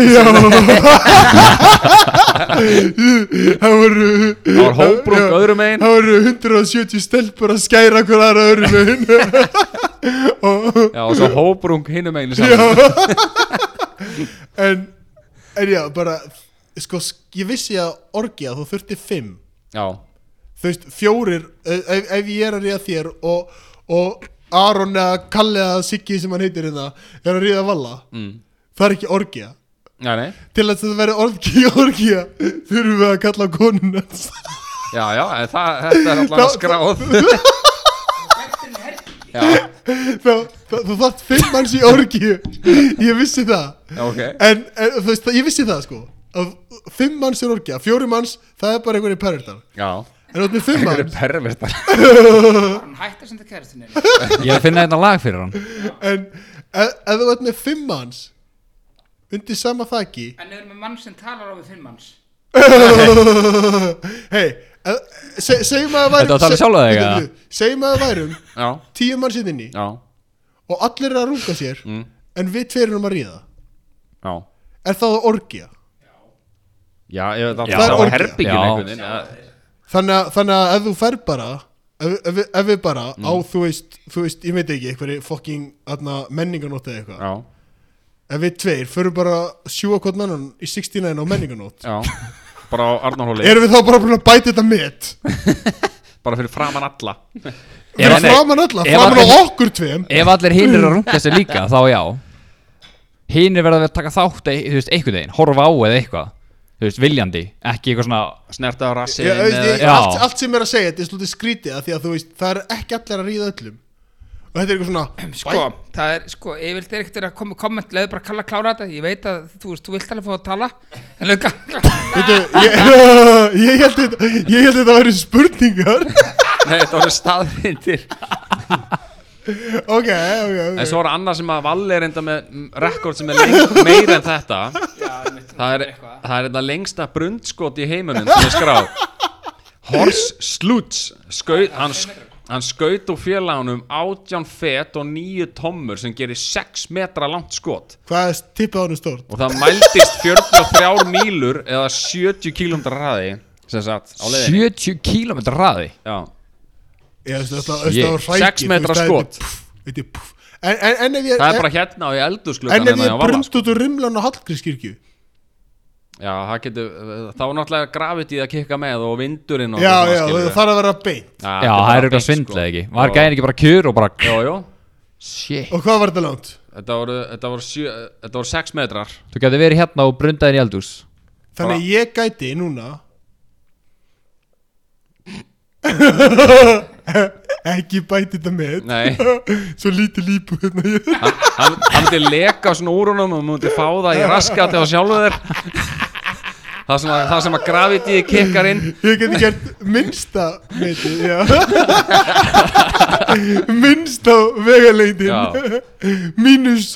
það 3.60 3.76
voru 3.80 4.08
Það 4.46 4.60
var 4.60 4.74
hóbrúk 4.80 5.36
öðrum 5.38 5.58
megin. 5.60 5.80
Það 5.82 5.94
voru 5.94 6.16
170 6.32 7.02
stelpur 7.04 7.54
að 7.54 7.62
skæra 7.64 8.02
hver 8.06 8.24
aðra 8.26 8.42
öðrum 8.52 8.72
og 10.50 10.80
Já, 10.92 11.02
og 11.06 11.14
svo 11.18 11.30
hóbrung 11.34 11.86
hinum 11.90 12.16
megin 12.16 12.36
saman 12.36 12.76
en, 14.66 14.86
en 15.56 15.68
já, 15.72 15.82
bara 15.94 16.18
sko, 16.78 17.00
ég 17.36 17.48
vissi 17.48 17.78
að 17.80 17.94
orgja 18.16 18.52
þú 18.56 18.66
þurfti 18.70 18.96
fimm. 19.00 19.30
Já, 19.74 19.86
þú 20.60 20.68
veist, 20.68 20.86
fjórir 20.92 21.42
ef, 21.64 22.10
ef 22.20 22.30
ég 22.32 22.44
er 22.48 22.56
að 22.58 22.66
ríða 22.68 22.80
þér 22.84 23.10
og, 23.24 23.40
og 23.92 24.28
Aron 24.54 24.94
eða 24.96 25.20
Kalli 25.32 25.60
eða 25.62 25.82
Siggi 25.86 26.18
sem 26.22 26.30
hann 26.32 26.44
heitir 26.44 26.68
hérna 26.68 26.90
er 27.24 27.32
að 27.34 27.42
ríða 27.44 27.64
valla. 27.66 27.94
Mm. 28.14 28.32
það 28.76 28.86
er 28.86 28.96
ekki 28.96 29.10
orgja 29.18 29.48
já, 29.96 30.12
til 30.54 30.66
að 30.66 30.74
þetta 30.76 30.96
veri 31.00 31.14
orgja 31.26 31.72
orgja 31.84 32.26
þurfum 32.68 33.00
við 33.00 33.08
að 33.10 33.20
kalla 33.24 33.50
konuna 33.56 34.02
Já, 34.94 35.04
já, 35.18 35.24
það, 35.50 35.70
þetta 35.82 36.10
er 36.12 36.20
allan 36.22 36.40
að 36.40 36.50
skráð. 36.54 37.56
þú 40.70 40.96
þátt 41.00 41.22
fimm 41.26 41.48
manns 41.52 41.74
í 41.76 41.82
orgju 41.86 42.34
ég 43.02 43.18
vissi 43.18 43.44
það. 43.46 43.66
Já, 43.92 44.02
ok. 44.06 44.20
En, 44.46 44.62
en 44.76 44.94
þú 44.98 45.04
veist, 45.10 45.30
ég 45.36 45.46
vissi 45.46 45.66
það 45.68 45.82
sko. 45.86 46.02
Fimm 46.96 47.18
manns 47.20 47.42
er 47.44 47.52
orgja, 47.54 47.80
fjóri 47.82 48.08
manns 48.10 48.36
það 48.60 48.76
er 48.76 48.84
bara 48.86 49.00
einhverju 49.00 49.20
pervertar. 49.20 49.58
Já, 49.78 49.90
en 50.36 50.42
þú 50.42 50.44
veist 50.44 50.54
með 50.56 50.64
fimm 50.68 50.82
einhverju 50.84 51.06
manns 51.06 51.16
pervertar 51.16 51.72
Hann 52.84 52.94
hætti 53.00 53.24
að 53.24 53.30
senda 53.32 53.46
kærastinu 53.48 53.88
Ég 54.44 54.52
er 54.52 54.58
að 54.58 54.64
finna 54.66 54.84
þetta 54.86 54.98
lag 55.00 55.20
fyrir 55.24 55.40
hann 55.40 55.52
en 56.12 56.26
ef, 56.76 56.90
ef 56.92 57.20
þú 57.22 57.28
ert 57.34 57.44
með 57.48 57.56
fimm 57.64 57.82
manns 57.88 58.18
undir 59.32 59.56
sama 59.58 59.86
þaki 59.90 60.26
En 60.36 60.46
við 60.52 60.58
erum 60.60 60.70
með 60.74 60.80
mann 60.84 60.96
sem 61.02 61.16
talar 61.18 61.50
á 61.50 61.54
við 61.56 61.66
fimm 61.72 61.82
manns 61.88 62.12
hei 64.32 64.46
se, 65.42 65.58
segjum 65.66 65.94
að 65.98 66.04
það 66.04 66.12
værum 66.14 66.20
Þetta 66.20 66.32
var 66.32 66.36
að 66.36 66.42
tala 66.44 66.58
sjálfa 66.60 66.82
þig, 66.86 66.98
eða? 67.00 67.46
segjum 67.58 67.82
að 67.86 67.94
það 67.96 68.04
værum 68.06 68.34
Já, 68.56 68.68
tíu 69.00 69.16
manns 69.22 69.38
inn 69.40 69.62
í 69.64 69.68
já, 69.74 69.86
og 70.66 70.84
allir 70.88 71.10
er 71.14 71.18
að 71.22 71.32
runga 71.32 71.56
sér 71.58 71.80
Mm. 71.86 72.04
en 72.36 72.52
við 72.54 72.64
tveir 72.72 72.88
erum 72.92 73.06
að 73.08 73.14
ríða 73.16 73.36
já 74.26 74.34
er 74.86 74.96
það 75.00 75.16
orgja 75.30 75.66
Já, 77.06 77.26
ég 77.38 77.44
veit 77.52 77.60
að 77.62 77.68
Já. 77.70 77.76
það 77.78 77.86
var 77.86 78.00
orgía. 78.02 78.14
herbyggin 78.16 78.50
Já. 78.50 78.62
einhvern 78.62 78.88
veginn. 78.90 79.45
Þannig 79.92 80.14
að, 80.18 80.30
þannig 80.36 80.54
að 80.60 80.76
ef 80.76 80.86
þú 80.86 80.94
fer 81.00 81.16
bara 81.26 81.48
ef, 82.00 82.14
ef, 82.30 82.40
ef 82.60 82.66
við 82.70 82.80
bara 82.84 83.04
Mm. 83.16 83.26
á 83.28 83.32
þú 83.52 83.60
veist, 83.66 83.98
þú 84.12 84.24
veist, 84.26 84.42
ég 84.44 84.54
veit 84.56 84.70
ekki 84.74 84.90
eitthvað 84.92 85.22
fucking 85.22 85.72
menninganótt 86.30 86.88
eða 86.90 86.98
eitthvað. 87.04 87.20
Já, 87.20 87.32
ef 88.36 88.40
við 88.42 88.56
tveir 88.58 88.86
förum 88.90 89.14
bara 89.14 89.36
að 89.44 89.70
sjúa 89.70 90.00
hvort 90.02 90.18
annan 90.20 90.52
í 90.60 90.66
69 90.66 91.14
á 91.16 91.24
menninganótt 91.24 91.80
já. 91.86 92.02
Bara 92.70 92.82
á 92.82 92.92
Arnarhóli. 93.06 93.44
Erum 93.46 93.62
við 93.62 93.70
þá 93.76 93.84
bara 93.86 93.98
búin 94.02 94.16
að 94.18 94.24
bæta 94.26 94.50
þetta 94.50 94.64
met? 94.66 95.12
Bara 96.26 96.34
fyrir 96.40 96.50
framan 96.50 96.82
alla. 96.82 97.12
Fyrir 97.38 98.16
nei, 98.18 98.24
framan 98.26 98.58
alla, 98.58 98.82
Ef 98.82 98.96
framan 98.98 99.18
á 99.18 99.22
allir- 99.22 99.44
okkur 99.46 99.68
tveim. 99.70 100.06
Ef 100.10 100.26
allir 100.32 100.52
hinn 100.56 100.74
eru 100.74 100.88
að 100.88 100.94
runga 100.96 101.20
sér 101.22 101.36
líka, 101.38 101.62
þá 101.70 101.78
já. 101.92 102.00
Hinn 103.30 103.56
er 103.58 103.62
verið 103.66 103.84
að 103.86 103.92
taka 103.94 104.10
þátt 104.14 104.50
ei- 104.50 104.64
Þú 104.66 104.74
veist, 104.80 104.90
einhvern 104.94 105.16
veginn, 105.20 105.34
horfa 105.38 105.66
á 105.66 105.70
eða 105.70 106.00
eitthvað 106.00 106.32
Þú 106.76 106.84
veist, 106.84 106.98
viljandi, 107.00 107.40
ekki 107.64 107.92
eitthvað 107.94 108.06
svona 108.10 108.20
Snerta 108.52 108.90
á 108.92 108.92
rassin 108.98 109.24
ég, 109.24 109.38
ég, 109.48 109.80
Já. 109.80 109.88
allt, 109.94 110.18
allt 110.26 110.42
sem 110.42 110.56
er 110.58 110.64
að 110.66 110.68
segja, 110.74 110.90
þetta 110.90 111.02
er 111.02 111.08
slútið 111.08 111.30
skrítið 111.30 111.72
af 111.72 111.86
því 111.86 111.94
að 111.96 112.02
þú 112.04 112.12
veist, 112.12 112.34
það 112.36 112.50
er 112.50 112.60
ekki 112.76 112.96
allir 112.98 113.22
að 113.22 113.30
ríða 113.30 113.46
öllum. 113.52 113.78
Og 114.46 114.60
þetta 114.60 114.66
er 114.66 114.74
eitthvað 114.74 114.90
svona 114.90 115.06
Sko, 115.40 115.64
það 115.96 116.12
er, 116.18 116.28
sko, 116.34 116.58
ég 116.60 116.76
vil 116.76 116.84
þeir 116.84 117.00
ekkert 117.00 117.18
að 117.22 117.34
koma 117.40 117.58
komment 117.64 117.96
Leðu 117.96 118.12
bara 118.12 118.22
að 118.22 118.28
kalla 118.28 118.46
klára 118.52 118.74
þetta. 118.74 118.90
Ég 118.92 119.06
veit 119.06 119.30
að, 119.32 119.48
þú 119.56 119.72
veist, 119.72 119.88
þú 119.88 119.96
vilt 119.96 120.12
alveg 120.12 120.28
fá 120.28 120.36
að 120.36 120.46
tala. 120.50 120.70
En 121.16 121.32
Veitu, 122.16 122.38
ég, 122.60 122.78
ég 123.66 123.82
held 123.82 123.98
þetta 124.02 124.30
ég 124.52 124.68
held 124.68 124.78
þetta 124.82 124.92
að 124.92 125.00
vera 125.00 125.16
spurningar. 125.22 126.06
Nei, 126.66 126.78
þetta 126.80 126.96
voru 126.96 127.12
staðrindir 127.16 128.08
ok, 129.46 130.10
ok, 130.10 130.58
ok. 130.66 130.78
En 130.82 130.86
svo 130.90 131.00
er 131.02 131.08
annað 131.12 131.38
sem 131.40 131.50
að 131.54 131.64
Valli 131.66 131.96
er 131.96 132.06
enda 132.08 132.22
með 132.26 132.52
rekord 132.86 133.18
sem 133.18 133.30
er 133.30 133.38
leng, 133.40 133.80
meira 133.86 134.16
en 134.18 134.24
þetta. 134.26 134.60
Já, 135.00 135.12
einmitt, 135.28 135.52
Það 135.56 135.74
er, 135.78 135.84
það 136.26 136.36
er 136.38 136.48
þetta 136.50 136.62
lengsta 136.66 137.06
brundskot 137.14 137.78
í 137.80 137.86
heiminum 137.88 138.26
sem 138.28 138.48
er 138.50 138.54
skráð. 138.56 138.88
Horst 139.86 140.40
Sluts 140.42 141.12
skaut, 141.30 141.70
hann, 141.78 141.92
hann 142.50 142.64
skaut 142.66 143.10
úr 143.12 143.18
félagunum 143.22 143.84
18 143.86 144.44
fet 144.50 144.98
og 144.98 145.06
9 145.06 145.46
tommur 145.56 146.00
sem 146.02 146.14
gerir 146.18 146.38
6 146.38 146.88
metra 146.96 147.28
langt 147.30 147.54
skot. 147.54 147.94
Hvað 148.10 148.32
er 148.32 148.40
tippið 148.58 148.82
á 148.82 148.82
hann 148.82 148.98
stórt? 148.98 149.26
og 149.30 149.38
það 149.44 149.58
mældist 149.62 150.18
43 150.24 151.06
mílur 151.14 151.62
eða 151.64 151.86
70 151.94 152.50
km 152.58 152.82
hraði 152.90 153.36
sem 153.70 153.82
sagt 153.86 154.16
á 154.18 154.26
leiðinni. 154.26 154.66
70 154.74 155.00
km 155.06 155.40
hraði? 155.54 155.88
Já, 156.06 156.18
Ég 157.26 157.48
þetta 157.50 157.76
var 157.76 157.90
hrækið 157.90 158.44
Sex 158.44 158.66
metra 158.70 158.94
skot. 158.98 159.40
Er 159.86 159.96
ég 159.96 161.36
það 161.36 161.50
er 161.50 161.58
bara 161.60 161.72
hérna 161.74 162.08
á 162.08 162.10
í 162.16 162.20
eldursklugan 162.26 162.80
En 162.80 162.88
ef 162.88 163.02
ég 163.04 163.18
brund 163.20 163.58
út 163.60 163.68
úr 163.72 163.80
rimlan 163.82 164.16
á 164.16 164.20
Hallgrímskirkju 164.24 164.94
Já, 166.16 166.32
það 166.48 166.60
getur, 166.64 166.86
þá 167.36 167.42
er 167.44 167.50
náttúrulega 167.58 167.88
gravity 167.92 168.38
að 168.40 168.48
kikka 168.54 168.78
með 168.80 169.02
og 169.04 169.18
vindurinn 169.20 169.76
og 169.76 169.82
Já, 169.84 169.92
svona, 169.92 170.14
já, 170.16 170.22
það 170.32 170.54
þarf 170.54 170.70
að 170.72 170.78
vera 170.80 170.92
beint 171.04 171.26
Já, 171.28 171.50
þetta 171.50 171.60
það 171.60 171.76
bara 171.76 171.96
er 171.98 172.06
eitthvað 172.06 172.16
beint, 172.16 172.28
svindlega 172.30 172.64
sko. 172.64 172.70
ekki 172.72 172.82
Var 172.96 173.10
Já. 173.10 173.14
gæðin 173.18 173.34
ekki 173.36 173.44
bara 173.46 173.56
kjur 173.62 173.88
og 173.90 173.94
bara 173.98 174.08
Jú, 174.24 174.36
jú, 174.46 174.54
Shit 175.26 175.74
Og 175.76 175.84
hvað 175.84 176.00
var 176.00 176.12
þetta 176.14 176.24
langt? 176.24 176.48
þetta 176.76 176.96
voru, 177.02 177.18
þetta 177.34 177.52
voru, 177.52 177.66
sjö, 177.68 177.92
þetta 178.24 178.40
voru 178.40 178.50
6 178.54 178.74
metrar 178.80 179.12
Þú 179.34 179.44
gæti 179.44 179.60
verið 179.60 179.82
hérna 179.82 180.08
og 180.08 180.16
brundaðin 180.22 180.56
í 180.56 180.62
eldús 180.64 180.90
Þannig 181.56 181.76
að 181.76 181.90
ég 181.92 182.16
gæti 182.16 182.54
núna 182.56 182.88
Ekki 187.76 187.98
bæti 188.06 188.38
þetta 188.38 188.50
með. 188.54 188.76
Nei, 188.86 189.16
Svo 189.80 189.90
lítið 189.94 190.24
lípu 190.30 190.54
hérna. 190.62 190.82
Hann, 191.22 191.34
hann, 191.58 191.74
hann 191.90 192.04
myndi 192.06 192.20
leka 192.30 192.70
svona 192.78 192.92
úr 192.94 193.06
honum 193.14 193.32
og 193.38 193.42
myndi 193.46 193.68
fá 193.74 193.86
það 193.88 194.14
í 194.20 194.22
raskati 194.30 194.76
á 194.78 194.84
sjálfu 194.86 195.16
þér. 195.24 195.34
Það 196.86 196.96
sem 197.02 197.10
að, 197.10 197.20
það 197.32 197.40
sem 197.42 197.56
að 197.58 197.64
gravity 197.66 198.14
kikkar 198.28 198.66
inn. 198.70 198.82
Ég 199.02 199.18
geti 199.18 199.36
gert 199.42 199.62
minnsta 199.82 200.44
meiti, 200.78 201.10
Minnsta 203.82 204.34
vegalengdin. 204.62 205.34
Já. 205.34 205.42
Mínus 206.38 206.94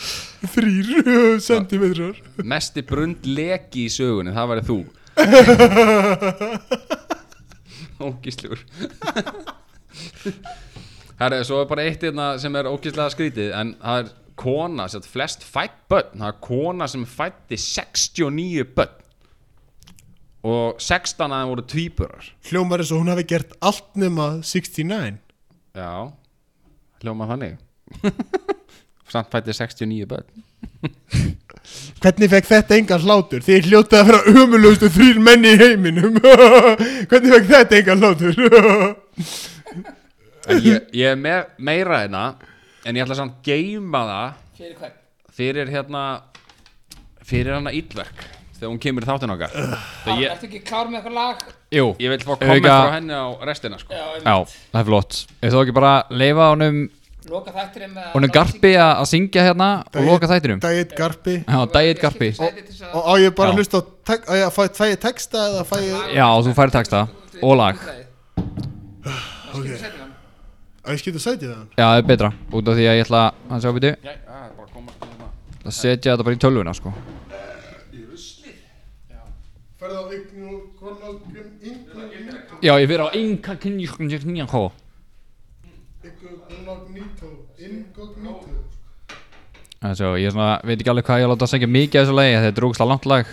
þrýr 0.55 0.87
sentimetrar. 1.43 2.15
Mesti 2.39 2.87
brund 2.87 3.27
leki 3.27 3.89
í 3.89 3.91
sögunni, 3.91 4.31
það 4.37 4.47
væri 4.55 4.63
þú. 4.71 4.79
Ógíslegur 8.01 8.59
Herri, 11.21 11.43
svo 11.45 11.61
er 11.61 11.69
bara 11.69 11.85
eitt 11.85 12.05
hérna 12.07 12.33
sem 12.41 12.55
er 12.57 12.69
ógíslega 12.71 13.13
skrítið 13.13 13.55
En 13.57 13.75
það 13.81 14.03
er 14.03 14.13
kona, 14.41 14.87
sem 14.89 15.03
sagt, 15.03 15.13
flest 15.13 15.45
fætt 15.45 15.77
börn 15.91 16.17
Það 16.17 16.29
er 16.31 16.39
kona 16.47 16.89
sem 16.89 17.07
fætti 17.09 17.59
69 17.61 18.69
börn. 18.77 18.97
Og 20.41 20.81
16 20.81 21.27
af 21.27 21.43
þeim 21.43 21.51
voru 21.51 21.65
tvíburar. 21.69 22.31
Hljómar 22.49 22.81
eins 22.81 22.93
og 22.95 23.03
hún 23.03 23.13
hafi 23.13 23.27
gert 23.29 23.51
allt 23.61 23.91
nema 24.01 24.39
69 24.41 25.19
Já, 25.77 26.11
hljóma 27.05 27.29
þannig. 27.29 27.59
Samt 29.13 29.29
fætti 29.31 29.53
69 29.53 30.09
börn. 30.09 30.25
Hvernig 32.01 32.31
fekk 32.33 32.49
þetta 32.49 32.77
engan 32.79 33.05
hlátur? 33.05 33.43
Þið 33.45 33.69
hljótið 33.69 33.99
að 33.99 34.11
vera 34.11 34.35
umulustu 34.43 34.89
þrýr 34.91 35.21
menni 35.23 35.53
í 35.53 35.61
heiminum. 35.61 36.17
Hvernig 37.11 37.35
fekk 37.35 37.51
þetta 37.51 37.81
engan 37.81 38.05
hlátur? 38.05 38.41
Ég, 40.49 40.87
ég 40.97 41.07
er 41.13 41.17
með 41.21 41.51
meira 41.61 42.01
hérna 42.03 42.25
En 42.89 42.97
ég 42.97 43.05
ætla 43.05 43.17
samt 43.19 43.35
að 43.37 43.49
geima 43.51 44.01
það 44.09 44.37
Fyrir 44.61 44.77
hvern? 44.81 44.95
Fyrir 45.37 45.73
hérna 45.75 46.05
Fyrir 47.31 47.57
hana 47.59 47.73
íllverk 47.77 48.23
Þegar 48.61 48.71
hún 48.75 48.81
kemur 48.83 49.05
í 49.05 49.09
þáttinn 49.09 49.35
okkar 49.35 49.53
ég, 50.21 50.31
Ertu 50.33 50.49
ekki 50.49 50.63
klár 50.69 50.89
með 50.91 50.99
eitthvað 51.01 51.15
lag? 51.17 51.45
Jú 51.73 51.85
ég 52.01 52.11
vil 52.15 52.19
fá 52.25 52.33
Auka- 52.33 52.47
komment 52.47 52.67
frá 52.71 52.95
henni 52.97 53.15
á 53.17 53.27
restina 53.49 53.79
sko. 53.81 53.93
Já, 53.95 54.07
Já, 54.25 54.35
það 54.73 54.81
er 54.83 54.89
flott 54.91 55.21
Ef 55.41 55.53
þú 55.55 55.61
ekki 55.65 55.77
bara 55.77 55.93
leifa 56.13 56.49
honum 56.55 56.81
Loka 57.31 57.53
þættirinn 57.53 57.93
með 57.95 58.11
Honum 58.15 58.33
Garpi 58.33 58.71
að 58.81 58.91
að 59.03 59.09
syngja 59.13 59.43
hérna 59.45 59.69
og 59.93 60.07
loka 60.09 60.29
þættinum 60.31 60.61
Dæit 60.65 60.95
Garpi 60.97 61.35
Já, 61.45 61.59
Dæit 61.77 62.01
Garpi 62.01 62.31
Og 62.41 63.01
á 63.05 63.13
ég 63.21 63.35
bara 63.37 63.53
Já. 63.53 63.53
að 63.53 63.61
hlusta 63.61 63.81
á 63.81 63.83
tek- 64.09 64.25
á 64.29 64.33
ég 64.41 64.45
að 64.49 64.55
fæ, 64.57 64.63
fæ 64.81 64.85
ég 64.89 65.01
texta 65.05 65.43
eða 65.51 65.65
fæ 65.69 65.77
ég 65.85 66.15
Já, 66.17 66.27
þú 66.41 66.55
færi 66.57 66.77
texta 66.81 67.03
og 67.45 67.57
lag 67.61 67.77
Ok 69.55 70.00
Á 70.81 70.89
ég 70.95 71.01
skilta 71.03 71.21
sætið 71.21 71.51
það? 71.53 71.65
Já, 71.77 71.85
það 71.85 71.99
er 72.01 72.07
betra 72.09 72.29
Út 72.57 72.69
af 72.71 72.77
því 72.79 72.85
að 72.89 72.95
ég 72.97 73.03
ætla 73.05 73.23
að 73.53 73.65
sjá 73.65 73.73
býtu 73.77 73.91
Já, 73.91 73.97
það 74.01 74.45
er 74.45 74.53
bara 74.57 74.67
að 74.67 74.71
koma 74.77 74.95
hérna. 75.03 75.27
að 75.61 75.75
setja 75.77 76.15
þetta 76.15 76.27
bara 76.29 76.37
í 76.37 76.41
tölvuna 76.41 76.73
sko. 76.79 76.93
Færðu 79.81 79.97
á 79.97 80.05
inkognito 80.17 81.21
Já, 82.61 82.73
ég 82.81 82.89
fyrir 82.89 83.05
á 83.05 83.09
enga 83.17 83.57
kynja 83.61 84.47
hó 84.49 84.63
Inkognito 86.01 87.29
Inkognito 87.61 88.57
Þannig 89.81 90.03
að 90.05 90.19
ég 90.21 90.33
svona, 90.33 90.51
veit 90.65 90.81
ekki 90.81 90.93
alveg 90.93 91.07
hvað 91.09 91.21
ég 91.21 91.25
á 91.25 91.29
að 91.29 91.33
láta 91.35 91.47
að 91.47 91.53
segja 91.55 91.69
mikið 91.77 92.01
af 92.01 92.05
þessu 92.05 92.17
lagi 92.19 92.35
Þetta 92.41 92.61
er 92.61 92.69
ógustlega 92.69 92.93
langt 92.93 93.09
lag 93.09 93.27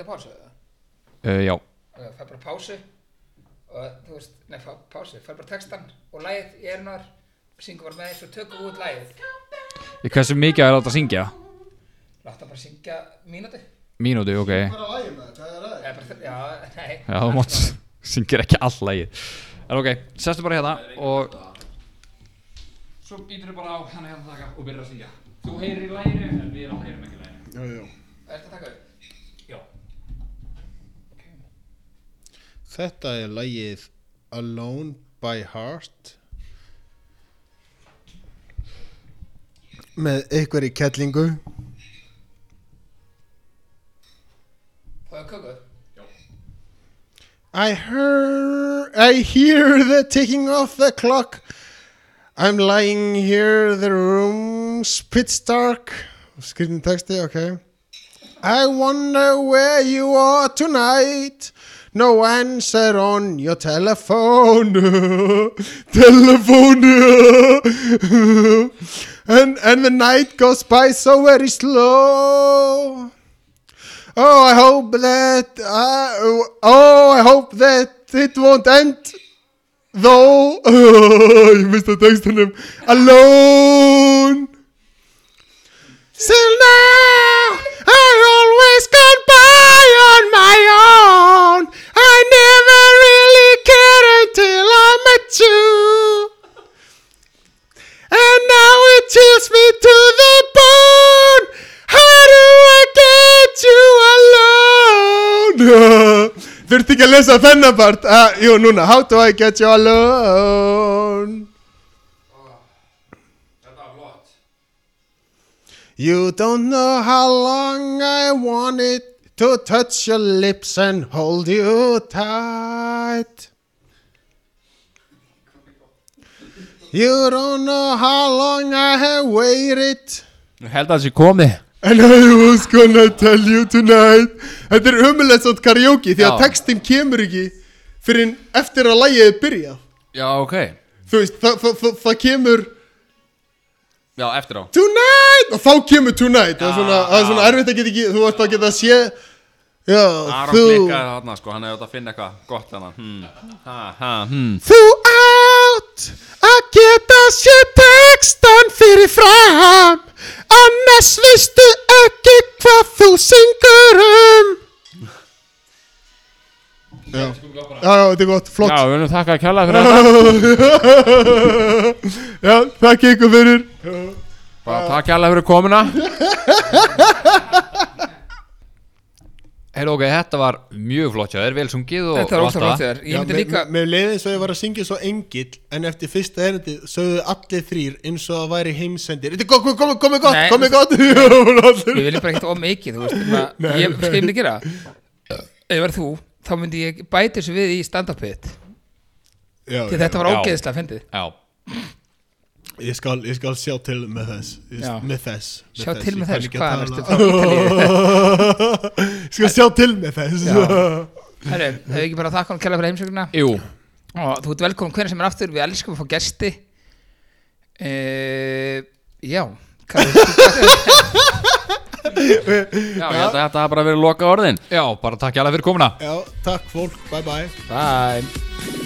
Að 0.00 0.06
þetta 0.06 0.10
pásu 0.10 0.32
eða? 0.32 0.50
uh, 1.28 1.40
Já, 1.44 1.54
Ok, 2.00 2.04
fær 2.16 2.26
bara 2.30 2.42
pásu 2.44 2.76
Og 3.70 3.96
þú 4.06 4.14
veist, 4.16 4.36
nei, 4.48 4.58
fá 4.62 4.70
pásu 4.92 5.20
Fær 5.24 5.36
bara 5.36 5.48
textan 5.50 5.84
og 6.12 6.22
lagið 6.24 6.62
í 6.64 6.70
erunar 6.72 7.04
Syngur 7.60 7.90
bara 7.90 7.98
með 8.00 8.06
eins 8.08 8.22
og 8.24 8.30
tökum 8.32 8.62
út 8.70 8.78
lagið. 8.80 9.10
Ég 10.00 10.14
hversu 10.14 10.32
mikið 10.38 10.64
að 10.64 10.70
ég 10.70 10.76
láta 10.78 10.88
að 10.88 10.94
syngja? 10.96 11.24
Láta 12.24 12.46
bara 12.48 12.56
syngja 12.62 12.96
mínúti 13.28 13.60
Mínúti, 14.00 14.32
ok. 14.40 14.48
Er 14.48 14.72
að 14.80 14.94
lægja 14.94 15.12
með 15.12 15.26
þetta? 15.26 15.44
Hvað 15.44 15.84
er 15.84 15.90
að 15.90 15.98
bara, 16.00 16.16
já, 16.24 16.36
nei. 16.78 16.94
Já, 17.04 17.18
þú 17.20 17.34
mátt 17.36 17.58
syngir 18.14 18.44
ekki 18.46 18.60
all 18.64 18.78
lagið. 18.88 19.22
En 19.68 19.80
ok, 19.82 19.90
sestu 20.24 20.46
bara 20.46 20.56
hérna 20.56 20.74
og 21.04 21.36
Svo 23.04 23.20
býtur 23.28 23.52
bara 23.52 23.76
á 23.76 23.78
hann 23.92 24.08
hérna 24.08 24.24
taka 24.24 24.48
og 24.56 24.64
byrjar 24.64 24.86
að 24.86 24.92
syngja. 24.94 25.12
Þú 25.44 25.58
heyrir 25.60 25.84
í 25.84 25.92
laginu 25.92 26.30
en 26.30 26.52
við 26.54 26.64
erum 26.64 26.80
heyrum 26.86 27.04
ekki 27.04 27.18
í 27.18 27.22
laginu. 27.26 27.44
Já, 27.52 27.60
já 27.60 27.82
að? 27.84 28.64
Já 28.64 28.89
Þetta 32.80 33.10
er 33.20 33.32
lægið 33.36 33.80
Alone 34.32 34.94
by 35.20 35.42
Heart. 35.44 36.14
Með 40.00 40.22
kettlingu. 40.78 41.26
Það 45.10 45.18
er 45.18 45.26
köku? 45.28 45.52
I 47.52 47.74
hear 47.74 48.88
I 48.96 49.20
hear 49.20 49.84
the 49.84 50.02
ticking 50.08 50.48
of 50.48 50.76
the 50.76 50.90
clock. 50.90 51.42
I'm 52.38 52.56
lying 52.56 53.14
here 53.14 53.76
the 53.76 53.92
room's 53.92 55.02
pitch 55.02 55.44
dark. 55.44 55.92
Skrifin 56.40 56.80
texti, 56.80 57.20
ok. 57.20 57.60
I 58.42 58.64
wonder 58.64 59.38
where 59.38 59.82
you 59.82 60.14
are 60.14 60.48
tonight 60.48 61.52
No 61.92 62.24
answer 62.24 62.96
on 62.96 63.38
your 63.38 63.56
telephone 63.56 64.72
Telephone 65.92 66.84
and, 69.26 69.58
and 69.64 69.84
the 69.84 69.90
night 69.90 70.36
goes 70.36 70.62
by 70.62 70.92
so 70.92 71.24
very 71.24 71.48
slow 71.48 73.10
Oh, 74.16 74.44
I 74.44 74.54
hope 74.54 74.92
that 74.92 75.48
I, 75.64 76.42
oh, 76.62 77.10
I 77.12 77.22
hope 77.22 77.52
that 77.52 77.90
it 78.12 78.36
won't 78.36 78.66
end 78.66 79.14
though. 79.92 80.60
ég 81.60 81.66
misti 81.70 81.96
textunum. 81.96 82.52
Alone. 82.86 84.48
Still 86.12 86.52
now, 86.60 87.19
met 95.10 95.40
you. 95.40 96.30
And 98.10 98.40
now 98.56 98.76
it 98.96 99.04
chills 99.14 99.46
me 99.54 99.64
to 99.86 99.96
the 100.20 100.34
bone. 100.58 101.44
How 101.86 102.16
do 102.32 102.44
I 102.78 102.82
get 103.02 103.52
you 103.68 103.82
alone? 104.14 105.56
Þurfti 106.70 106.94
ekki 106.94 107.06
að 107.06 107.14
lesa 107.14 107.38
þennabart. 107.42 108.04
Uh, 108.06 108.30
jú, 108.44 108.58
núna. 108.62 108.86
How 108.86 109.02
do 109.02 109.18
I 109.18 109.32
get 109.32 109.58
you 109.58 109.66
alone? 109.66 111.46
You 115.96 116.32
don't 116.32 116.70
know 116.70 117.02
how 117.02 117.28
long 117.28 118.00
I 118.00 118.32
wanted 118.32 119.02
to 119.36 119.58
touch 119.58 120.06
your 120.08 120.18
lips 120.18 120.78
and 120.78 121.04
hold 121.04 121.48
you 121.48 122.00
tight. 122.08 123.49
You 126.92 127.30
don't 127.30 127.64
know 127.64 127.96
how 127.96 128.30
long 128.34 128.74
I 128.74 128.96
have 128.98 129.26
waited. 129.30 130.00
Ég 130.58 130.72
held 130.74 130.88
að 130.90 130.96
það 130.96 131.04
sé 131.04 131.12
komið. 131.14 131.52
And 131.82 132.02
I 132.02 132.34
was 132.34 132.66
gonna 132.66 133.06
tell 133.14 133.38
you 133.38 133.62
tonight. 133.64 134.34
Þetta 134.68 134.90
er 134.90 134.98
umulegt 135.06 135.46
svona 135.46 135.62
karaoke 135.64 136.12
Því 136.12 136.26
að 136.26 136.34
Já. 136.34 136.40
textin 136.42 136.82
kemur 136.84 137.22
ekki 137.24 137.46
Fyrir 138.04 138.34
eftir 138.56 138.90
að 138.90 139.00
lægið 139.04 139.38
byrjað. 139.40 139.78
Já, 140.16 140.26
ok. 140.42 140.54
Þú 141.08 141.22
veist, 141.22 141.40
það, 141.40 141.56
það, 141.62 141.78
það, 141.80 141.96
það 142.02 142.20
kemur 142.26 142.66
Já, 144.20 144.26
eftir 144.36 144.60
á. 144.60 144.62
Tonight! 144.74 145.54
Og 145.54 145.62
þá 145.62 145.72
kemur 145.88 146.16
tonight. 146.18 146.58
Það 146.58 146.68
er 146.68 146.78
svona, 146.80 147.00
það 147.06 147.18
er 147.20 147.28
svona 147.30 147.48
erfitt 147.48 147.70
að 147.70 147.78
geta 147.80 147.92
ekki 147.94 148.08
Þú 148.16 148.28
ert 148.28 148.42
að 148.44 148.56
geta 148.56 148.70
að 148.72 148.78
sé 148.80 149.02
Já, 149.88 150.02
Aron 150.28 150.52
þú 150.52 150.64
klikkaði 150.68 151.06
þarna 151.08 151.34
sko, 151.38 151.52
hann 151.54 151.64
hefði 151.64 151.76
átt 151.76 151.84
að 151.86 151.94
finna 151.94 152.12
eitthvað 152.12 152.34
gott 152.50 152.74
hann 152.74 152.82
hmm. 152.98 153.22
ha, 153.64 153.76
ha, 153.96 154.10
hmm. 154.28 154.58
Þú 154.60 154.80
átt 155.10 156.04
geta 156.76 157.20
sé 157.34 157.56
textan 157.80 158.66
fyrir 158.78 159.10
fram. 159.12 159.98
Annars 160.60 161.10
vistu 161.24 161.66
ekki 162.04 162.36
hvað 162.62 162.84
þú 162.98 163.08
syngur 163.26 163.96
um. 164.06 164.48
Já, 167.10 167.26
já, 167.26 167.32
þetta 167.82 168.22
er 168.22 168.28
gott, 168.28 168.46
flott. 168.54 168.70
Já, 168.70 168.78
við 168.86 168.92
viljum 168.94 169.10
þakka 169.10 169.32
að 169.34 169.42
kjalla 169.42 169.62
fyrir 169.66 169.82
þetta. 169.90 170.06
Já, 172.50 172.56
þakk 172.84 173.02
ykkur 173.10 173.30
fyrir. 173.34 173.60
Bara 174.66 174.80
takk 174.92 175.04
kjalla 175.08 175.26
fyrir 175.32 175.44
komuna 175.48 175.80
Heyrðu 179.70 179.92
ok, 179.94 180.02
þetta 180.10 180.38
var 180.40 180.56
mjög 180.74 181.12
flott 181.14 181.34
hjá 181.34 181.38
þér, 181.44 181.54
vel 181.54 181.64
sungið 181.70 182.06
og 182.10 182.16
Þetta 182.18 182.38
var 182.40 182.44
allt 182.46 182.56
flott 182.56 182.70
það. 182.72 182.80
þér. 182.80 183.00
Ég 183.06 183.20
myndi 183.20 183.36
líka 183.38 183.60
Mér 183.70 183.84
leiði 183.86 184.14
eins 184.16 184.24
og 184.26 184.32
ég 184.34 184.40
var 184.42 184.52
að 184.54 184.58
syngja 184.58 184.86
svo 184.88 184.96
engill 185.06 185.58
En 185.70 185.86
eftir 185.90 186.10
fyrsta 186.10 186.42
erindi 186.48 186.74
sögðu 186.90 187.20
allir 187.34 187.62
þrýr 187.68 187.98
eins 188.10 188.24
og 188.26 188.40
það 188.40 188.48
væri 188.56 188.72
heimsendir. 188.80 189.36
Þetta 189.36 189.46
er 189.46 189.50
gott, 189.52 189.68
komið, 189.78 190.24
gott, 190.24 190.40
komið 190.50 190.74
gott 190.74 190.96
Ég 190.98 192.02
vil 192.02 192.18
bara 192.18 192.32
ekkert 192.32 192.48
of 192.50 192.58
mikið 192.64 192.98
þú 192.98 193.04
veist 193.04 193.30
Nei, 193.62 193.70
Ég 193.84 193.94
ég 193.94 194.16
myndi 194.18 194.34
gera? 194.40 194.56
Ef 195.30 195.76
ég 195.78 195.84
var 195.86 195.94
þú 195.94 196.08
Þá 196.50 196.52
myndi 196.58 196.82
ég 196.88 197.04
bæta 197.06 197.38
þessu 197.38 197.54
við 197.54 197.76
í 197.76 197.80
stand-upið 197.86 198.50
þetta 199.70 200.18
var 200.18 200.26
Já. 200.30 200.38
ógeðslega 200.40 200.76
fyndið. 200.80 201.02
Já, 201.14 201.24
Ég 202.80 202.94
skal, 202.96 203.18
ég 203.28 203.36
skal 203.36 203.54
sjá 203.60 203.74
til 203.84 203.98
með 204.08 204.30
þess. 204.32 204.50
Já. 204.72 204.92
Með 205.04 205.18
þess 205.26 205.48
með 205.60 205.80
Sjá 205.82 205.90
þess. 205.90 206.04
til 206.04 206.12
Ég 206.12 206.18
með 206.20 206.26
kann 206.26 206.34
þess 206.34 206.46
ekki 206.48 206.58
Hvað 206.60 206.70
að 206.70 206.82
ertu 206.84 207.00
tala. 207.00 207.06
frá 207.10 207.24
Ítalíu 207.30 209.06
Ég 209.10 209.34
skal 209.36 209.52
sjá 209.56 209.66
til 209.80 209.90
með 210.00 210.12
þess. 210.16 210.40
Já. 210.46 210.54
Herru, 211.50 211.68
hefur 211.88 212.04
ekki 212.04 212.18
bara 212.20 212.32
þakka 212.34 212.50
hann 212.54 212.60
kærlega 212.62 212.80
fyrir 212.80 212.90
heimsökuna 212.92 213.24
jú, 213.32 213.50
og 214.20 214.42
þú 214.44 214.48
ert 214.54 214.64
velkomin 214.66 214.92
hvernig 214.96 215.12
sem 215.14 215.20
er 215.22 215.28
aftur. 215.30 215.52
Við 215.54 215.64
elskum 215.64 215.94
að 215.96 216.00
fá 216.02 216.06
gesti. 216.16 216.50
Uh, 217.80 218.78
Já. 219.24 219.44
Hvað- 219.90 220.14
Já, 222.10 222.16
ég 222.16 222.42
held 222.98 223.04
að 223.06 223.34
þetta 223.36 223.60
hafa 223.60 223.70
bara 223.72 223.84
verið 223.86 224.00
loka 224.02 224.26
orðin 224.28 224.58
já, 224.72 224.82
bara 225.02 225.16
takk 225.20 225.36
hjá 225.36 225.44
fyrir 225.48 225.64
komuna. 225.64 225.90
Já, 226.00 226.14
takk 226.44 226.68
fólk, 226.72 226.96
bye 227.12 227.22
bye. 227.22 227.48
Bye 227.68 228.78